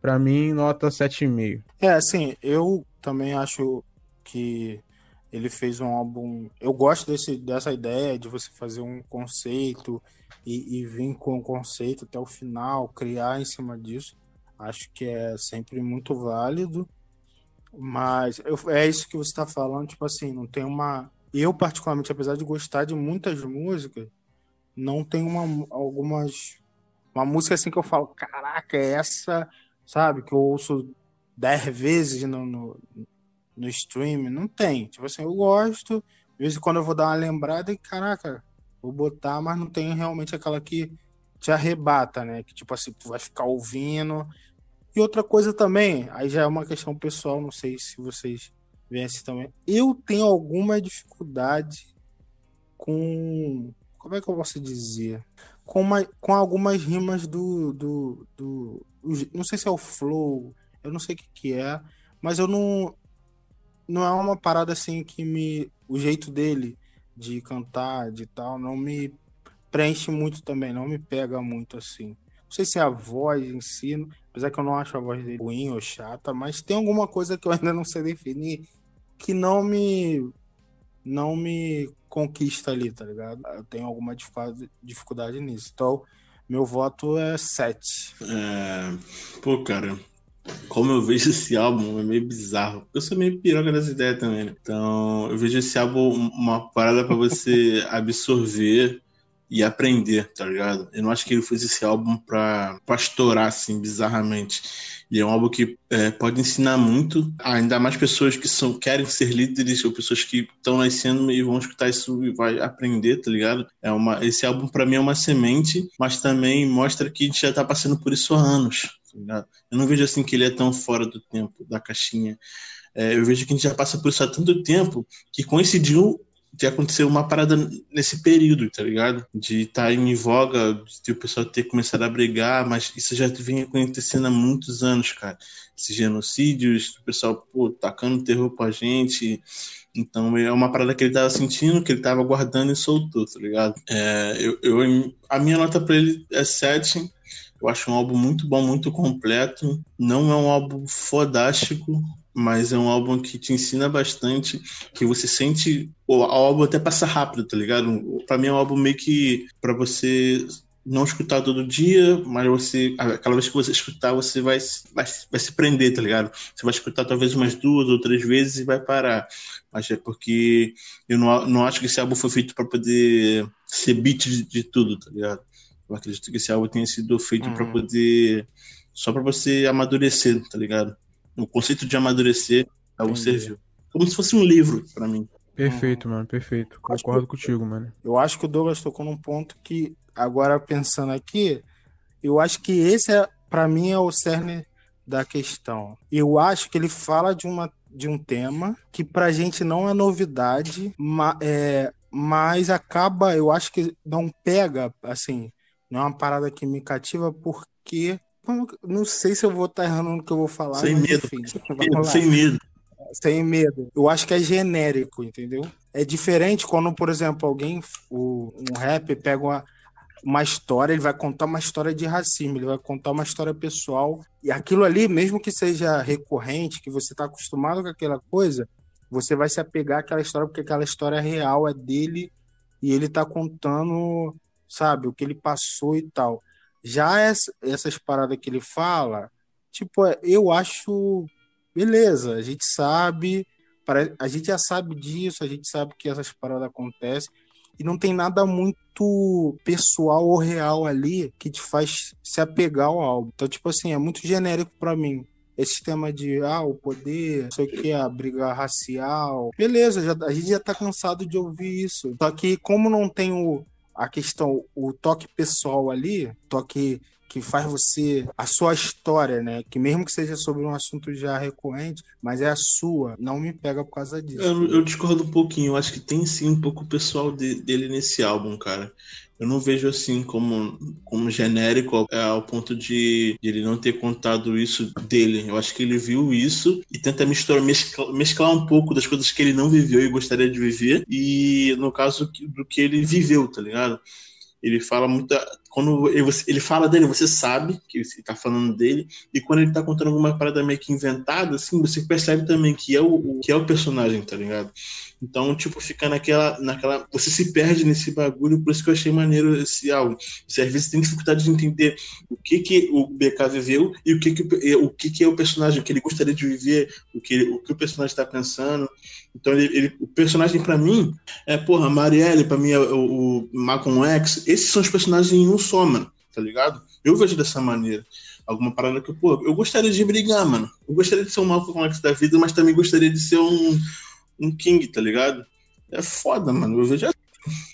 Pra 0.00 0.20
mim, 0.20 0.52
nota 0.52 0.86
7,5. 0.86 1.64
É, 1.80 1.88
assim, 1.88 2.36
eu 2.40 2.86
também 3.02 3.34
acho 3.34 3.82
que 4.22 4.78
ele 5.32 5.50
fez 5.50 5.80
um 5.80 5.88
álbum. 5.88 6.48
Eu 6.60 6.72
gosto 6.72 7.10
desse, 7.10 7.36
dessa 7.36 7.72
ideia 7.72 8.16
de 8.16 8.28
você 8.28 8.48
fazer 8.52 8.82
um 8.82 9.02
conceito 9.10 10.00
e, 10.46 10.78
e 10.78 10.86
vir 10.86 11.12
com 11.16 11.38
o 11.38 11.42
conceito 11.42 12.04
até 12.04 12.18
o 12.20 12.24
final, 12.26 12.88
criar 12.88 13.40
em 13.40 13.44
cima 13.44 13.76
disso. 13.76 14.16
Acho 14.56 14.88
que 14.94 15.06
é 15.06 15.34
sempre 15.36 15.80
muito 15.80 16.14
válido. 16.14 16.88
Mas 17.76 18.40
eu, 18.44 18.56
é 18.70 18.86
isso 18.86 19.08
que 19.08 19.16
você 19.16 19.30
está 19.30 19.44
falando, 19.44 19.88
tipo 19.88 20.04
assim, 20.04 20.32
não 20.32 20.46
tem 20.46 20.62
uma. 20.62 21.10
Eu, 21.32 21.52
particularmente, 21.52 22.12
apesar 22.12 22.36
de 22.36 22.44
gostar 22.44 22.84
de 22.84 22.94
muitas 22.94 23.42
músicas, 23.42 24.06
não 24.76 25.04
tem 25.04 25.22
uma, 25.22 25.66
algumas. 25.70 26.58
Uma 27.14 27.24
música 27.24 27.54
assim 27.54 27.70
que 27.70 27.78
eu 27.78 27.82
falo, 27.82 28.08
caraca, 28.08 28.76
é 28.76 28.92
essa, 28.94 29.48
sabe, 29.86 30.22
que 30.22 30.34
eu 30.34 30.38
ouço 30.38 30.92
dez 31.36 31.64
vezes 31.64 32.24
no, 32.24 32.44
no, 32.44 32.80
no 33.56 33.68
stream. 33.68 34.30
Não 34.30 34.48
tem. 34.48 34.86
Tipo 34.86 35.06
assim, 35.06 35.22
eu 35.22 35.32
gosto. 35.32 36.02
De 36.32 36.38
vez 36.38 36.56
em 36.56 36.60
quando 36.60 36.76
eu 36.76 36.84
vou 36.84 36.94
dar 36.94 37.06
uma 37.06 37.14
lembrada 37.14 37.70
e, 37.70 37.78
caraca, 37.78 38.42
vou 38.82 38.90
botar, 38.90 39.40
mas 39.40 39.56
não 39.56 39.66
tem 39.66 39.94
realmente 39.94 40.34
aquela 40.34 40.60
que 40.60 40.92
te 41.38 41.52
arrebata, 41.52 42.24
né? 42.24 42.42
Que 42.42 42.52
tipo 42.52 42.74
assim, 42.74 42.92
tu 42.92 43.10
vai 43.10 43.20
ficar 43.20 43.44
ouvindo 43.44 44.26
e 44.96 45.00
outra 45.00 45.24
coisa 45.24 45.52
também, 45.52 46.08
aí 46.12 46.28
já 46.28 46.42
é 46.42 46.46
uma 46.46 46.64
questão 46.64 46.96
pessoal, 46.96 47.40
não 47.40 47.50
sei 47.50 47.76
se 47.78 47.96
vocês 47.96 48.52
veem 48.88 49.04
assim 49.04 49.24
também. 49.24 49.52
Eu 49.66 49.92
tenho 50.06 50.24
alguma 50.24 50.80
dificuldade 50.80 51.92
com. 52.78 53.72
Como 54.04 54.14
é 54.14 54.20
que 54.20 54.28
eu 54.28 54.36
posso 54.36 54.60
dizer? 54.60 55.24
Com, 55.64 55.80
uma, 55.80 56.04
com 56.20 56.34
algumas 56.34 56.84
rimas 56.84 57.26
do, 57.26 57.72
do, 57.72 58.28
do. 58.36 58.86
Não 59.32 59.42
sei 59.42 59.56
se 59.56 59.66
é 59.66 59.70
o 59.70 59.78
flow, 59.78 60.54
eu 60.82 60.92
não 60.92 61.00
sei 61.00 61.14
o 61.14 61.18
que, 61.18 61.24
que 61.32 61.52
é, 61.54 61.80
mas 62.20 62.38
eu 62.38 62.46
não. 62.46 62.94
Não 63.88 64.04
é 64.04 64.10
uma 64.10 64.36
parada 64.36 64.74
assim 64.74 65.02
que 65.02 65.24
me. 65.24 65.72
O 65.88 65.98
jeito 65.98 66.30
dele 66.30 66.78
de 67.16 67.40
cantar, 67.40 68.12
de 68.12 68.26
tal, 68.26 68.58
não 68.58 68.76
me 68.76 69.10
preenche 69.70 70.10
muito 70.10 70.42
também, 70.42 70.70
não 70.70 70.86
me 70.86 70.98
pega 70.98 71.40
muito 71.40 71.78
assim. 71.78 72.08
Não 72.08 72.50
sei 72.50 72.66
se 72.66 72.78
é 72.78 72.82
a 72.82 72.90
voz 72.90 73.42
em 73.42 73.60
si, 73.62 73.96
Apesar 74.28 74.50
que 74.50 74.60
eu 74.60 74.64
não 74.64 74.76
acho 74.76 74.98
a 74.98 75.00
voz 75.00 75.24
dele 75.24 75.38
ruim 75.38 75.70
ou 75.70 75.80
chata, 75.80 76.34
mas 76.34 76.60
tem 76.60 76.76
alguma 76.76 77.08
coisa 77.08 77.38
que 77.38 77.48
eu 77.48 77.52
ainda 77.52 77.72
não 77.72 77.84
sei 77.86 78.02
definir 78.02 78.68
que 79.16 79.32
não 79.32 79.64
me 79.64 80.30
não 81.04 81.36
me 81.36 81.90
conquista 82.08 82.70
ali, 82.70 82.90
tá 82.90 83.04
ligado? 83.04 83.42
Eu 83.54 83.64
tenho 83.64 83.86
alguma 83.86 84.16
dificuldade 84.82 85.40
nisso. 85.40 85.70
Então, 85.74 86.02
meu 86.48 86.64
voto 86.64 87.18
é 87.18 87.36
7. 87.36 88.14
É... 88.22 88.96
Pô, 89.42 89.62
cara, 89.64 89.98
como 90.68 90.92
eu 90.92 91.02
vejo 91.02 91.30
esse 91.30 91.56
álbum, 91.56 91.98
é 91.98 92.02
meio 92.02 92.26
bizarro. 92.26 92.86
Eu 92.92 93.00
sou 93.00 93.16
meio 93.16 93.40
piroca 93.40 93.72
das 93.72 93.88
ideias 93.88 94.18
também, 94.18 94.44
né? 94.44 94.56
Então, 94.60 95.28
eu 95.30 95.38
vejo 95.38 95.58
esse 95.58 95.78
álbum 95.78 96.10
uma 96.10 96.70
parada 96.70 97.04
para 97.04 97.16
você 97.16 97.84
absorver 97.90 99.02
e 99.50 99.62
aprender, 99.62 100.32
tá 100.32 100.44
ligado? 100.44 100.88
Eu 100.92 101.02
não 101.02 101.10
acho 101.10 101.24
que 101.24 101.34
ele 101.34 101.42
fez 101.42 101.62
esse 101.62 101.84
álbum 101.84 102.16
pra, 102.16 102.78
estourar, 102.96 103.46
assim, 103.46 103.80
bizarramente. 103.80 104.62
Ele 105.10 105.20
é 105.20 105.26
um 105.26 105.30
álbum 105.30 105.48
que 105.48 105.76
é, 105.90 106.10
pode 106.10 106.40
ensinar 106.40 106.76
muito, 106.76 107.32
ainda 107.38 107.78
mais 107.78 107.96
pessoas 107.96 108.36
que 108.36 108.48
são, 108.48 108.78
querem 108.78 109.06
ser 109.06 109.30
líderes 109.30 109.84
ou 109.84 109.92
pessoas 109.92 110.22
que 110.22 110.48
estão 110.56 110.78
nascendo 110.78 111.30
e 111.30 111.42
vão 111.42 111.58
escutar 111.58 111.88
isso 111.88 112.24
e 112.24 112.32
vai 112.32 112.58
aprender, 112.58 113.18
tá 113.18 113.30
ligado? 113.30 113.66
É 113.82 113.92
uma, 113.92 114.24
esse 114.24 114.44
álbum 114.44 114.66
para 114.66 114.86
mim 114.86 114.96
é 114.96 115.00
uma 115.00 115.14
semente, 115.14 115.86
mas 115.98 116.20
também 116.20 116.68
mostra 116.68 117.10
que 117.10 117.24
a 117.24 117.26
gente 117.26 117.40
já 117.40 117.52
tá 117.52 117.64
passando 117.64 117.98
por 117.98 118.12
isso 118.12 118.34
há 118.34 118.40
anos, 118.40 118.98
tá? 119.26 119.46
Eu 119.70 119.78
não 119.78 119.86
vejo 119.86 120.04
assim 120.04 120.22
que 120.22 120.34
ele 120.34 120.44
é 120.44 120.50
tão 120.50 120.72
fora 120.72 121.06
do 121.06 121.20
tempo, 121.20 121.64
da 121.68 121.78
caixinha. 121.78 122.38
É, 122.94 123.16
eu 123.16 123.24
vejo 123.24 123.44
que 123.46 123.52
a 123.52 123.56
gente 123.56 123.64
já 123.64 123.74
passa 123.74 123.98
por 123.98 124.08
isso 124.08 124.22
há 124.22 124.26
tanto 124.26 124.62
tempo 124.62 125.06
que 125.32 125.42
coincidiu 125.42 126.20
de 126.56 126.66
acontecer 126.68 127.02
uma 127.02 127.26
parada 127.26 127.56
nesse 127.92 128.22
período, 128.22 128.70
tá 128.70 128.82
ligado? 128.82 129.26
De 129.34 129.62
estar 129.62 129.86
tá 129.86 129.92
em 129.92 130.14
voga, 130.14 130.80
de 131.02 131.10
o 131.10 131.16
pessoal 131.16 131.44
ter 131.44 131.64
começado 131.64 132.02
a 132.02 132.08
brigar, 132.08 132.68
mas 132.68 132.92
isso 132.96 133.14
já 133.16 133.26
vem 133.26 133.62
acontecendo 133.62 134.26
há 134.28 134.30
muitos 134.30 134.82
anos, 134.84 135.12
cara. 135.12 135.36
Esses 135.76 135.96
genocídios, 135.96 136.96
o 137.00 137.02
pessoal, 137.04 137.46
pô, 137.52 137.70
tacando 137.70 138.22
terror 138.22 138.50
pra 138.50 138.70
gente. 138.70 139.42
Então 139.94 140.36
é 140.38 140.52
uma 140.52 140.70
parada 140.70 140.94
que 140.94 141.02
ele 141.02 141.12
tava 141.12 141.28
sentindo, 141.28 141.82
que 141.82 141.90
ele 141.90 142.00
tava 142.00 142.22
guardando 142.22 142.70
e 142.70 142.76
soltou, 142.76 143.26
tá 143.26 143.40
ligado? 143.40 143.74
É, 143.90 144.36
eu, 144.38 144.58
eu, 144.62 145.14
a 145.28 145.40
minha 145.40 145.58
nota 145.58 145.80
pra 145.80 145.96
ele 145.96 146.24
é 146.32 146.44
7. 146.44 147.10
Eu 147.60 147.68
acho 147.68 147.90
um 147.90 147.94
álbum 147.94 148.16
muito 148.16 148.46
bom, 148.46 148.62
muito 148.62 148.92
completo. 148.92 149.82
Não 149.98 150.30
é 150.30 150.36
um 150.36 150.48
álbum 150.48 150.86
fodástico, 150.86 152.00
mas 152.34 152.72
é 152.72 152.78
um 152.78 152.88
álbum 152.88 153.18
que 153.18 153.38
te 153.38 153.52
ensina 153.52 153.88
bastante, 153.88 154.60
que 154.92 155.06
você 155.06 155.28
sente. 155.28 155.88
O 156.06 156.22
álbum 156.24 156.64
até 156.64 156.78
passa 156.78 157.06
rápido, 157.06 157.46
tá 157.46 157.56
ligado? 157.56 158.22
Pra 158.26 158.36
mim 158.36 158.48
é 158.48 158.52
um 158.52 158.56
álbum 158.56 158.76
meio 158.76 158.96
que 158.96 159.46
para 159.60 159.72
você 159.72 160.44
não 160.84 161.04
escutar 161.04 161.40
todo 161.40 161.66
dia, 161.66 162.18
mas 162.26 162.46
você, 162.46 162.94
aquela 162.98 163.36
vez 163.36 163.48
que 163.48 163.54
você 163.54 163.70
escutar, 163.70 164.12
você 164.12 164.42
vai, 164.42 164.58
vai, 164.92 165.06
vai 165.30 165.40
se 165.40 165.52
prender, 165.52 165.94
tá 165.94 166.02
ligado? 166.02 166.30
Você 166.34 166.62
vai 166.62 166.72
escutar 166.72 167.04
talvez 167.06 167.34
umas 167.34 167.54
duas 167.54 167.88
ou 167.88 168.00
três 168.00 168.22
vezes 168.22 168.58
e 168.58 168.64
vai 168.64 168.78
parar. 168.78 169.26
Mas 169.72 169.90
é 169.90 169.96
porque 169.96 170.74
eu 171.08 171.18
não, 171.18 171.46
não 171.46 171.64
acho 171.64 171.80
que 171.80 171.86
esse 171.86 172.00
álbum 172.00 172.14
foi 172.14 172.28
feito 172.28 172.54
para 172.54 172.66
poder 172.66 173.48
ser 173.66 173.94
beat 173.94 174.24
de, 174.28 174.44
de, 174.44 174.62
tudo, 174.62 174.98
tá 174.98 175.10
ligado? 175.10 175.40
Eu 175.88 175.96
acredito 175.96 176.30
que 176.30 176.36
esse 176.36 176.52
álbum 176.52 176.68
tenha 176.68 176.86
sido 176.86 177.18
feito 177.18 177.48
uhum. 177.48 177.54
para 177.54 177.66
poder. 177.66 178.46
só 178.92 179.10
para 179.10 179.22
você 179.22 179.66
amadurecer, 179.66 180.42
tá 180.50 180.58
ligado? 180.58 180.94
O 181.36 181.46
conceito 181.46 181.86
de 181.86 181.96
amadurecer 181.96 182.66
é 182.98 183.02
o 183.02 183.16
serviu. 183.16 183.58
Como 183.92 184.06
se 184.06 184.14
fosse 184.14 184.34
um 184.34 184.42
livro 184.42 184.84
para 184.94 185.06
mim. 185.06 185.28
Perfeito, 185.54 186.08
mano, 186.08 186.26
perfeito. 186.26 186.80
Concordo 186.80 187.22
que, 187.22 187.28
contigo, 187.28 187.64
mano. 187.64 187.92
Eu 188.02 188.18
acho 188.18 188.38
que 188.38 188.44
o 188.44 188.48
Douglas 188.48 188.82
tocou 188.82 189.04
num 189.04 189.16
ponto 189.16 189.56
que, 189.62 189.96
agora 190.14 190.58
pensando 190.58 191.12
aqui, 191.12 191.62
eu 192.22 192.40
acho 192.40 192.60
que 192.60 192.72
esse, 192.72 193.12
é, 193.12 193.28
para 193.48 193.68
mim, 193.68 193.90
é 193.90 193.98
o 193.98 194.10
cerne 194.10 194.66
da 195.06 195.24
questão. 195.24 195.96
Eu 196.10 196.38
acho 196.38 196.68
que 196.70 196.78
ele 196.78 196.88
fala 196.88 197.34
de, 197.34 197.46
uma, 197.46 197.70
de 197.88 198.08
um 198.08 198.18
tema 198.18 198.76
que 198.90 199.04
pra 199.04 199.30
gente 199.30 199.62
não 199.62 199.88
é 199.88 199.94
novidade, 199.94 200.92
ma, 200.98 201.38
é, 201.40 201.92
mas 202.10 202.70
acaba, 202.70 203.36
eu 203.36 203.50
acho 203.50 203.72
que 203.72 203.96
não 204.04 204.30
pega, 204.42 204.92
assim, 205.02 205.52
não 205.90 206.00
é 206.00 206.02
uma 206.04 206.16
parada 206.16 206.50
que 206.50 206.66
me 206.66 206.80
cativa 206.80 207.32
porque 207.32 208.18
não 208.82 209.04
sei 209.04 209.34
se 209.34 209.44
eu 209.46 209.50
vou 209.50 209.66
estar 209.66 209.84
errando 209.84 210.10
no 210.10 210.22
que 210.22 210.32
eu 210.32 210.36
vou 210.36 210.48
falar. 210.48 210.78
Sem 210.78 210.96
medo. 210.96 211.24
Enfim, 211.24 211.42
sem 212.04 212.26
medo. 212.26 212.58
Sem 213.12 213.44
medo. 213.44 213.90
Eu 213.94 214.08
acho 214.08 214.26
que 214.26 214.34
é 214.34 214.38
genérico, 214.38 215.22
entendeu? 215.22 215.66
É 215.92 216.04
diferente 216.04 216.66
quando, 216.66 216.92
por 216.94 217.08
exemplo, 217.08 217.48
alguém, 217.48 217.80
o, 218.10 218.52
um 218.58 218.78
rap 218.78 219.14
pega 219.16 219.42
uma, 219.42 219.64
uma 220.24 220.42
história, 220.42 220.92
ele 220.92 221.02
vai 221.02 221.14
contar 221.14 221.44
uma 221.44 221.58
história 221.58 221.94
de 221.94 222.06
racismo, 222.06 222.56
ele 222.56 222.66
vai 222.66 222.78
contar 222.78 223.12
uma 223.12 223.22
história 223.22 223.54
pessoal. 223.54 224.20
E 224.42 224.50
aquilo 224.50 224.84
ali, 224.84 225.06
mesmo 225.06 225.40
que 225.40 225.52
seja 225.52 226.02
recorrente, 226.02 226.80
que 226.80 226.90
você 226.90 227.12
está 227.12 227.26
acostumado 227.26 227.82
com 227.82 227.88
aquela 227.88 228.18
coisa, 228.30 228.68
você 229.10 229.36
vai 229.36 229.48
se 229.48 229.60
apegar 229.60 230.00
àquela 230.00 230.20
história 230.20 230.48
porque 230.48 230.62
aquela 230.62 230.82
história 230.82 231.20
real 231.20 231.68
é 231.68 231.74
dele 231.74 232.32
e 232.82 232.92
ele 232.92 233.06
está 233.06 233.24
contando, 233.24 234.34
sabe, 234.68 235.06
o 235.06 235.12
que 235.12 235.22
ele 235.22 235.34
passou 235.34 235.96
e 235.96 236.02
tal. 236.10 236.42
Já 236.84 237.18
essa, 237.18 237.52
essas 237.62 237.96
paradas 237.96 238.38
que 238.38 238.50
ele 238.50 238.60
fala, 238.60 239.30
tipo, 239.72 240.04
é, 240.04 240.18
eu 240.22 240.52
acho 240.52 241.26
beleza, 241.74 242.34
a 242.34 242.42
gente 242.42 242.64
sabe, 242.64 243.46
a 244.18 244.28
gente 244.28 244.46
já 244.46 244.56
sabe 244.56 244.94
disso, 244.94 245.42
a 245.42 245.46
gente 245.46 245.68
sabe 245.68 245.94
que 245.98 246.08
essas 246.08 246.32
paradas 246.32 246.68
acontecem 246.68 247.30
e 247.78 247.82
não 247.82 247.98
tem 247.98 248.14
nada 248.14 248.46
muito 248.46 249.58
pessoal 249.64 250.24
ou 250.24 250.38
real 250.38 250.86
ali 250.86 251.34
que 251.38 251.50
te 251.50 251.60
faz 251.60 252.14
se 252.22 252.40
apegar 252.40 252.86
ao 252.86 253.00
álbum. 253.00 253.30
Então, 253.34 253.48
tipo 253.48 253.68
assim, 253.68 253.92
é 253.92 253.98
muito 253.98 254.24
genérico 254.24 254.70
para 254.78 254.96
mim. 254.96 255.26
Esse 255.56 255.82
tema 255.82 256.12
de 256.12 256.40
ah, 256.40 256.62
o 256.62 256.74
poder, 256.74 257.44
não 257.44 257.50
sei 257.50 257.64
o 257.64 257.68
que, 257.68 257.92
a 257.92 258.08
briga 258.08 258.52
racial. 258.52 259.50
Beleza, 259.56 260.02
já, 260.02 260.16
a 260.26 260.32
gente 260.32 260.48
já 260.48 260.60
tá 260.60 260.74
cansado 260.74 261.26
de 261.26 261.36
ouvir 261.36 261.84
isso. 261.84 262.14
Só 262.20 262.30
que 262.30 262.56
como 262.56 262.88
não 262.88 263.08
tem 263.08 263.32
o, 263.32 263.64
a 263.94 264.08
questão, 264.08 264.64
o 264.74 264.92
toque 264.92 265.28
pessoal 265.28 265.90
ali, 265.90 266.34
toque 266.48 267.00
que 267.28 267.40
faz 267.40 267.66
você 267.66 268.26
a 268.36 268.46
sua 268.46 268.74
história, 268.74 269.42
né? 269.42 269.62
Que 269.70 269.78
mesmo 269.78 270.04
que 270.04 270.12
seja 270.12 270.36
sobre 270.36 270.64
um 270.64 270.74
assunto 270.74 271.12
já 271.14 271.38
recorrente, 271.38 272.02
mas 272.22 272.40
é 272.40 272.48
a 272.48 272.56
sua, 272.56 273.16
não 273.18 273.40
me 273.40 273.52
pega 273.52 273.84
por 273.84 273.92
causa 273.92 274.22
disso. 274.22 274.42
Eu, 274.42 274.66
eu 274.70 274.82
discordo 274.82 275.24
um 275.24 275.30
pouquinho, 275.30 275.72
eu 275.72 275.76
acho 275.76 275.92
que 275.92 276.00
tem 276.00 276.24
sim 276.26 276.48
um 276.48 276.60
pouco 276.60 276.86
pessoal 276.86 277.32
de, 277.32 277.62
dele 277.62 277.88
nesse 277.88 278.22
álbum, 278.22 278.56
cara. 278.56 278.92
Eu 279.38 279.48
não 279.48 279.58
vejo 279.58 279.88
assim 279.88 280.22
como, 280.22 280.78
como 281.04 281.30
genérico 281.30 282.06
é, 282.10 282.22
ao 282.22 282.42
ponto 282.42 282.74
de, 282.74 283.36
de, 283.42 283.48
ele 283.48 283.64
não 283.64 283.76
ter 283.76 283.94
contado 283.94 284.56
isso 284.56 284.92
dele. 285.08 285.48
Eu 285.48 285.56
acho 285.56 285.74
que 285.74 285.82
ele 285.82 285.98
viu 285.98 286.32
isso 286.32 286.80
e 286.90 287.00
tenta 287.00 287.26
misturar, 287.26 287.60
mesclar, 287.60 288.12
mesclar 288.12 288.52
um 288.52 288.64
pouco 288.64 288.94
das 288.94 289.06
coisas 289.06 289.32
que 289.32 289.42
ele 289.42 289.52
não 289.52 289.68
viveu 289.68 290.00
e 290.00 290.08
gostaria 290.08 290.48
de 290.48 290.58
viver, 290.58 291.04
e 291.08 291.74
no 291.78 291.90
caso 291.90 292.30
do 292.48 292.64
que 292.64 292.80
ele 292.80 293.04
viveu, 293.04 293.48
tá 293.48 293.60
ligado? 293.60 293.98
Ele 294.62 294.80
fala 294.80 295.06
muita. 295.06 295.44
Quando 295.74 296.08
ele, 296.08 296.30
ele 296.46 296.60
fala 296.60 296.88
dele, 296.88 297.04
você 297.04 297.26
sabe 297.26 297.80
que 297.88 297.98
ele 297.98 298.08
tá 298.24 298.36
falando 298.36 298.76
dele, 298.76 299.08
e 299.34 299.40
quando 299.40 299.58
ele 299.58 299.72
tá 299.72 299.82
contando 299.82 300.06
alguma 300.06 300.38
parada 300.38 300.62
meio 300.62 300.78
que 300.78 300.92
inventada, 300.92 301.56
assim, 301.56 301.80
você 301.80 302.02
percebe 302.02 302.46
também 302.46 302.72
que 302.76 302.94
é 302.94 303.00
o, 303.00 303.40
que 303.42 303.50
é 303.50 303.56
o 303.56 303.66
personagem, 303.66 304.22
tá 304.22 304.36
ligado? 304.36 304.70
Então, 305.20 305.52
tipo, 305.56 305.80
fica 305.80 306.08
naquela, 306.08 306.60
naquela. 306.60 307.08
Você 307.10 307.28
se 307.28 307.52
perde 307.52 307.84
nesse 307.84 308.12
bagulho, 308.12 308.60
por 308.60 308.70
isso 308.70 308.84
que 308.84 308.90
eu 308.90 308.94
achei 308.94 309.10
maneiro 309.10 309.56
esse 309.56 309.90
álbum. 309.90 310.16
Você 310.46 310.62
às 310.62 310.72
vezes 310.72 310.90
tem 310.90 311.00
dificuldade 311.00 311.42
de 311.42 311.50
entender 311.50 311.96
o 312.28 312.36
que, 312.36 312.60
que 312.60 312.90
o 312.92 313.08
BK 313.08 313.48
viveu 313.50 313.92
e 314.06 314.14
o 314.14 314.20
que, 314.20 314.32
que, 314.32 314.74
o 314.76 314.90
que, 314.90 315.10
que 315.10 315.24
é 315.24 315.28
o 315.28 315.34
personagem, 315.34 315.80
o 315.80 315.82
que 315.82 315.92
ele 315.92 316.00
gostaria 316.00 316.34
de 316.34 316.46
viver, 316.46 316.92
o 317.12 317.20
que, 317.20 317.42
o, 317.42 317.58
que 317.58 317.72
o 317.72 317.76
personagem 317.76 318.12
está 318.12 318.24
pensando. 318.24 318.88
Então, 319.34 319.52
ele, 319.52 319.76
ele 319.76 319.96
o 319.98 320.06
personagem, 320.06 320.62
para 320.62 320.78
mim, 320.78 321.12
é, 321.46 321.56
porra, 321.56 321.90
Marielle, 321.90 322.44
para 322.44 322.58
mim 322.58 322.70
é 322.70 322.78
o, 322.78 323.48
o 323.48 323.48
Malcolm 323.52 324.04
X. 324.04 324.46
Esses 324.46 324.70
são 324.70 324.82
os 324.82 324.90
personagens 324.90 325.32
em 325.32 325.48
um 325.48 325.58
só, 325.64 325.84
mano, 325.84 326.10
tá 326.32 326.40
ligado? 326.40 326.80
Eu 327.04 327.16
vejo 327.16 327.36
dessa 327.36 327.60
maneira 327.60 328.04
alguma 328.46 328.74
parada 328.74 329.00
que, 329.00 329.12
pô, 329.12 329.42
eu 329.44 329.54
gostaria 329.54 329.90
de 329.90 330.04
brigar, 330.04 330.44
mano. 330.46 330.70
Eu 330.86 330.94
gostaria 330.94 331.24
de 331.24 331.30
ser 331.30 331.40
um 331.40 331.46
Malcolm 331.46 331.84
X 331.86 332.00
da 332.00 332.12
vida, 332.12 332.38
mas 332.38 332.52
também 332.52 332.74
gostaria 332.74 333.10
de 333.10 333.18
ser 333.18 333.38
um, 333.38 333.78
um 334.40 334.54
King, 334.54 334.86
tá 334.88 335.00
ligado? 335.00 335.44
É 335.90 336.02
foda, 336.02 336.52
mano. 336.52 336.78
Eu 336.78 336.84
vejo 336.84 337.06
assim. 337.06 337.14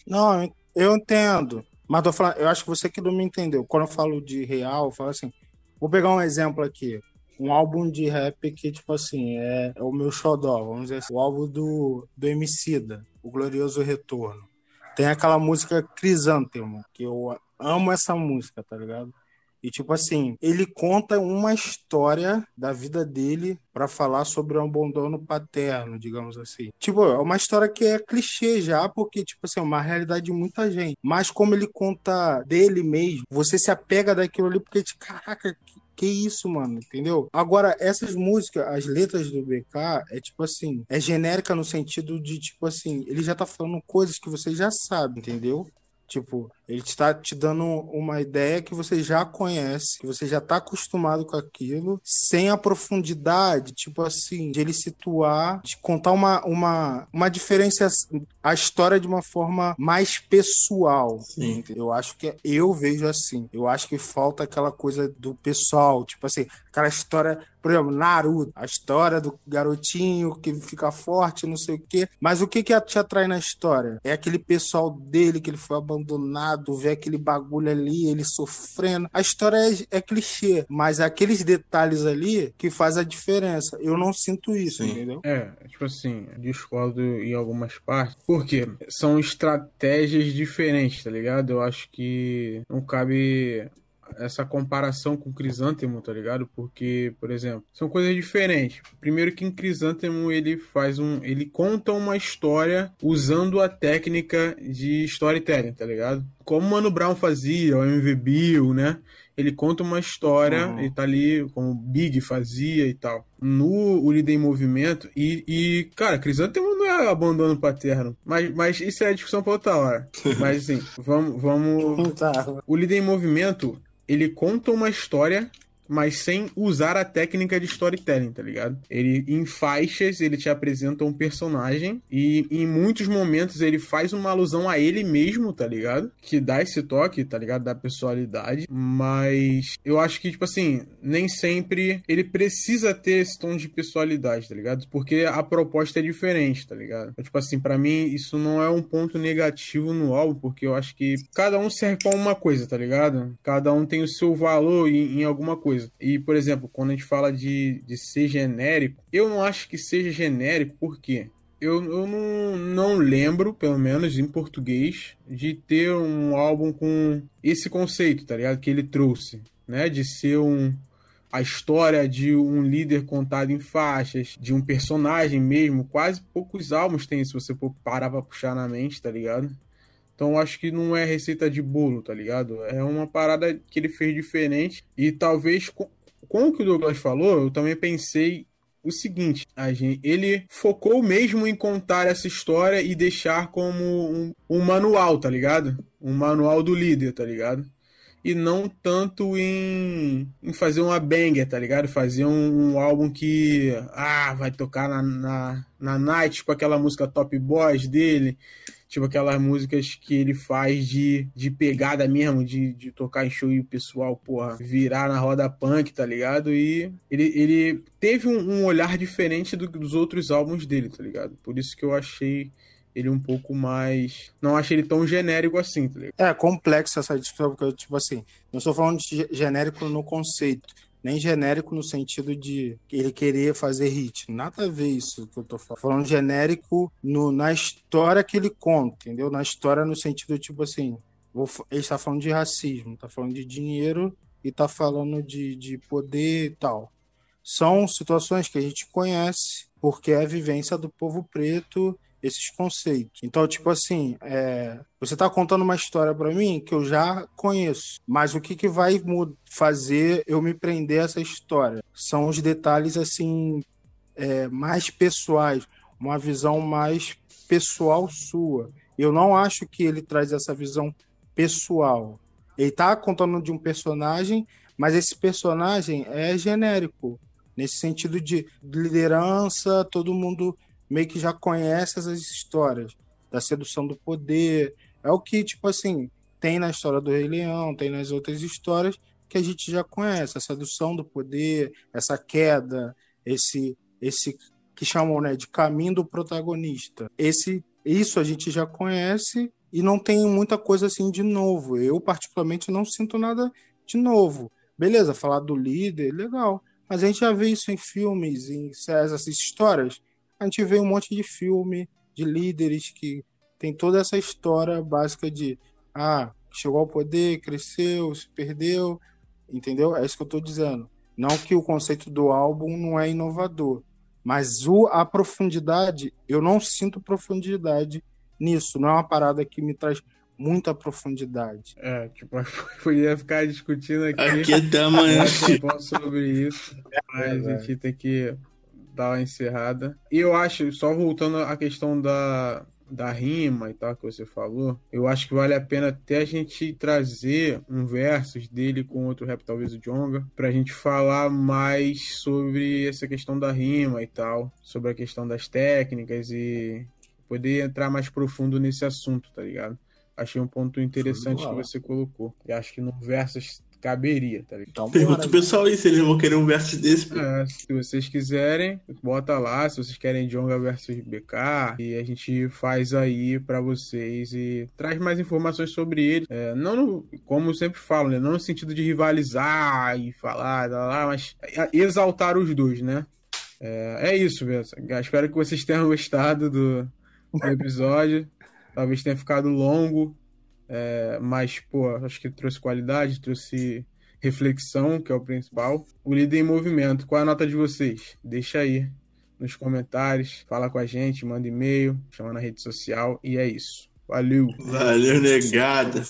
Não, 0.06 0.52
eu 0.74 0.96
entendo. 0.96 1.64
Mas 1.88 2.02
tô 2.02 2.12
falando, 2.12 2.36
eu 2.36 2.48
acho 2.48 2.62
que 2.62 2.70
você 2.70 2.88
que 2.88 3.00
não 3.00 3.12
me 3.12 3.24
entendeu. 3.24 3.64
Quando 3.64 3.84
eu 3.84 3.92
falo 3.92 4.20
de 4.20 4.44
real, 4.44 4.86
eu 4.86 4.92
falo 4.92 5.10
assim. 5.10 5.32
Vou 5.80 5.90
pegar 5.90 6.10
um 6.10 6.20
exemplo 6.20 6.62
aqui. 6.62 7.00
Um 7.38 7.52
álbum 7.52 7.90
de 7.90 8.06
rap 8.06 8.52
que, 8.52 8.70
tipo 8.70 8.92
assim, 8.92 9.38
é, 9.38 9.72
é 9.74 9.82
o 9.82 9.90
meu 9.90 10.12
xodó, 10.12 10.62
vamos 10.62 10.82
dizer 10.82 10.96
assim. 10.96 11.12
O 11.12 11.18
álbum 11.18 11.48
do, 11.48 12.06
do 12.14 12.28
Emicida, 12.28 13.02
O 13.22 13.30
Glorioso 13.30 13.82
Retorno. 13.82 14.42
Tem 14.94 15.06
aquela 15.06 15.38
música 15.38 15.82
Crisântemo, 15.82 16.84
que 16.92 17.02
eu 17.02 17.34
amo 17.60 17.92
essa 17.92 18.14
música, 18.14 18.62
tá 18.62 18.76
ligado? 18.76 19.12
E, 19.62 19.70
tipo 19.70 19.92
assim, 19.92 20.36
ele 20.40 20.66
conta 20.66 21.18
uma 21.18 21.52
história 21.52 22.42
da 22.56 22.72
vida 22.72 23.04
dele 23.04 23.58
para 23.72 23.86
falar 23.86 24.24
sobre 24.24 24.56
o 24.56 24.62
abandono 24.62 25.18
paterno, 25.24 25.98
digamos 25.98 26.38
assim. 26.38 26.70
Tipo, 26.78 27.04
é 27.04 27.18
uma 27.18 27.36
história 27.36 27.68
que 27.68 27.84
é 27.84 27.98
clichê 27.98 28.62
já, 28.62 28.88
porque, 28.88 29.22
tipo 29.22 29.40
assim, 29.44 29.60
é 29.60 29.62
uma 29.62 29.82
realidade 29.82 30.24
de 30.24 30.32
muita 30.32 30.70
gente. 30.70 30.96
Mas 31.02 31.30
como 31.30 31.54
ele 31.54 31.66
conta 31.66 32.42
dele 32.42 32.82
mesmo, 32.82 33.24
você 33.30 33.58
se 33.58 33.70
apega 33.70 34.14
daquilo 34.14 34.48
ali, 34.48 34.60
porque, 34.60 34.82
tipo, 34.82 35.04
caraca, 35.04 35.54
que, 35.66 35.80
que 35.94 36.06
isso, 36.06 36.48
mano, 36.48 36.78
entendeu? 36.78 37.28
Agora, 37.30 37.76
essas 37.78 38.14
músicas, 38.14 38.66
as 38.66 38.86
letras 38.86 39.30
do 39.30 39.44
BK, 39.44 40.04
é 40.10 40.20
tipo 40.20 40.42
assim, 40.42 40.82
é 40.88 40.98
genérica 40.98 41.54
no 41.54 41.64
sentido 41.64 42.18
de, 42.18 42.38
tipo 42.38 42.66
assim, 42.66 43.04
ele 43.06 43.22
já 43.22 43.34
tá 43.34 43.44
falando 43.44 43.82
coisas 43.86 44.18
que 44.18 44.30
você 44.30 44.54
já 44.54 44.70
sabe, 44.70 45.20
entendeu? 45.20 45.66
Tipo, 46.10 46.50
ele 46.70 46.82
está 46.82 47.12
te 47.12 47.34
dando 47.34 47.64
uma 47.64 48.20
ideia 48.20 48.62
que 48.62 48.74
você 48.74 49.02
já 49.02 49.24
conhece, 49.24 49.98
que 49.98 50.06
você 50.06 50.26
já 50.26 50.38
está 50.38 50.56
acostumado 50.56 51.26
com 51.26 51.36
aquilo, 51.36 52.00
sem 52.04 52.48
a 52.48 52.56
profundidade, 52.56 53.72
tipo 53.72 54.02
assim, 54.02 54.52
de 54.52 54.60
ele 54.60 54.72
situar, 54.72 55.60
de 55.62 55.76
contar 55.78 56.12
uma, 56.12 56.44
uma, 56.44 57.08
uma 57.12 57.28
diferença, 57.28 57.88
a 58.42 58.54
história 58.54 59.00
de 59.00 59.06
uma 59.06 59.20
forma 59.20 59.74
mais 59.76 60.18
pessoal. 60.18 61.18
Sim. 61.20 61.64
Eu 61.74 61.92
acho 61.92 62.16
que 62.16 62.36
eu 62.44 62.72
vejo 62.72 63.06
assim. 63.06 63.48
Eu 63.52 63.66
acho 63.66 63.88
que 63.88 63.98
falta 63.98 64.44
aquela 64.44 64.70
coisa 64.70 65.12
do 65.18 65.34
pessoal, 65.34 66.04
tipo 66.04 66.26
assim, 66.26 66.46
aquela 66.70 66.88
história 66.88 67.40
por 67.62 67.70
exemplo, 67.70 67.90
Naruto, 67.90 68.52
a 68.56 68.64
história 68.64 69.20
do 69.20 69.38
garotinho 69.46 70.34
que 70.36 70.54
fica 70.54 70.90
forte, 70.90 71.46
não 71.46 71.56
sei 71.56 71.74
o 71.76 71.82
quê. 71.86 72.08
Mas 72.18 72.40
o 72.40 72.48
que 72.48 72.62
que 72.62 72.78
te 72.80 72.98
atrai 72.98 73.26
na 73.26 73.38
história? 73.38 74.00
É 74.02 74.12
aquele 74.12 74.38
pessoal 74.38 74.90
dele 74.90 75.40
que 75.40 75.50
ele 75.50 75.56
foi 75.56 75.76
abandonado, 75.76 76.59
ver 76.76 76.90
aquele 76.90 77.18
bagulho 77.18 77.70
ali, 77.70 78.08
ele 78.08 78.24
sofrendo. 78.24 79.08
A 79.12 79.20
história 79.20 79.56
é, 79.56 79.98
é 79.98 80.00
clichê, 80.00 80.64
mas 80.68 81.00
é 81.00 81.04
aqueles 81.04 81.44
detalhes 81.44 82.04
ali 82.04 82.52
que 82.56 82.70
faz 82.70 82.96
a 82.96 83.02
diferença. 83.02 83.78
Eu 83.80 83.96
não 83.96 84.12
sinto 84.12 84.54
isso, 84.56 84.82
Sim. 84.82 84.90
entendeu? 84.90 85.20
É, 85.24 85.50
tipo 85.68 85.84
assim, 85.84 86.26
discordo 86.38 87.00
em 87.00 87.34
algumas 87.34 87.78
partes. 87.78 88.16
Por 88.26 88.44
quê? 88.44 88.68
São 88.88 89.18
estratégias 89.18 90.32
diferentes, 90.32 91.02
tá 91.02 91.10
ligado? 91.10 91.50
Eu 91.50 91.60
acho 91.60 91.88
que 91.90 92.62
não 92.68 92.80
cabe 92.80 93.68
essa 94.18 94.44
comparação 94.44 95.16
com 95.16 95.32
Crisântemo, 95.32 96.00
tá 96.00 96.12
ligado? 96.12 96.48
Porque, 96.54 97.14
por 97.20 97.30
exemplo, 97.30 97.64
são 97.72 97.88
coisas 97.88 98.14
diferentes. 98.14 98.80
Primeiro 99.00 99.32
que 99.32 99.44
em 99.44 99.50
Crisântemo 99.50 100.30
ele 100.30 100.56
faz 100.56 100.98
um, 100.98 101.22
ele 101.22 101.46
conta 101.46 101.92
uma 101.92 102.16
história 102.16 102.92
usando 103.02 103.60
a 103.60 103.68
técnica 103.68 104.56
de 104.60 105.04
storytelling, 105.04 105.72
tá 105.72 105.84
ligado? 105.84 106.24
Como 106.44 106.66
o 106.66 106.70
Mano 106.70 106.90
Brown 106.90 107.14
fazia, 107.14 107.76
o 107.76 107.84
MV 107.84 108.14
Bill, 108.16 108.74
né? 108.74 108.98
Ele 109.40 109.52
conta 109.52 109.82
uma 109.82 109.98
história 109.98 110.66
uhum. 110.66 110.80
e 110.80 110.90
tá 110.90 111.02
ali 111.02 111.48
como 111.54 111.74
Big 111.74 112.20
fazia 112.20 112.86
e 112.86 112.94
tal. 112.94 113.26
No 113.40 114.02
O 114.02 114.12
Líder 114.12 114.34
em 114.34 114.38
Movimento 114.38 115.08
e, 115.16 115.42
e 115.48 115.90
cara, 115.96 116.18
Crisântemo 116.18 116.74
não 116.74 116.84
é 116.84 117.08
abandono 117.08 117.56
paterno, 117.56 118.16
mas, 118.24 118.54
mas 118.54 118.80
isso 118.80 119.02
é 119.02 119.14
discussão 119.14 119.42
pra 119.42 119.52
outra 119.52 119.76
hora. 119.76 120.08
mas 120.38 120.64
assim, 120.64 120.82
vamos, 120.98 121.40
vamos... 121.40 122.12
Tá. 122.14 122.62
O 122.66 122.76
Líder 122.76 122.98
em 122.98 123.02
Movimento 123.02 123.80
ele 124.12 124.28
conta 124.28 124.72
uma 124.72 124.88
história 124.88 125.48
mas 125.90 126.18
sem 126.18 126.46
usar 126.54 126.96
a 126.96 127.04
técnica 127.04 127.58
de 127.58 127.66
storytelling, 127.66 128.32
tá 128.32 128.42
ligado? 128.42 128.78
Ele, 128.88 129.24
em 129.26 129.44
faixas, 129.44 130.20
ele 130.20 130.36
te 130.36 130.48
apresenta 130.48 131.04
um 131.04 131.12
personagem 131.12 132.00
e 132.08 132.46
em 132.48 132.66
muitos 132.66 133.08
momentos 133.08 133.60
ele 133.60 133.78
faz 133.78 134.12
uma 134.12 134.30
alusão 134.30 134.68
a 134.68 134.78
ele 134.78 135.02
mesmo, 135.02 135.52
tá 135.52 135.66
ligado? 135.66 136.12
Que 136.22 136.38
dá 136.38 136.62
esse 136.62 136.80
toque, 136.82 137.24
tá 137.24 137.36
ligado? 137.36 137.64
Da 137.64 137.74
personalidade, 137.74 138.66
mas 138.70 139.74
eu 139.84 139.98
acho 139.98 140.20
que, 140.20 140.30
tipo 140.30 140.44
assim, 140.44 140.82
nem 141.02 141.28
sempre 141.28 142.02
ele 142.06 142.22
precisa 142.22 142.94
ter 142.94 143.22
esse 143.22 143.36
tom 143.36 143.56
de 143.56 143.68
personalidade, 143.68 144.48
tá 144.48 144.54
ligado? 144.54 144.86
Porque 144.88 145.26
a 145.28 145.42
proposta 145.42 145.98
é 145.98 146.02
diferente, 146.02 146.66
tá 146.68 146.74
ligado? 146.74 147.10
Então, 147.10 147.24
tipo 147.24 147.36
assim, 147.36 147.58
para 147.58 147.76
mim 147.76 148.04
isso 148.04 148.38
não 148.38 148.62
é 148.62 148.70
um 148.70 148.82
ponto 148.82 149.18
negativo 149.18 149.92
no 149.92 150.14
álbum, 150.14 150.38
porque 150.38 150.66
eu 150.66 150.74
acho 150.76 150.94
que 150.94 151.16
cada 151.34 151.58
um 151.58 151.68
serve 151.68 151.96
pra 151.96 152.14
uma 152.14 152.36
coisa, 152.36 152.66
tá 152.66 152.76
ligado? 152.76 153.36
Cada 153.42 153.72
um 153.72 153.84
tem 153.84 154.02
o 154.02 154.08
seu 154.08 154.36
valor 154.36 154.88
em, 154.88 155.20
em 155.20 155.24
alguma 155.24 155.56
coisa 155.56 155.79
coisa. 155.80 155.92
E, 156.00 156.18
por 156.18 156.36
exemplo, 156.36 156.68
quando 156.68 156.90
a 156.90 156.92
gente 156.92 157.04
fala 157.04 157.32
de, 157.32 157.82
de 157.86 157.96
ser 157.96 158.28
genérico, 158.28 159.02
eu 159.12 159.28
não 159.28 159.42
acho 159.42 159.68
que 159.68 159.78
seja 159.78 160.10
genérico, 160.10 160.76
por 160.78 161.00
quê? 161.00 161.30
Eu, 161.60 161.82
eu 161.84 162.06
não, 162.06 162.56
não 162.56 162.96
lembro, 162.96 163.52
pelo 163.52 163.78
menos 163.78 164.18
em 164.18 164.26
português, 164.26 165.14
de 165.28 165.54
ter 165.54 165.92
um 165.92 166.34
álbum 166.34 166.72
com 166.72 167.22
esse 167.42 167.68
conceito, 167.68 168.24
tá 168.24 168.36
ligado? 168.36 168.58
Que 168.58 168.70
ele 168.70 168.82
trouxe, 168.82 169.42
né? 169.68 169.88
De 169.88 170.02
ser 170.02 170.38
um, 170.38 170.74
a 171.30 171.42
história 171.42 172.08
de 172.08 172.34
um 172.34 172.62
líder 172.62 173.04
contado 173.04 173.50
em 173.50 173.60
faixas, 173.60 174.38
de 174.40 174.54
um 174.54 174.60
personagem 174.62 175.38
mesmo. 175.38 175.84
Quase 175.84 176.22
poucos 176.32 176.72
álbuns 176.72 177.06
tem, 177.06 177.22
se 177.24 177.34
você 177.34 177.54
parar 177.84 178.08
pra 178.08 178.22
puxar 178.22 178.54
na 178.54 178.66
mente, 178.66 179.02
tá 179.02 179.10
ligado? 179.10 179.50
Então 180.20 180.38
acho 180.38 180.60
que 180.60 180.70
não 180.70 180.94
é 180.94 181.02
receita 181.06 181.48
de 181.48 181.62
bolo, 181.62 182.02
tá 182.02 182.12
ligado? 182.12 182.62
É 182.64 182.84
uma 182.84 183.06
parada 183.06 183.58
que 183.70 183.78
ele 183.78 183.88
fez 183.88 184.14
diferente. 184.14 184.84
E 184.94 185.10
talvez 185.10 185.70
com, 185.70 185.88
com 186.28 186.48
o 186.48 186.52
que 186.52 186.62
o 186.62 186.66
Douglas 186.66 186.98
falou, 186.98 187.44
eu 187.44 187.50
também 187.50 187.74
pensei 187.74 188.46
o 188.84 188.92
seguinte, 188.92 189.46
a 189.56 189.72
gente, 189.72 189.98
ele 190.02 190.44
focou 190.50 191.02
mesmo 191.02 191.46
em 191.46 191.54
contar 191.54 192.06
essa 192.06 192.26
história 192.26 192.82
e 192.82 192.94
deixar 192.94 193.50
como 193.50 193.82
um, 193.82 194.34
um, 194.48 194.60
manual, 194.60 195.18
tá 195.18 195.30
ligado? 195.30 195.82
Um 195.98 196.12
manual 196.12 196.62
do 196.62 196.74
líder, 196.74 197.12
tá 197.12 197.24
ligado? 197.24 197.64
E 198.22 198.34
não 198.34 198.68
tanto 198.68 199.38
em, 199.38 200.28
em 200.42 200.52
fazer 200.52 200.82
uma 200.82 201.00
banger, 201.00 201.48
tá 201.48 201.58
ligado? 201.58 201.88
Fazer 201.88 202.26
um, 202.26 202.72
um 202.72 202.78
álbum 202.78 203.10
que 203.10 203.72
ah, 203.94 204.34
vai 204.34 204.50
tocar 204.50 204.86
na, 204.86 205.02
na, 205.02 205.66
na 205.80 205.98
night 205.98 206.44
com 206.44 206.52
aquela 206.52 206.78
música 206.78 207.08
Top 207.08 207.38
Boys 207.38 207.88
dele 207.88 208.36
Tipo 208.90 209.06
aquelas 209.06 209.40
músicas 209.40 209.94
que 209.94 210.16
ele 210.16 210.34
faz 210.34 210.88
de, 210.88 211.28
de 211.32 211.48
pegada 211.48 212.08
mesmo, 212.08 212.44
de, 212.44 212.72
de 212.72 212.90
tocar 212.90 213.24
em 213.24 213.30
show 213.30 213.48
e 213.48 213.60
o 213.60 213.64
pessoal, 213.64 214.16
porra, 214.16 214.56
virar 214.56 215.08
na 215.08 215.16
roda 215.16 215.48
punk, 215.48 215.92
tá 215.92 216.04
ligado? 216.04 216.52
E 216.52 216.92
ele, 217.08 217.32
ele 217.36 217.84
teve 218.00 218.26
um, 218.26 218.40
um 218.40 218.64
olhar 218.64 218.98
diferente 218.98 219.54
do, 219.54 219.68
dos 219.68 219.94
outros 219.94 220.32
álbuns 220.32 220.66
dele, 220.66 220.88
tá 220.88 221.04
ligado? 221.04 221.38
Por 221.40 221.56
isso 221.56 221.76
que 221.76 221.84
eu 221.84 221.94
achei 221.94 222.50
ele 222.92 223.08
um 223.08 223.18
pouco 223.18 223.54
mais. 223.54 224.32
Não 224.42 224.56
achei 224.56 224.78
ele 224.78 224.88
tão 224.88 225.06
genérico 225.06 225.56
assim, 225.56 225.88
tá 225.88 226.00
ligado? 226.00 226.14
É 226.18 226.34
complexo 226.34 226.98
essa 226.98 227.16
discussão, 227.16 227.54
porque, 227.54 227.72
tipo 227.76 227.96
assim, 227.96 228.24
não 228.52 228.58
estou 228.58 228.74
falando 228.74 228.98
de 228.98 229.28
genérico 229.30 229.84
no 229.84 230.02
conceito 230.02 230.74
nem 231.02 231.18
genérico 231.18 231.74
no 231.74 231.82
sentido 231.82 232.34
de 232.36 232.78
ele 232.90 233.12
querer 233.12 233.54
fazer 233.54 233.88
hit. 233.88 234.30
Nada 234.30 234.64
a 234.64 234.68
ver 234.68 234.88
isso 234.88 235.26
que 235.26 235.38
eu 235.38 235.44
tô 235.44 235.58
falando. 235.58 235.80
Falando 235.80 236.06
genérico 236.06 236.92
no, 237.02 237.32
na 237.32 237.52
história 237.52 238.24
que 238.24 238.36
ele 238.36 238.50
conta, 238.50 238.96
entendeu? 239.08 239.30
Na 239.30 239.42
história 239.42 239.84
no 239.84 239.96
sentido 239.96 240.38
tipo 240.38 240.62
assim, 240.62 240.98
vou, 241.32 241.48
ele 241.70 241.80
está 241.80 241.96
falando 241.98 242.20
de 242.20 242.30
racismo, 242.30 242.94
está 242.94 243.08
falando 243.08 243.34
de 243.34 243.44
dinheiro 243.44 244.16
e 244.44 244.48
está 244.48 244.68
falando 244.68 245.22
de, 245.22 245.56
de 245.56 245.78
poder 245.78 246.46
e 246.46 246.56
tal. 246.56 246.92
São 247.42 247.88
situações 247.88 248.48
que 248.48 248.58
a 248.58 248.60
gente 248.60 248.86
conhece 248.90 249.66
porque 249.80 250.12
é 250.12 250.22
a 250.22 250.26
vivência 250.26 250.76
do 250.76 250.90
povo 250.90 251.26
preto 251.30 251.98
esses 252.22 252.50
conceitos. 252.50 253.20
Então, 253.22 253.46
tipo 253.48 253.70
assim, 253.70 254.16
é, 254.20 254.80
você 254.98 255.14
está 255.14 255.28
contando 255.28 255.62
uma 255.62 255.74
história 255.74 256.14
para 256.14 256.34
mim 256.34 256.60
que 256.60 256.74
eu 256.74 256.84
já 256.84 257.26
conheço, 257.36 258.00
mas 258.06 258.34
o 258.34 258.40
que, 258.40 258.54
que 258.54 258.68
vai 258.68 259.00
fazer 259.44 260.22
eu 260.26 260.40
me 260.42 260.54
prender 260.54 261.00
a 261.00 261.04
essa 261.04 261.20
história? 261.20 261.82
São 261.94 262.28
os 262.28 262.40
detalhes 262.40 262.96
assim 262.96 263.62
é, 264.14 264.48
mais 264.48 264.90
pessoais, 264.90 265.66
uma 265.98 266.18
visão 266.18 266.60
mais 266.60 267.16
pessoal 267.48 268.08
sua. 268.08 268.70
Eu 268.98 269.10
não 269.10 269.36
acho 269.36 269.66
que 269.66 269.82
ele 269.82 270.02
traz 270.02 270.32
essa 270.32 270.54
visão 270.54 270.94
pessoal. 271.34 272.20
Ele 272.56 272.68
está 272.68 272.94
contando 272.94 273.40
de 273.40 273.50
um 273.50 273.56
personagem, 273.58 274.46
mas 274.76 274.94
esse 274.94 275.16
personagem 275.16 276.06
é 276.08 276.36
genérico, 276.36 277.18
nesse 277.56 277.76
sentido 277.76 278.20
de 278.20 278.46
liderança, 278.62 279.84
todo 279.90 280.14
mundo 280.14 280.56
meio 280.90 281.06
que 281.06 281.20
já 281.20 281.32
conhece 281.32 281.98
essas 281.98 282.20
histórias 282.20 282.96
da 283.30 283.40
sedução 283.40 283.86
do 283.86 283.96
poder. 283.96 284.74
É 285.02 285.10
o 285.10 285.20
que, 285.20 285.44
tipo 285.44 285.68
assim, 285.68 286.10
tem 286.40 286.58
na 286.58 286.70
história 286.70 287.00
do 287.00 287.10
Rei 287.10 287.28
Leão, 287.28 287.74
tem 287.76 287.88
nas 287.88 288.10
outras 288.10 288.42
histórias 288.42 288.98
que 289.28 289.38
a 289.38 289.42
gente 289.42 289.70
já 289.70 289.84
conhece, 289.84 290.36
a 290.36 290.40
sedução 290.40 290.96
do 290.96 291.04
poder, 291.04 291.72
essa 291.94 292.18
queda, 292.18 292.96
esse 293.24 293.78
esse 294.02 294.36
que 294.74 294.84
chamam, 294.84 295.20
né, 295.20 295.36
de 295.36 295.46
caminho 295.46 295.96
do 295.96 296.04
protagonista. 296.04 297.10
Esse 297.16 297.62
isso 297.84 298.18
a 298.18 298.24
gente 298.24 298.50
já 298.50 298.66
conhece 298.66 299.52
e 299.72 299.82
não 299.82 299.98
tem 299.98 300.26
muita 300.26 300.58
coisa 300.58 300.86
assim 300.86 301.10
de 301.10 301.22
novo. 301.22 301.76
Eu 301.76 302.00
particularmente 302.00 302.70
não 302.70 302.84
sinto 302.84 303.18
nada 303.18 303.52
de 303.86 303.96
novo. 303.96 304.50
Beleza, 304.76 305.14
falar 305.14 305.40
do 305.40 305.54
líder, 305.54 306.12
legal. 306.12 306.64
Mas 306.88 307.04
a 307.04 307.06
gente 307.06 307.20
já 307.20 307.32
vê 307.32 307.50
isso 307.50 307.70
em 307.70 307.76
filmes, 307.76 308.48
em 308.48 308.70
essas 308.70 309.26
histórias 309.26 310.02
a 310.40 310.44
gente 310.44 310.64
vê 310.64 310.80
um 310.80 310.86
monte 310.86 311.14
de 311.14 311.22
filme 311.22 311.86
de 312.14 312.24
líderes 312.24 312.90
que 312.90 313.22
tem 313.58 313.74
toda 313.74 314.00
essa 314.00 314.16
história 314.16 314.82
básica 314.82 315.30
de 315.30 315.58
ah, 315.94 316.32
chegou 316.50 316.80
ao 316.80 316.86
poder, 316.86 317.40
cresceu, 317.40 318.14
se 318.14 318.26
perdeu, 318.30 318.98
entendeu? 319.52 319.94
É 319.94 320.04
isso 320.04 320.16
que 320.16 320.22
eu 320.22 320.26
estou 320.26 320.40
dizendo. 320.40 320.88
Não 321.14 321.36
que 321.36 321.54
o 321.54 321.62
conceito 321.62 322.10
do 322.10 322.30
álbum 322.30 322.74
não 322.74 322.98
é 322.98 323.10
inovador, 323.10 323.82
mas 324.24 324.66
o, 324.66 324.86
a 324.86 325.04
profundidade, 325.04 326.14
eu 326.26 326.40
não 326.40 326.58
sinto 326.58 327.00
profundidade 327.00 328.02
nisso. 328.38 328.78
Não 328.78 328.88
é 328.88 328.92
uma 328.92 329.04
parada 329.06 329.44
que 329.44 329.60
me 329.60 329.74
traz 329.74 330.02
muita 330.38 330.74
profundidade. 330.74 331.74
É, 331.76 332.08
tipo, 332.08 332.36
podia 332.82 333.14
ficar 333.14 333.46
discutindo 333.46 334.04
aqui. 334.04 334.22
Aqui 334.22 334.54
é 334.54 334.60
da 334.60 334.88
manhã. 334.88 335.24
sobre 335.78 336.46
isso, 336.48 336.74
mas 337.12 337.46
é, 337.46 337.54
a 337.54 337.58
gente 337.58 337.76
tem 337.76 337.92
que 337.92 338.34
uma 338.96 339.22
encerrada. 339.22 339.98
E 340.10 340.18
eu 340.18 340.34
acho, 340.34 340.72
só 340.72 340.94
voltando 340.94 341.38
à 341.38 341.56
questão 341.56 342.00
da, 342.00 342.64
da 342.90 343.12
rima 343.12 343.70
e 343.70 343.74
tal 343.74 343.94
que 343.94 344.02
você 344.02 344.26
falou, 344.26 344.78
eu 344.92 345.06
acho 345.06 345.28
que 345.28 345.34
vale 345.34 345.54
a 345.54 345.60
pena 345.60 345.88
até 345.88 346.18
a 346.18 346.24
gente 346.24 346.72
trazer 346.72 347.62
um 347.68 347.86
versus 347.86 348.48
dele 348.48 348.82
com 348.82 349.06
outro 349.06 349.26
rap, 349.26 349.44
talvez 349.44 349.72
o 349.72 349.78
Jonga, 349.78 350.26
pra 350.34 350.50
gente 350.50 350.72
falar 350.72 351.30
mais 351.30 352.16
sobre 352.16 352.88
essa 352.88 353.06
questão 353.06 353.38
da 353.38 353.52
rima 353.52 354.02
e 354.02 354.06
tal, 354.06 354.52
sobre 354.60 354.90
a 354.90 354.94
questão 354.94 355.26
das 355.26 355.48
técnicas 355.48 356.30
e 356.30 356.86
poder 357.28 357.64
entrar 357.64 357.88
mais 357.90 358.08
profundo 358.08 358.58
nesse 358.58 358.84
assunto, 358.84 359.30
tá 359.32 359.42
ligado? 359.42 359.78
Achei 360.16 360.40
um 360.40 360.46
ponto 360.46 360.80
interessante 360.80 361.46
que 361.48 361.54
você 361.54 361.80
colocou. 361.80 362.34
E 362.46 362.52
acho 362.52 362.74
que 362.74 362.80
no 362.80 362.92
versus 363.00 363.62
caberia, 363.80 364.44
tá 364.48 364.56
ligado? 364.56 364.70
Então, 364.70 364.90
Pergunta 364.90 365.22
pro 365.22 365.30
pessoal 365.30 365.64
aí 365.64 365.76
se 365.76 365.88
eles 365.88 366.00
vão 366.00 366.18
querer 366.18 366.34
um 366.34 366.46
versus 366.46 366.78
desse. 366.78 367.10
É, 367.18 367.46
se 367.46 367.72
vocês 367.72 368.08
quiserem, 368.08 368.80
bota 369.02 369.38
lá. 369.38 369.68
Se 369.68 369.78
vocês 369.78 369.96
querem 369.96 370.28
Jonga 370.28 370.58
versus 370.58 370.96
BK, 370.96 371.76
e 371.78 371.96
a 371.96 372.04
gente 372.04 372.48
faz 372.48 372.92
aí 372.92 373.38
para 373.40 373.60
vocês 373.60 374.32
e 374.32 374.68
traz 374.76 374.98
mais 374.98 375.18
informações 375.18 375.70
sobre 375.70 376.04
ele. 376.04 376.26
É, 376.28 376.54
não, 376.54 376.76
no, 376.76 377.08
como 377.24 377.50
eu 377.50 377.54
sempre 377.54 377.80
falo, 377.80 378.08
né? 378.08 378.18
Não 378.18 378.32
no 378.32 378.40
sentido 378.40 378.74
de 378.74 378.82
rivalizar 378.82 379.98
e 379.98 380.12
falar, 380.12 380.68
lá, 380.68 381.06
mas 381.06 381.34
exaltar 381.72 382.36
os 382.36 382.54
dois, 382.54 382.80
né? 382.80 383.06
É, 383.60 384.10
é 384.10 384.16
isso, 384.16 384.44
Bessa. 384.44 384.76
Espero 385.00 385.28
que 385.28 385.34
vocês 385.34 385.64
tenham 385.64 385.88
gostado 385.88 386.50
do, 386.50 386.90
do 387.32 387.46
episódio. 387.46 388.28
Talvez 388.74 389.02
tenha 389.02 389.16
ficado 389.16 389.48
longo, 389.48 390.16
é, 390.72 391.18
mas, 391.20 391.58
pô, 391.58 391.96
acho 391.96 392.20
que 392.20 392.30
trouxe 392.30 392.60
qualidade, 392.60 393.20
trouxe 393.20 393.84
reflexão, 394.20 395.00
que 395.00 395.10
é 395.10 395.14
o 395.14 395.20
principal. 395.20 395.84
O 396.04 396.14
líder 396.14 396.38
em 396.38 396.42
movimento, 396.44 397.08
qual 397.08 397.18
é 397.18 397.22
a 397.22 397.24
nota 397.24 397.44
de 397.44 397.56
vocês? 397.56 398.16
Deixa 398.22 398.60
aí 398.60 398.88
nos 399.36 399.56
comentários, 399.56 400.44
fala 400.48 400.70
com 400.70 400.78
a 400.78 400.86
gente, 400.86 401.26
manda 401.26 401.48
e-mail, 401.48 401.98
chama 402.12 402.32
na 402.32 402.38
rede 402.38 402.62
social 402.62 403.18
e 403.24 403.36
é 403.36 403.48
isso. 403.48 403.90
Valeu. 404.06 404.46
Valeu, 404.58 405.20
negada. 405.20 406.04